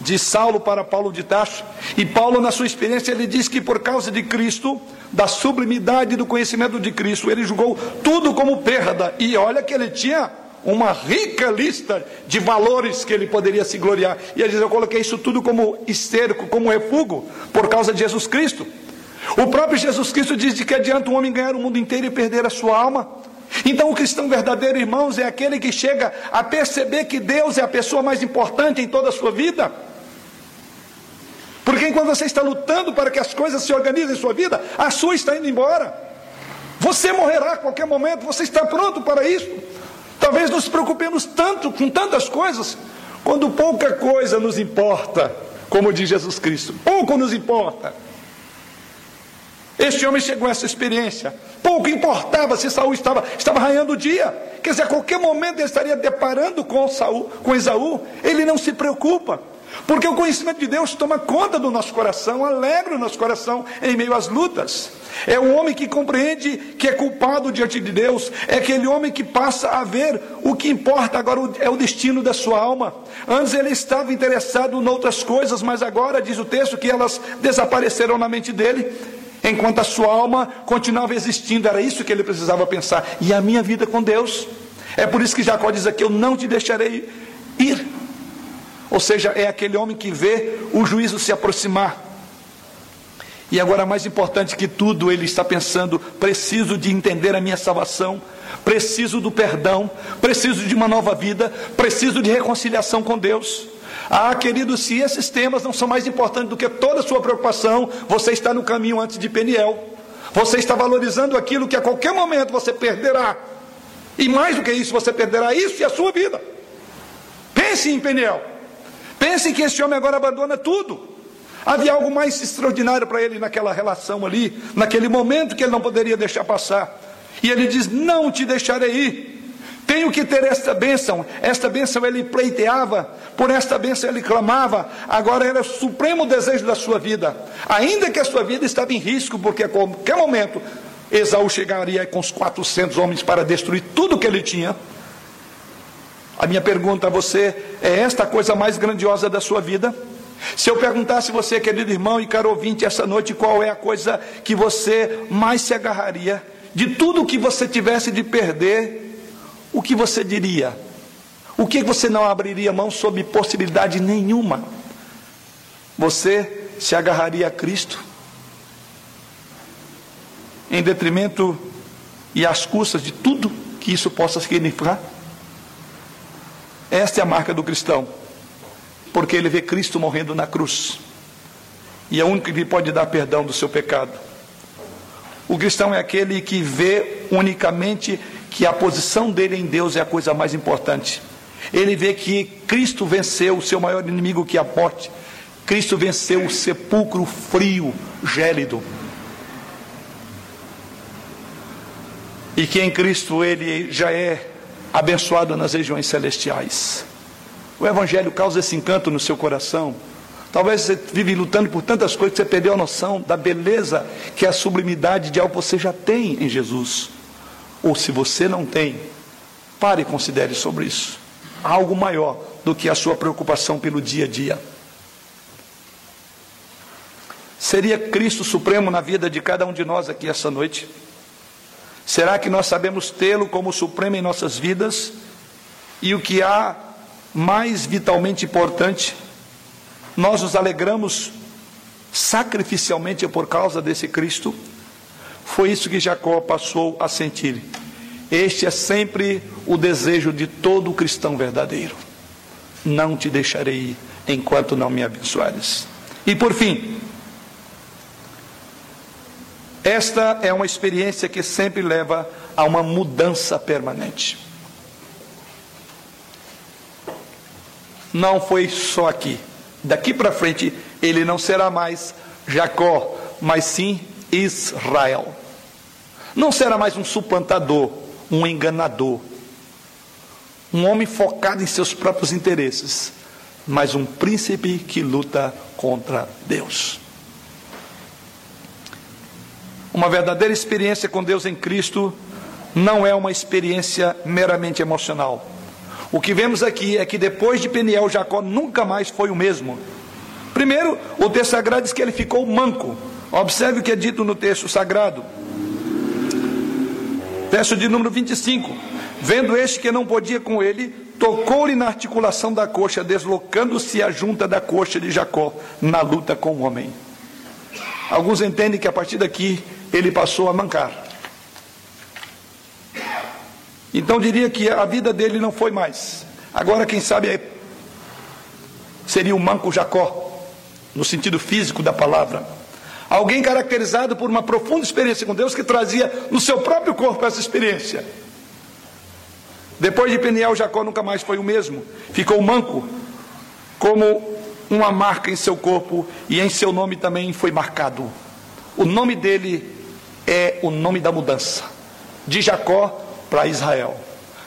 de 0.00 0.18
Saulo 0.18 0.60
para 0.60 0.82
Paulo 0.82 1.12
de 1.12 1.22
Tarso. 1.22 1.64
E 1.96 2.04
Paulo, 2.04 2.40
na 2.40 2.50
sua 2.50 2.66
experiência, 2.66 3.12
ele 3.12 3.26
diz 3.26 3.48
que 3.48 3.60
por 3.60 3.80
causa 3.80 4.10
de 4.10 4.22
Cristo, 4.22 4.80
da 5.12 5.26
sublimidade 5.26 6.16
do 6.16 6.26
conhecimento 6.26 6.80
de 6.80 6.90
Cristo, 6.90 7.30
ele 7.30 7.44
julgou 7.44 7.78
tudo 8.02 8.34
como 8.34 8.58
perda. 8.58 9.14
E 9.18 9.36
olha 9.36 9.62
que 9.62 9.72
ele 9.72 9.88
tinha 9.88 10.30
uma 10.64 10.92
rica 10.92 11.50
lista 11.50 12.04
de 12.26 12.40
valores 12.40 13.04
que 13.04 13.12
ele 13.12 13.26
poderia 13.26 13.64
se 13.64 13.78
gloriar. 13.78 14.18
E 14.34 14.42
ele 14.42 14.50
diz: 14.50 14.60
Eu 14.60 14.68
coloquei 14.68 15.00
isso 15.00 15.18
tudo 15.18 15.42
como 15.42 15.78
esterco, 15.86 16.46
como 16.48 16.70
refúgio, 16.70 17.24
por 17.52 17.68
causa 17.68 17.92
de 17.92 18.00
Jesus 18.00 18.26
Cristo. 18.26 18.66
O 19.38 19.46
próprio 19.46 19.78
Jesus 19.78 20.12
Cristo 20.12 20.36
diz 20.36 20.54
de 20.54 20.64
que 20.64 20.74
adianta 20.74 21.08
um 21.10 21.14
homem 21.14 21.32
ganhar 21.32 21.54
o 21.54 21.58
mundo 21.58 21.78
inteiro 21.78 22.06
e 22.06 22.10
perder 22.10 22.44
a 22.46 22.50
sua 22.50 22.78
alma. 22.78 23.08
Então, 23.64 23.90
o 23.90 23.94
cristão 23.94 24.28
verdadeiro, 24.28 24.78
irmãos, 24.78 25.18
é 25.18 25.24
aquele 25.24 25.58
que 25.58 25.70
chega 25.70 26.12
a 26.32 26.42
perceber 26.42 27.04
que 27.04 27.20
Deus 27.20 27.58
é 27.58 27.62
a 27.62 27.68
pessoa 27.68 28.02
mais 28.02 28.22
importante 28.22 28.80
em 28.80 28.88
toda 28.88 29.10
a 29.10 29.12
sua 29.12 29.30
vida. 29.30 29.70
Porque 31.64 31.88
enquanto 31.88 32.06
você 32.06 32.24
está 32.24 32.42
lutando 32.42 32.92
para 32.92 33.10
que 33.10 33.18
as 33.18 33.32
coisas 33.32 33.62
se 33.62 33.72
organizem 33.72 34.14
em 34.14 34.18
sua 34.18 34.34
vida, 34.34 34.62
a 34.76 34.90
sua 34.90 35.14
está 35.14 35.36
indo 35.36 35.48
embora. 35.48 35.94
Você 36.80 37.12
morrerá 37.12 37.52
a 37.52 37.56
qualquer 37.56 37.86
momento, 37.86 38.26
você 38.26 38.42
está 38.42 38.66
pronto 38.66 39.00
para 39.02 39.26
isso. 39.26 39.48
Talvez 40.20 40.50
nos 40.50 40.68
preocupemos 40.68 41.24
tanto 41.24 41.72
com 41.72 41.88
tantas 41.88 42.28
coisas, 42.28 42.76
quando 43.22 43.50
pouca 43.50 43.94
coisa 43.94 44.38
nos 44.38 44.58
importa, 44.58 45.34
como 45.70 45.92
diz 45.92 46.08
Jesus 46.08 46.38
Cristo. 46.38 46.74
Pouco 46.84 47.16
nos 47.16 47.32
importa. 47.32 47.94
Este 49.78 50.06
homem 50.06 50.20
chegou 50.20 50.48
a 50.48 50.50
essa 50.50 50.66
experiência. 50.66 51.34
Pouco 51.62 51.88
importava 51.88 52.56
se 52.56 52.70
Saul 52.70 52.94
estava, 52.94 53.24
estava 53.38 53.58
raiando 53.58 53.94
o 53.94 53.96
dia. 53.96 54.32
Quer 54.62 54.70
dizer, 54.70 54.82
a 54.82 54.86
qualquer 54.86 55.18
momento 55.18 55.58
ele 55.58 55.64
estaria 55.64 55.96
deparando 55.96 56.64
com 56.64 56.88
Saul, 56.88 57.24
com 57.42 57.54
Esaú. 57.54 58.00
Ele 58.22 58.44
não 58.44 58.56
se 58.56 58.72
preocupa. 58.72 59.40
Porque 59.86 60.06
o 60.06 60.14
conhecimento 60.14 60.60
de 60.60 60.66
Deus 60.66 60.94
toma 60.94 61.18
conta 61.18 61.58
do 61.58 61.70
nosso 61.70 61.92
coração, 61.92 62.44
alegra 62.44 62.94
o 62.94 62.98
nosso 62.98 63.18
coração 63.18 63.64
em 63.82 63.96
meio 63.96 64.14
às 64.14 64.28
lutas. 64.28 64.90
É 65.26 65.38
o 65.38 65.54
homem 65.54 65.74
que 65.74 65.86
compreende 65.86 66.56
que 66.78 66.88
é 66.88 66.92
culpado 66.92 67.52
diante 67.52 67.78
de 67.80 67.92
Deus, 67.92 68.32
é 68.48 68.56
aquele 68.56 68.86
homem 68.86 69.12
que 69.12 69.22
passa 69.22 69.68
a 69.68 69.84
ver 69.84 70.20
o 70.42 70.56
que 70.56 70.68
importa 70.68 71.18
agora 71.18 71.40
é 71.60 71.68
o 71.68 71.76
destino 71.76 72.22
da 72.22 72.32
sua 72.32 72.58
alma. 72.58 72.94
Antes 73.26 73.54
ele 73.54 73.70
estava 73.70 74.12
interessado 74.12 74.80
em 74.80 74.88
outras 74.88 75.22
coisas, 75.22 75.62
mas 75.62 75.82
agora 75.82 76.20
diz 76.20 76.38
o 76.38 76.44
texto 76.44 76.76
que 76.76 76.90
elas 76.90 77.20
desapareceram 77.40 78.18
na 78.18 78.28
mente 78.28 78.52
dele, 78.52 78.92
enquanto 79.44 79.78
a 79.78 79.84
sua 79.84 80.12
alma 80.12 80.46
continuava 80.66 81.14
existindo. 81.14 81.68
Era 81.68 81.80
isso 81.80 82.02
que 82.02 82.10
ele 82.10 82.24
precisava 82.24 82.66
pensar. 82.66 83.06
E 83.20 83.32
a 83.32 83.40
minha 83.40 83.62
vida 83.62 83.86
com 83.86 84.02
Deus? 84.02 84.48
É 84.96 85.06
por 85.06 85.22
isso 85.22 85.36
que 85.36 85.42
Jacó 85.42 85.70
diz 85.70 85.86
aqui: 85.86 86.02
Eu 86.02 86.10
não 86.10 86.36
te 86.36 86.48
deixarei 86.48 87.08
ir 87.58 87.94
ou 88.94 89.00
seja, 89.00 89.30
é 89.30 89.48
aquele 89.48 89.76
homem 89.76 89.96
que 89.96 90.12
vê 90.12 90.56
o 90.72 90.86
juízo 90.86 91.18
se 91.18 91.32
aproximar. 91.32 92.00
E 93.50 93.60
agora, 93.60 93.84
mais 93.84 94.06
importante 94.06 94.56
que 94.56 94.68
tudo, 94.68 95.10
ele 95.10 95.24
está 95.24 95.44
pensando: 95.44 95.98
preciso 95.98 96.78
de 96.78 96.92
entender 96.92 97.34
a 97.34 97.40
minha 97.40 97.56
salvação, 97.56 98.22
preciso 98.64 99.20
do 99.20 99.32
perdão, 99.32 99.90
preciso 100.20 100.64
de 100.64 100.76
uma 100.76 100.86
nova 100.86 101.12
vida, 101.12 101.52
preciso 101.76 102.22
de 102.22 102.30
reconciliação 102.30 103.02
com 103.02 103.18
Deus. 103.18 103.66
Ah, 104.10 104.34
querido, 104.34 104.76
se 104.76 105.00
esses 105.00 105.28
temas 105.30 105.62
não 105.62 105.72
são 105.72 105.88
mais 105.88 106.06
importantes 106.06 106.50
do 106.50 106.56
que 106.56 106.68
toda 106.68 107.00
a 107.00 107.02
sua 107.02 107.20
preocupação, 107.20 107.88
você 108.08 108.32
está 108.32 108.52
no 108.52 108.62
caminho 108.62 109.00
antes 109.00 109.18
de 109.18 109.28
Peniel. 109.28 109.92
Você 110.32 110.58
está 110.58 110.74
valorizando 110.74 111.36
aquilo 111.36 111.68
que 111.68 111.76
a 111.76 111.80
qualquer 111.80 112.12
momento 112.12 112.52
você 112.52 112.72
perderá. 112.72 113.36
E 114.18 114.28
mais 114.28 114.56
do 114.56 114.62
que 114.62 114.72
isso, 114.72 114.92
você 114.92 115.12
perderá 115.12 115.54
isso 115.54 115.80
e 115.80 115.84
a 115.84 115.88
sua 115.88 116.12
vida. 116.12 116.40
Pense 117.54 117.90
em 117.90 118.00
Peniel. 118.00 118.42
Pense 119.18 119.52
que 119.52 119.62
esse 119.62 119.82
homem 119.82 119.96
agora 119.96 120.16
abandona 120.16 120.56
tudo. 120.56 121.08
Havia 121.64 121.94
algo 121.94 122.10
mais 122.10 122.42
extraordinário 122.42 123.06
para 123.06 123.22
ele 123.22 123.38
naquela 123.38 123.72
relação 123.72 124.26
ali, 124.26 124.62
naquele 124.74 125.08
momento 125.08 125.56
que 125.56 125.62
ele 125.62 125.72
não 125.72 125.80
poderia 125.80 126.16
deixar 126.16 126.44
passar. 126.44 127.00
E 127.42 127.50
ele 127.50 127.66
diz: 127.66 127.88
Não 127.88 128.30
te 128.30 128.44
deixarei 128.44 128.90
ir. 128.90 129.33
Tenho 129.86 130.10
que 130.10 130.24
ter 130.24 130.44
esta 130.44 130.72
bênção. 130.72 131.24
Esta 131.42 131.68
bênção 131.68 132.04
ele 132.04 132.24
pleiteava, 132.24 133.10
por 133.36 133.50
esta 133.50 133.78
bênção 133.78 134.08
ele 134.08 134.22
clamava. 134.22 134.88
Agora 135.08 135.46
era 135.46 135.60
o 135.60 135.64
supremo 135.64 136.26
desejo 136.26 136.64
da 136.64 136.74
sua 136.74 136.98
vida. 136.98 137.36
Ainda 137.68 138.10
que 138.10 138.18
a 138.18 138.24
sua 138.24 138.42
vida 138.42 138.64
estava 138.64 138.92
em 138.92 138.98
risco, 138.98 139.38
porque 139.38 139.64
a 139.64 139.68
qualquer 139.68 140.16
momento 140.16 140.60
Esaú 141.10 141.48
chegaria 141.48 142.04
com 142.06 142.18
os 142.18 142.30
400 142.30 142.96
homens 142.98 143.22
para 143.22 143.44
destruir 143.44 143.82
tudo 143.94 144.18
que 144.18 144.26
ele 144.26 144.42
tinha. 144.42 144.74
A 146.38 146.46
minha 146.46 146.60
pergunta 146.60 147.06
a 147.06 147.10
você 147.10 147.54
é 147.80 148.00
esta 148.00 148.24
a 148.24 148.26
coisa 148.26 148.54
mais 148.54 148.76
grandiosa 148.76 149.28
da 149.28 149.40
sua 149.40 149.60
vida? 149.60 149.94
Se 150.56 150.68
eu 150.68 150.76
perguntasse 150.76 151.30
você, 151.30 151.60
querido 151.60 151.90
irmão 151.90 152.20
e 152.20 152.26
caro 152.26 152.50
ouvinte, 152.50 152.84
essa 152.84 153.06
noite, 153.06 153.32
qual 153.32 153.62
é 153.62 153.70
a 153.70 153.76
coisa 153.76 154.20
que 154.42 154.54
você 154.54 155.24
mais 155.30 155.62
se 155.62 155.72
agarraria? 155.72 156.42
De 156.74 156.94
tudo 156.96 157.24
que 157.24 157.38
você 157.38 157.68
tivesse 157.68 158.10
de 158.10 158.22
perder, 158.22 159.03
o 159.74 159.82
que 159.82 159.94
você 159.94 160.22
diria? 160.22 160.78
O 161.58 161.66
que 161.66 161.82
você 161.82 162.08
não 162.08 162.24
abriria 162.24 162.72
mão 162.72 162.90
sob 162.90 163.22
possibilidade 163.24 164.00
nenhuma? 164.00 164.64
Você 165.98 166.68
se 166.78 166.94
agarraria 166.94 167.48
a 167.48 167.50
Cristo? 167.50 168.02
Em 170.70 170.82
detrimento 170.82 171.58
e 172.34 172.46
às 172.46 172.64
custas 172.64 173.02
de 173.02 173.12
tudo 173.12 173.50
que 173.80 173.92
isso 173.92 174.10
possa 174.10 174.40
significar? 174.40 174.98
Esta 176.90 177.20
é 177.20 177.22
a 177.22 177.26
marca 177.26 177.52
do 177.52 177.62
cristão, 177.62 178.06
porque 179.12 179.34
ele 179.34 179.48
vê 179.48 179.60
Cristo 179.60 179.98
morrendo 179.98 180.34
na 180.34 180.46
cruz, 180.46 181.00
e 182.10 182.20
é 182.20 182.24
o 182.24 182.28
único 182.28 182.46
que 182.46 182.52
lhe 182.52 182.64
pode 182.64 182.92
dar 182.92 183.06
perdão 183.06 183.44
do 183.44 183.52
seu 183.52 183.68
pecado. 183.68 184.12
O 185.48 185.58
cristão 185.58 185.94
é 185.94 185.98
aquele 185.98 186.40
que 186.40 186.62
vê 186.62 187.26
unicamente 187.30 188.18
que 188.54 188.64
a 188.64 188.72
posição 188.72 189.32
dele 189.32 189.56
em 189.56 189.66
Deus 189.66 189.96
é 189.96 190.00
a 190.00 190.04
coisa 190.04 190.32
mais 190.32 190.54
importante. 190.54 191.20
Ele 191.72 191.96
vê 191.96 192.14
que 192.14 192.44
Cristo 192.68 193.04
venceu 193.04 193.58
o 193.58 193.62
seu 193.62 193.80
maior 193.80 194.08
inimigo, 194.08 194.46
que 194.46 194.56
é 194.56 194.60
a 194.60 194.64
morte. 194.64 195.10
Cristo 195.66 195.96
venceu 195.96 196.44
o 196.46 196.50
sepulcro 196.50 197.26
frio, 197.26 197.92
gélido. 198.22 198.80
E 202.56 202.64
que 202.64 202.80
em 202.80 202.92
Cristo 202.92 203.42
ele 203.42 203.90
já 203.90 204.12
é 204.12 204.48
abençoado 204.92 205.56
nas 205.56 205.72
regiões 205.72 206.06
celestiais. 206.06 207.04
O 207.80 207.88
Evangelho 207.88 208.30
causa 208.30 208.60
esse 208.60 208.76
encanto 208.76 209.10
no 209.10 209.18
seu 209.18 209.36
coração. 209.36 209.96
Talvez 210.52 210.82
você 210.82 210.94
vive 210.94 211.34
lutando 211.34 211.68
por 211.70 211.82
tantas 211.82 212.14
coisas 212.14 212.38
que 212.38 212.44
você 212.44 212.48
perdeu 212.48 212.74
a 212.74 212.76
noção 212.76 213.20
da 213.20 213.36
beleza 213.36 214.06
que 214.36 214.46
é 214.46 214.48
a 214.48 214.52
sublimidade 214.52 215.32
de 215.32 215.40
algo 215.40 215.50
que 215.50 215.56
você 215.56 215.76
já 215.76 215.92
tem 215.92 216.40
em 216.40 216.48
Jesus. 216.48 217.23
Ou 217.84 217.94
se 217.94 218.10
você 218.10 218.48
não 218.48 218.64
tem, 218.64 218.98
pare 219.78 220.00
e 220.00 220.04
considere 220.06 220.54
sobre 220.54 220.86
isso. 220.86 221.18
Algo 221.62 221.94
maior 221.94 222.42
do 222.64 222.74
que 222.74 222.88
a 222.88 222.94
sua 222.94 223.14
preocupação 223.14 223.78
pelo 223.78 224.00
dia 224.00 224.24
a 224.24 224.28
dia. 224.28 224.58
Seria 227.58 227.98
Cristo 227.98 228.42
Supremo 228.42 228.90
na 228.90 229.02
vida 229.02 229.28
de 229.28 229.40
cada 229.42 229.66
um 229.66 229.72
de 229.72 229.84
nós 229.84 230.08
aqui 230.08 230.28
essa 230.28 230.50
noite? 230.50 230.88
Será 232.06 232.38
que 232.38 232.48
nós 232.48 232.66
sabemos 232.66 233.10
tê-lo 233.10 233.48
como 233.48 233.70
supremo 233.70 234.16
em 234.16 234.22
nossas 234.22 234.58
vidas? 234.58 235.12
E 236.00 236.14
o 236.14 236.20
que 236.20 236.42
há 236.42 236.76
mais 237.34 237.84
vitalmente 237.84 238.46
importante, 238.46 239.14
nós 240.16 240.40
nos 240.40 240.56
alegramos 240.56 241.32
sacrificialmente 242.12 243.28
por 243.28 243.46
causa 243.46 243.82
desse 243.82 244.08
Cristo? 244.08 244.54
Foi 245.44 245.70
isso 245.70 245.88
que 245.88 246.00
Jacó 246.00 246.40
passou 246.40 246.96
a 246.98 247.08
sentir. 247.08 247.62
Este 248.30 248.66
é 248.66 248.70
sempre 248.70 249.42
o 249.66 249.76
desejo 249.76 250.32
de 250.32 250.46
todo 250.46 250.92
cristão 250.92 251.36
verdadeiro. 251.36 251.94
Não 252.84 253.16
te 253.16 253.30
deixarei 253.30 253.96
enquanto 254.26 254.76
não 254.76 254.90
me 254.90 255.02
abençoares. 255.02 255.86
E 256.26 256.34
por 256.34 256.52
fim, 256.52 256.98
esta 259.82 260.38
é 260.42 260.52
uma 260.52 260.64
experiência 260.64 261.28
que 261.28 261.42
sempre 261.42 261.82
leva 261.82 262.28
a 262.56 262.64
uma 262.64 262.82
mudança 262.82 263.58
permanente. 263.58 264.38
Não 268.12 268.40
foi 268.40 268.68
só 268.68 269.08
aqui. 269.08 269.38
Daqui 269.82 270.14
para 270.14 270.32
frente, 270.32 270.72
ele 271.02 271.24
não 271.24 271.36
será 271.36 271.70
mais 271.70 272.14
Jacó, 272.48 273.14
mas 273.40 273.64
sim 273.64 274.00
Israel. 274.34 275.34
Não 276.34 276.50
será 276.50 276.76
mais 276.76 276.96
um 276.96 277.04
suplantador, 277.04 277.90
um 278.30 278.46
enganador, 278.46 279.20
um 280.72 280.86
homem 280.86 281.06
focado 281.06 281.62
em 281.62 281.66
seus 281.66 281.94
próprios 281.94 282.32
interesses, 282.32 283.12
mas 283.66 283.94
um 283.94 284.04
príncipe 284.04 284.78
que 284.78 285.02
luta 285.02 285.54
contra 285.76 286.28
Deus. 286.46 286.98
Uma 289.92 290.08
verdadeira 290.08 290.52
experiência 290.52 291.08
com 291.08 291.22
Deus 291.22 291.46
em 291.46 291.54
Cristo 291.54 292.12
não 292.74 293.06
é 293.06 293.14
uma 293.14 293.30
experiência 293.30 294.16
meramente 294.24 294.82
emocional. 294.82 295.48
O 296.10 296.20
que 296.20 296.34
vemos 296.34 296.64
aqui 296.64 296.98
é 296.98 297.06
que 297.06 297.16
depois 297.16 297.60
de 297.60 297.68
Peniel, 297.68 298.08
Jacó 298.08 298.42
nunca 298.42 298.84
mais 298.84 299.08
foi 299.08 299.30
o 299.30 299.36
mesmo. 299.36 299.78
Primeiro, 300.52 300.98
o 301.18 301.30
texto 301.30 301.52
sagrado 301.52 301.82
diz 301.82 301.92
que 301.92 302.02
ele 302.02 302.10
ficou 302.10 302.44
manco. 302.44 302.96
Observe 303.34 303.80
o 303.80 303.82
que 303.82 303.90
é 303.90 303.96
dito 303.96 304.22
no 304.22 304.36
texto 304.36 304.68
sagrado. 304.68 305.24
Verso 307.50 307.76
de 307.76 307.88
número 307.88 308.08
25. 308.08 308.70
Vendo 309.20 309.56
este 309.56 309.80
que 309.80 309.90
não 309.90 310.06
podia 310.06 310.38
com 310.38 310.62
ele, 310.62 310.90
tocou-lhe 311.18 311.74
na 311.74 311.88
articulação 311.88 312.52
da 312.52 312.68
coxa, 312.68 313.02
deslocando-se 313.02 314.00
a 314.00 314.12
junta 314.12 314.46
da 314.46 314.60
coxa 314.60 315.00
de 315.00 315.10
Jacó 315.10 315.52
na 315.82 316.00
luta 316.00 316.36
com 316.36 316.50
o 316.50 316.62
homem. 316.62 316.92
Alguns 318.08 318.40
entendem 318.40 318.78
que 318.78 318.86
a 318.86 318.92
partir 318.92 319.18
daqui 319.18 319.60
ele 319.92 320.12
passou 320.12 320.48
a 320.48 320.52
mancar. 320.52 320.92
Então 323.92 324.20
diria 324.20 324.48
que 324.48 324.70
a 324.70 324.84
vida 324.84 325.12
dele 325.12 325.40
não 325.40 325.50
foi 325.50 325.72
mais. 325.72 326.24
Agora, 326.52 326.86
quem 326.86 327.00
sabe, 327.00 327.26
é, 327.30 327.40
seria 329.04 329.34
o 329.34 329.40
manco 329.40 329.72
Jacó, 329.72 330.40
no 330.94 331.04
sentido 331.04 331.40
físico 331.40 331.82
da 331.82 331.92
palavra. 331.92 332.53
Alguém 333.14 333.42
caracterizado 333.42 334.16
por 334.16 334.28
uma 334.28 334.42
profunda 334.42 334.84
experiência 334.84 335.26
com 335.26 335.34
Deus 335.34 335.54
que 335.54 335.62
trazia 335.62 336.12
no 336.30 336.40
seu 336.40 336.58
próprio 336.60 336.94
corpo 336.94 337.24
essa 337.24 337.38
experiência. 337.38 338.04
Depois 339.78 340.10
de 340.10 340.18
Peniel, 340.18 340.56
Jacó 340.56 340.82
nunca 340.82 341.02
mais 341.02 341.22
foi 341.22 341.38
o 341.38 341.42
mesmo. 341.42 341.84
Ficou 342.12 342.40
manco, 342.40 342.88
como 343.78 344.36
uma 344.68 344.90
marca 344.90 345.30
em 345.30 345.36
seu 345.36 345.56
corpo, 345.56 346.06
e 346.28 346.40
em 346.40 346.48
seu 346.48 346.72
nome 346.72 346.96
também 346.96 347.32
foi 347.32 347.52
marcado 347.52 348.10
o 348.76 348.84
nome 348.84 349.14
dele 349.14 349.72
é 350.26 350.58
o 350.62 350.70
nome 350.70 351.00
da 351.00 351.12
mudança. 351.12 351.64
De 352.26 352.40
Jacó 352.40 353.00
para 353.30 353.46
Israel. 353.46 353.96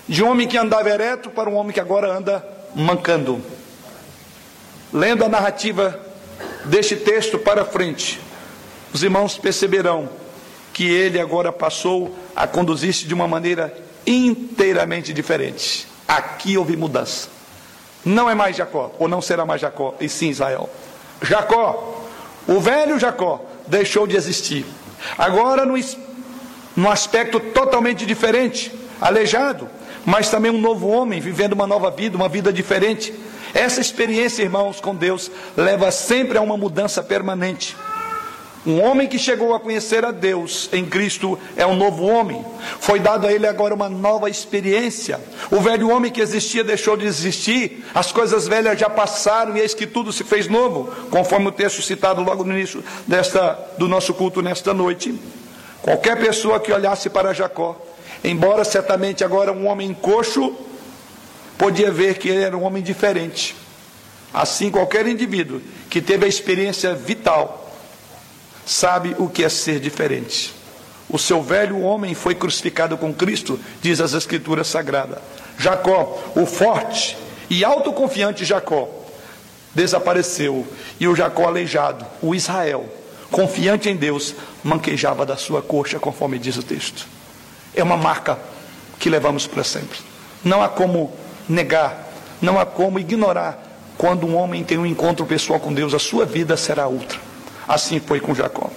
De 0.08 0.24
um 0.24 0.30
homem 0.30 0.48
que 0.48 0.58
andava 0.58 0.90
ereto 0.90 1.30
para 1.30 1.50
um 1.50 1.56
homem 1.56 1.74
que 1.74 1.80
agora 1.80 2.12
anda 2.12 2.46
mancando. 2.76 3.42
Lendo 4.92 5.24
a 5.24 5.30
narrativa 5.30 6.00
deste 6.66 6.96
texto 6.96 7.40
para 7.40 7.64
frente, 7.64 8.20
os 8.94 9.04
irmãos 9.04 9.38
perceberão 9.38 10.10
que 10.74 10.88
ele 10.90 11.20
agora 11.20 11.52
passou 11.52 12.16
a 12.36 12.46
conduzir-se 12.46 13.06
de 13.06 13.14
uma 13.14 13.28
maneira 13.28 13.76
inteiramente 14.06 15.12
diferente. 15.12 15.88
Aqui 16.08 16.58
houve 16.58 16.78
mudança. 16.78 17.30
Não 18.06 18.30
é 18.30 18.36
mais 18.36 18.56
Jacó, 18.56 18.92
ou 18.98 19.08
não 19.08 19.22
será 19.22 19.46
mais 19.46 19.60
Jacó, 19.60 19.96
e 20.00 20.08
sim 20.08 20.30
Israel. 20.30 20.70
Jacó, 21.22 22.06
o 22.48 22.60
velho 22.60 23.00
Jacó, 23.00 23.44
deixou 23.68 24.08
de 24.08 24.16
existir. 24.16 24.66
Agora, 25.18 25.66
no, 25.66 25.76
num 26.76 26.90
aspecto 26.90 27.40
totalmente 27.40 28.06
diferente, 28.06 28.72
aleijado, 29.02 29.70
mas 30.06 30.30
também 30.30 30.52
um 30.52 30.62
novo 30.62 30.88
homem, 30.88 31.20
vivendo 31.20 31.54
uma 31.54 31.68
nova 31.68 31.92
vida, 31.92 32.16
uma 32.16 32.30
vida 32.30 32.54
diferente. 32.54 33.14
Essa 33.54 33.82
experiência, 33.82 34.44
irmãos, 34.44 34.80
com 34.80 34.96
Deus, 34.96 35.30
leva 35.56 35.92
sempre 35.92 36.38
a 36.38 36.42
uma 36.42 36.56
mudança 36.56 37.04
permanente. 37.04 37.76
Um 38.68 38.84
homem 38.84 39.08
que 39.08 39.18
chegou 39.18 39.56
a 39.56 39.62
conhecer 39.62 40.04
a 40.04 40.12
Deus 40.12 40.70
em 40.74 40.86
Cristo 40.86 41.40
é 41.56 41.66
um 41.66 41.78
novo 41.78 42.04
homem. 42.04 42.44
Foi 42.82 43.00
dado 43.00 43.26
a 43.26 43.32
ele 43.32 43.48
agora 43.48 43.74
uma 43.74 43.88
nova 43.88 44.30
experiência. 44.30 45.22
O 45.50 45.62
velho 45.62 45.90
homem 45.90 46.12
que 46.12 46.20
existia 46.20 46.66
deixou 46.66 46.98
de 46.98 47.06
existir. 47.06 47.86
As 47.96 48.12
coisas 48.12 48.46
velhas 48.46 48.78
já 48.78 48.90
passaram 48.90 49.56
e 49.56 49.62
eis 49.62 49.74
que 49.74 49.88
tudo 49.88 50.12
se 50.12 50.26
fez 50.26 50.50
novo, 50.50 50.94
conforme 51.10 51.48
o 51.48 51.52
texto 51.54 51.82
citado 51.82 52.22
logo 52.22 52.44
no 52.44 52.52
início 52.52 52.84
desta 53.08 53.58
do 53.78 53.88
nosso 53.88 54.14
culto 54.14 54.42
nesta 54.42 54.74
noite. 54.74 55.18
Qualquer 55.82 56.20
pessoa 56.20 56.60
que 56.60 56.74
olhasse 56.74 57.10
para 57.10 57.32
Jacó, 57.32 57.82
embora 58.22 58.66
certamente 58.66 59.24
agora 59.24 59.54
um 59.54 59.66
homem 59.68 59.94
coxo, 59.94 60.54
podia 61.58 61.90
ver 61.90 62.18
que 62.18 62.28
ele 62.28 62.44
era 62.44 62.58
um 62.58 62.64
homem 62.64 62.84
diferente. 62.84 63.56
Assim, 64.34 64.70
qualquer 64.70 65.08
indivíduo 65.08 65.62
que 65.90 66.02
teve 66.02 66.26
a 66.26 66.28
experiência 66.28 66.94
vital 66.94 67.64
sabe 68.68 69.16
o 69.18 69.30
que 69.30 69.44
é 69.44 69.50
ser 69.50 69.80
diferente. 69.80 70.54
O 71.10 71.18
seu 71.18 71.42
velho 71.42 71.82
homem 71.82 72.14
foi 72.14 72.36
crucificado 72.36 72.98
com 72.98 73.14
Cristo, 73.14 73.58
diz 73.82 74.02
as 74.02 74.14
Escrituras 74.14 74.68
Sagradas. 74.68 75.20
Jacó, 75.58 76.22
o 76.36 76.46
forte 76.46 77.18
e 77.50 77.64
autoconfiante 77.64 78.44
Jacó, 78.44 78.90
desapareceu. 79.74 80.68
E 81.00 81.08
o 81.08 81.16
Jacó 81.16 81.48
aleijado, 81.48 82.06
o 82.22 82.36
Israel, 82.36 82.86
confiante 83.32 83.90
em 83.90 83.96
Deus, 83.96 84.36
manquejava 84.62 85.26
da 85.26 85.38
sua 85.38 85.62
coxa, 85.62 85.98
conforme 85.98 86.38
diz 86.38 86.58
o 86.58 86.64
texto. 86.64 87.08
É 87.74 87.82
uma 87.82 87.96
marca 87.96 88.38
que 89.00 89.10
levamos 89.10 89.48
para 89.48 89.64
sempre. 89.64 90.00
Não 90.44 90.62
há 90.62 90.68
como 90.68 91.14
negar, 91.48 92.12
não 92.42 92.60
há 92.60 92.66
como 92.66 93.00
ignorar 93.00 93.64
quando 93.98 94.28
um 94.28 94.36
homem 94.36 94.64
tem 94.64 94.78
um 94.78 94.86
encontro 94.86 95.26
pessoal 95.26 95.60
com 95.60 95.74
Deus, 95.74 95.94
a 95.94 96.00
sua 96.00 96.26
vida 96.26 96.56
será 96.56 96.86
outra. 96.86 97.27
Assim 97.68 98.00
foi 98.00 98.20
com 98.20 98.34
Jacó. 98.34 98.70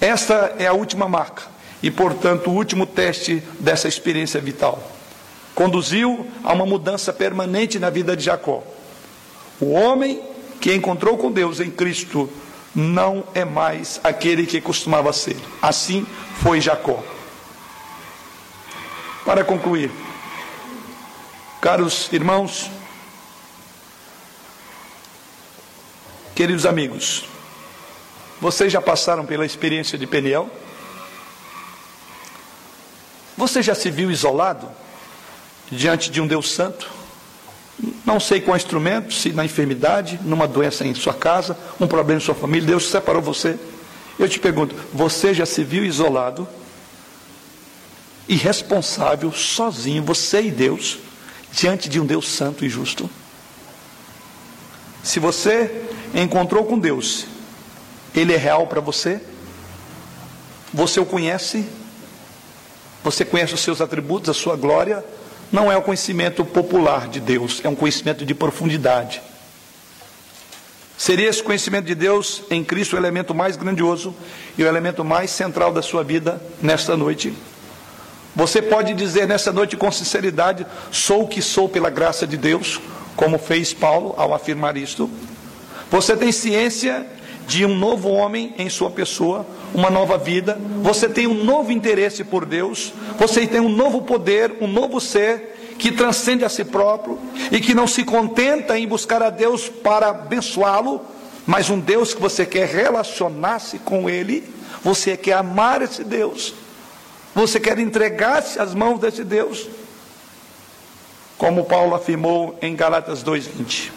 Esta 0.00 0.54
é 0.58 0.66
a 0.66 0.72
última 0.72 1.08
marca 1.08 1.42
e, 1.82 1.90
portanto, 1.90 2.50
o 2.50 2.54
último 2.54 2.86
teste 2.86 3.42
dessa 3.58 3.88
experiência 3.88 4.40
vital. 4.40 4.90
Conduziu 5.54 6.26
a 6.44 6.52
uma 6.52 6.66
mudança 6.66 7.12
permanente 7.12 7.78
na 7.78 7.90
vida 7.90 8.16
de 8.16 8.24
Jacó. 8.24 8.62
O 9.60 9.72
homem 9.72 10.22
que 10.60 10.74
encontrou 10.74 11.16
com 11.16 11.32
Deus 11.32 11.60
em 11.60 11.70
Cristo 11.70 12.30
não 12.74 13.24
é 13.34 13.44
mais 13.44 13.98
aquele 14.04 14.46
que 14.46 14.60
costumava 14.60 15.12
ser. 15.12 15.36
Assim 15.62 16.06
foi 16.42 16.60
Jacó. 16.60 17.02
Para 19.24 19.42
concluir, 19.44 19.90
caros 21.60 22.08
irmãos, 22.12 22.70
queridos 26.34 26.66
amigos, 26.66 27.24
vocês 28.40 28.72
já 28.72 28.80
passaram 28.80 29.24
pela 29.24 29.46
experiência 29.46 29.96
de 29.96 30.06
Peniel? 30.06 30.50
Você 33.36 33.62
já 33.62 33.74
se 33.74 33.90
viu 33.90 34.10
isolado 34.10 34.68
diante 35.70 36.10
de 36.10 36.20
um 36.20 36.26
Deus 36.26 36.52
Santo? 36.52 36.90
Não 38.04 38.18
sei 38.18 38.40
qual 38.40 38.56
instrumento, 38.56 39.12
se 39.12 39.32
na 39.32 39.44
enfermidade, 39.44 40.18
numa 40.22 40.46
doença 40.46 40.86
em 40.86 40.94
sua 40.94 41.12
casa, 41.12 41.56
um 41.78 41.86
problema 41.86 42.20
em 42.20 42.24
sua 42.24 42.34
família, 42.34 42.66
Deus 42.66 42.88
separou 42.88 43.20
você. 43.20 43.58
Eu 44.18 44.28
te 44.28 44.38
pergunto, 44.38 44.74
você 44.92 45.34
já 45.34 45.44
se 45.44 45.62
viu 45.62 45.84
isolado, 45.84 46.48
irresponsável, 48.26 49.30
sozinho, 49.32 50.02
você 50.02 50.42
e 50.42 50.50
Deus, 50.50 50.98
diante 51.52 51.88
de 51.88 52.00
um 52.00 52.06
Deus 52.06 52.28
santo 52.28 52.64
e 52.64 52.68
justo? 52.68 53.10
Se 55.02 55.20
você 55.20 55.82
encontrou 56.14 56.64
com 56.64 56.78
Deus 56.78 57.26
ele 58.16 58.34
é 58.34 58.36
real 58.36 58.66
para 58.66 58.80
você? 58.80 59.20
Você 60.72 60.98
o 60.98 61.06
conhece? 61.06 61.64
Você 63.04 63.24
conhece 63.24 63.54
os 63.54 63.60
seus 63.60 63.80
atributos, 63.80 64.30
a 64.30 64.34
sua 64.34 64.56
glória? 64.56 65.04
Não 65.52 65.70
é 65.70 65.76
o 65.76 65.82
conhecimento 65.82 66.44
popular 66.44 67.08
de 67.08 67.20
Deus, 67.20 67.60
é 67.62 67.68
um 67.68 67.74
conhecimento 67.74 68.26
de 68.26 68.34
profundidade. 68.34 69.22
Seria 70.98 71.28
esse 71.28 71.42
conhecimento 71.42 71.84
de 71.84 71.94
Deus 71.94 72.42
em 72.50 72.64
Cristo 72.64 72.96
o 72.96 72.98
elemento 72.98 73.34
mais 73.34 73.56
grandioso 73.56 74.14
e 74.56 74.64
o 74.64 74.66
elemento 74.66 75.04
mais 75.04 75.30
central 75.30 75.72
da 75.72 75.82
sua 75.82 76.02
vida 76.02 76.42
nesta 76.60 76.96
noite? 76.96 77.32
Você 78.34 78.60
pode 78.60 78.92
dizer 78.94 79.28
nessa 79.28 79.52
noite 79.52 79.76
com 79.76 79.92
sinceridade: 79.92 80.66
sou 80.90 81.22
o 81.22 81.28
que 81.28 81.42
sou 81.42 81.68
pela 81.68 81.90
graça 81.90 82.26
de 82.26 82.36
Deus, 82.36 82.80
como 83.14 83.38
fez 83.38 83.72
Paulo 83.72 84.14
ao 84.16 84.34
afirmar 84.34 84.76
isto? 84.76 85.08
Você 85.90 86.16
tem 86.16 86.32
ciência 86.32 87.06
de 87.46 87.64
um 87.64 87.74
novo 87.74 88.10
homem 88.10 88.54
em 88.58 88.68
sua 88.68 88.90
pessoa, 88.90 89.46
uma 89.72 89.88
nova 89.88 90.18
vida, 90.18 90.58
você 90.82 91.08
tem 91.08 91.26
um 91.26 91.44
novo 91.44 91.70
interesse 91.70 92.24
por 92.24 92.44
Deus, 92.44 92.92
você 93.18 93.46
tem 93.46 93.60
um 93.60 93.68
novo 93.68 94.02
poder, 94.02 94.56
um 94.60 94.66
novo 94.66 95.00
ser 95.00 95.54
que 95.78 95.92
transcende 95.92 96.44
a 96.44 96.48
si 96.48 96.64
próprio 96.64 97.18
e 97.52 97.60
que 97.60 97.74
não 97.74 97.86
se 97.86 98.02
contenta 98.02 98.78
em 98.78 98.88
buscar 98.88 99.22
a 99.22 99.30
Deus 99.30 99.68
para 99.68 100.08
abençoá-lo, 100.08 101.02
mas 101.46 101.70
um 101.70 101.78
Deus 101.78 102.12
que 102.12 102.20
você 102.20 102.44
quer 102.44 102.66
relacionar-se 102.66 103.78
com 103.78 104.10
Ele, 104.10 104.42
você 104.82 105.16
quer 105.16 105.34
amar 105.34 105.82
esse 105.82 106.02
Deus, 106.02 106.54
você 107.34 107.60
quer 107.60 107.78
entregar-se 107.78 108.58
às 108.58 108.74
mãos 108.74 108.98
desse 108.98 109.22
Deus. 109.22 109.68
Como 111.38 111.64
Paulo 111.64 111.94
afirmou 111.94 112.58
em 112.62 112.74
Galatas 112.74 113.22
2,20: 113.22 113.90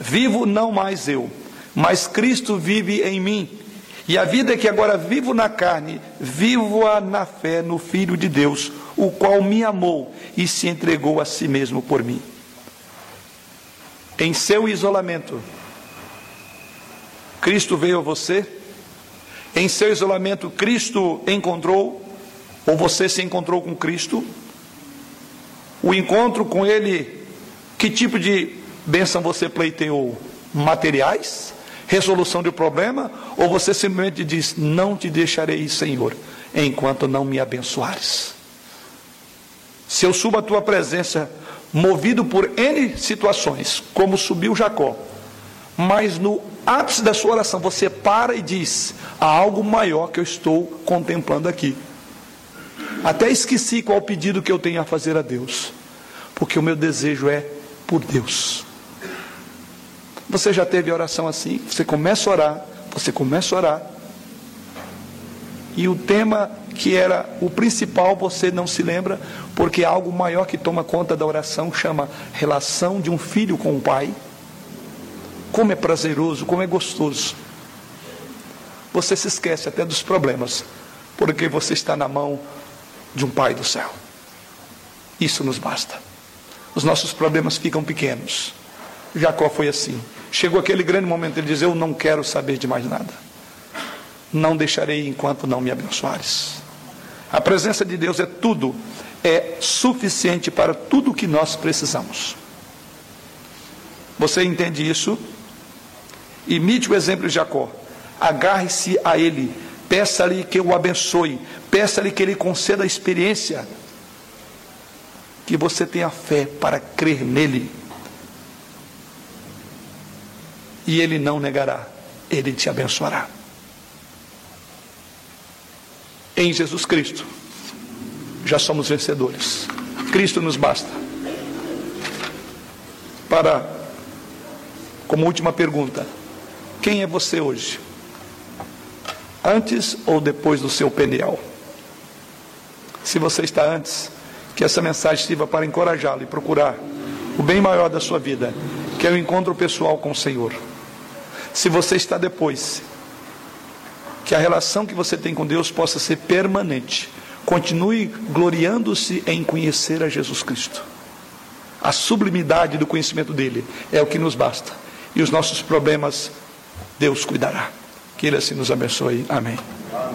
Vivo 0.00 0.44
não 0.44 0.72
mais 0.72 1.08
eu 1.08 1.30
mas 1.74 2.06
Cristo 2.06 2.56
vive 2.58 3.02
em 3.02 3.20
mim. 3.20 3.48
E 4.08 4.18
a 4.18 4.24
vida 4.24 4.56
que 4.56 4.68
agora 4.68 4.96
vivo 4.98 5.32
na 5.32 5.48
carne, 5.48 6.00
vivo-a 6.20 7.00
na 7.00 7.24
fé 7.24 7.62
no 7.62 7.78
Filho 7.78 8.16
de 8.16 8.28
Deus, 8.28 8.72
o 8.96 9.10
qual 9.10 9.42
me 9.42 9.64
amou 9.64 10.12
e 10.36 10.46
se 10.48 10.68
entregou 10.68 11.20
a 11.20 11.24
si 11.24 11.46
mesmo 11.46 11.80
por 11.80 12.02
mim. 12.02 12.20
Em 14.18 14.32
seu 14.34 14.68
isolamento, 14.68 15.40
Cristo 17.40 17.76
veio 17.76 17.98
a 17.98 18.02
você. 18.02 18.46
Em 19.54 19.68
seu 19.68 19.92
isolamento, 19.92 20.50
Cristo 20.50 21.20
encontrou, 21.26 22.04
ou 22.66 22.76
você 22.76 23.08
se 23.08 23.22
encontrou 23.22 23.62
com 23.62 23.74
Cristo. 23.74 24.24
O 25.82 25.92
encontro 25.92 26.44
com 26.44 26.64
Ele, 26.64 27.26
que 27.76 27.90
tipo 27.90 28.18
de 28.18 28.56
bênção 28.86 29.20
você 29.22 29.48
pleiteou? 29.48 30.16
Materiais? 30.54 31.52
Resolução 31.86 32.42
de 32.42 32.50
problema, 32.50 33.10
ou 33.36 33.48
você 33.48 33.74
simplesmente 33.74 34.24
diz: 34.24 34.54
Não 34.56 34.96
te 34.96 35.10
deixarei, 35.10 35.68
Senhor, 35.68 36.16
enquanto 36.54 37.08
não 37.08 37.24
me 37.24 37.38
abençoares. 37.38 38.34
Se 39.88 40.06
eu 40.06 40.12
subo 40.14 40.38
a 40.38 40.42
tua 40.42 40.62
presença, 40.62 41.30
movido 41.72 42.24
por 42.24 42.50
N 42.58 42.96
situações, 42.96 43.82
como 43.92 44.16
subiu 44.16 44.54
Jacó, 44.56 44.96
mas 45.76 46.18
no 46.18 46.40
ápice 46.66 47.02
da 47.02 47.12
sua 47.12 47.32
oração 47.32 47.60
você 47.60 47.90
para 47.90 48.34
e 48.34 48.42
diz: 48.42 48.94
Há 49.20 49.26
algo 49.26 49.62
maior 49.62 50.08
que 50.08 50.20
eu 50.20 50.24
estou 50.24 50.64
contemplando 50.84 51.48
aqui. 51.48 51.76
Até 53.04 53.30
esqueci 53.30 53.82
qual 53.82 54.00
pedido 54.00 54.42
que 54.42 54.52
eu 54.52 54.58
tenho 54.58 54.80
a 54.80 54.84
fazer 54.84 55.16
a 55.16 55.22
Deus, 55.22 55.72
porque 56.34 56.58
o 56.58 56.62
meu 56.62 56.76
desejo 56.76 57.28
é 57.28 57.44
por 57.86 58.00
Deus. 58.00 58.64
Você 60.32 60.50
já 60.50 60.64
teve 60.64 60.90
oração 60.90 61.28
assim? 61.28 61.60
Você 61.68 61.84
começa 61.84 62.30
a 62.30 62.32
orar, 62.32 62.64
você 62.90 63.12
começa 63.12 63.54
a 63.54 63.58
orar. 63.58 63.82
E 65.76 65.86
o 65.86 65.94
tema 65.94 66.50
que 66.74 66.96
era 66.96 67.28
o 67.38 67.50
principal 67.50 68.16
você 68.16 68.50
não 68.50 68.66
se 68.66 68.82
lembra, 68.82 69.20
porque 69.54 69.84
algo 69.84 70.10
maior 70.10 70.46
que 70.46 70.56
toma 70.56 70.82
conta 70.82 71.14
da 71.14 71.26
oração 71.26 71.70
chama 71.70 72.08
relação 72.32 72.98
de 72.98 73.10
um 73.10 73.18
filho 73.18 73.58
com 73.58 73.76
o 73.76 73.80
pai. 73.80 74.10
Como 75.52 75.70
é 75.70 75.76
prazeroso, 75.76 76.46
como 76.46 76.62
é 76.62 76.66
gostoso. 76.66 77.36
você 78.90 79.14
se 79.14 79.28
esquece 79.28 79.68
até 79.68 79.84
dos 79.84 80.02
problemas, 80.02 80.64
porque 81.18 81.46
você 81.46 81.74
está 81.74 81.94
na 81.94 82.08
mão 82.08 82.40
de 83.14 83.26
um 83.26 83.30
Pai 83.30 83.54
do 83.54 83.64
céu. 83.64 83.92
Isso 85.20 85.44
nos 85.44 85.58
basta. 85.58 86.00
Os 86.74 86.84
nossos 86.84 87.12
problemas 87.12 87.58
ficam 87.58 87.84
pequenos. 87.84 88.61
Jacó 89.14 89.48
foi 89.48 89.68
assim. 89.68 90.00
Chegou 90.30 90.58
aquele 90.58 90.82
grande 90.82 91.06
momento, 91.06 91.38
ele 91.38 91.46
diz: 91.46 91.62
Eu 91.62 91.74
não 91.74 91.92
quero 91.92 92.24
saber 92.24 92.56
de 92.56 92.66
mais 92.66 92.86
nada. 92.88 93.12
Não 94.32 94.56
deixarei 94.56 95.06
enquanto 95.06 95.46
não 95.46 95.60
me 95.60 95.70
abençoares. 95.70 96.62
A 97.30 97.40
presença 97.40 97.84
de 97.84 97.96
Deus 97.96 98.18
é 98.20 98.26
tudo, 98.26 98.74
é 99.22 99.56
suficiente 99.60 100.50
para 100.50 100.74
tudo 100.74 101.10
o 101.10 101.14
que 101.14 101.26
nós 101.26 101.54
precisamos. 101.56 102.36
Você 104.18 104.42
entende 104.42 104.88
isso? 104.88 105.18
Imite 106.46 106.90
o 106.90 106.94
exemplo 106.94 107.28
de 107.28 107.34
Jacó. 107.34 107.70
Agarre-se 108.20 108.98
a 109.04 109.18
ele. 109.18 109.52
Peça-lhe 109.88 110.44
que 110.44 110.60
o 110.60 110.74
abençoe. 110.74 111.38
Peça-lhe 111.70 112.10
que 112.10 112.22
ele 112.22 112.34
conceda 112.34 112.82
a 112.82 112.86
experiência. 112.86 113.66
Que 115.46 115.56
você 115.56 115.84
tenha 115.84 116.08
fé 116.08 116.46
para 116.46 116.80
crer 116.80 117.22
nele. 117.22 117.70
E 120.86 121.00
ele 121.00 121.18
não 121.18 121.38
negará. 121.38 121.86
Ele 122.30 122.52
te 122.52 122.68
abençoará. 122.68 123.28
Em 126.36 126.52
Jesus 126.52 126.86
Cristo, 126.86 127.24
já 128.44 128.58
somos 128.58 128.88
vencedores. 128.88 129.66
Cristo 130.10 130.40
nos 130.40 130.56
basta. 130.56 130.88
Para, 133.28 133.66
como 135.06 135.26
última 135.26 135.52
pergunta, 135.52 136.06
quem 136.80 137.02
é 137.02 137.06
você 137.06 137.40
hoje? 137.40 137.78
Antes 139.44 139.96
ou 140.06 140.20
depois 140.20 140.60
do 140.60 140.68
seu 140.68 140.90
peniel? 140.90 141.38
Se 143.04 143.18
você 143.18 143.42
está 143.42 143.64
antes, 143.64 144.10
que 144.54 144.64
essa 144.64 144.80
mensagem 144.80 145.26
sirva 145.26 145.46
para 145.46 145.66
encorajá-lo 145.66 146.22
e 146.22 146.26
procurar 146.26 146.76
o 147.38 147.42
bem 147.42 147.60
maior 147.60 147.88
da 147.88 148.00
sua 148.00 148.18
vida, 148.18 148.54
que 148.98 149.06
é 149.06 149.10
o 149.10 149.16
encontro 149.16 149.54
pessoal 149.54 149.98
com 149.98 150.10
o 150.10 150.14
Senhor. 150.14 150.52
Se 151.52 151.68
você 151.68 151.96
está 151.96 152.18
depois, 152.18 152.82
que 154.24 154.34
a 154.34 154.38
relação 154.38 154.86
que 154.86 154.94
você 154.94 155.16
tem 155.16 155.34
com 155.34 155.46
Deus 155.46 155.70
possa 155.70 155.98
ser 155.98 156.16
permanente. 156.16 157.08
Continue 157.44 158.06
gloriando-se 158.30 159.22
em 159.26 159.42
conhecer 159.42 160.02
a 160.02 160.08
Jesus 160.08 160.42
Cristo. 160.42 160.82
A 161.82 161.90
sublimidade 161.90 162.78
do 162.78 162.86
conhecimento 162.86 163.32
dele 163.32 163.64
é 163.92 164.00
o 164.00 164.06
que 164.06 164.18
nos 164.18 164.34
basta. 164.34 164.72
E 165.14 165.22
os 165.22 165.30
nossos 165.30 165.60
problemas, 165.60 166.30
Deus 166.98 167.24
cuidará. 167.24 167.70
Que 168.16 168.28
Ele 168.28 168.36
assim 168.36 168.54
nos 168.54 168.70
abençoe. 168.70 169.26
Amém. 169.28 169.58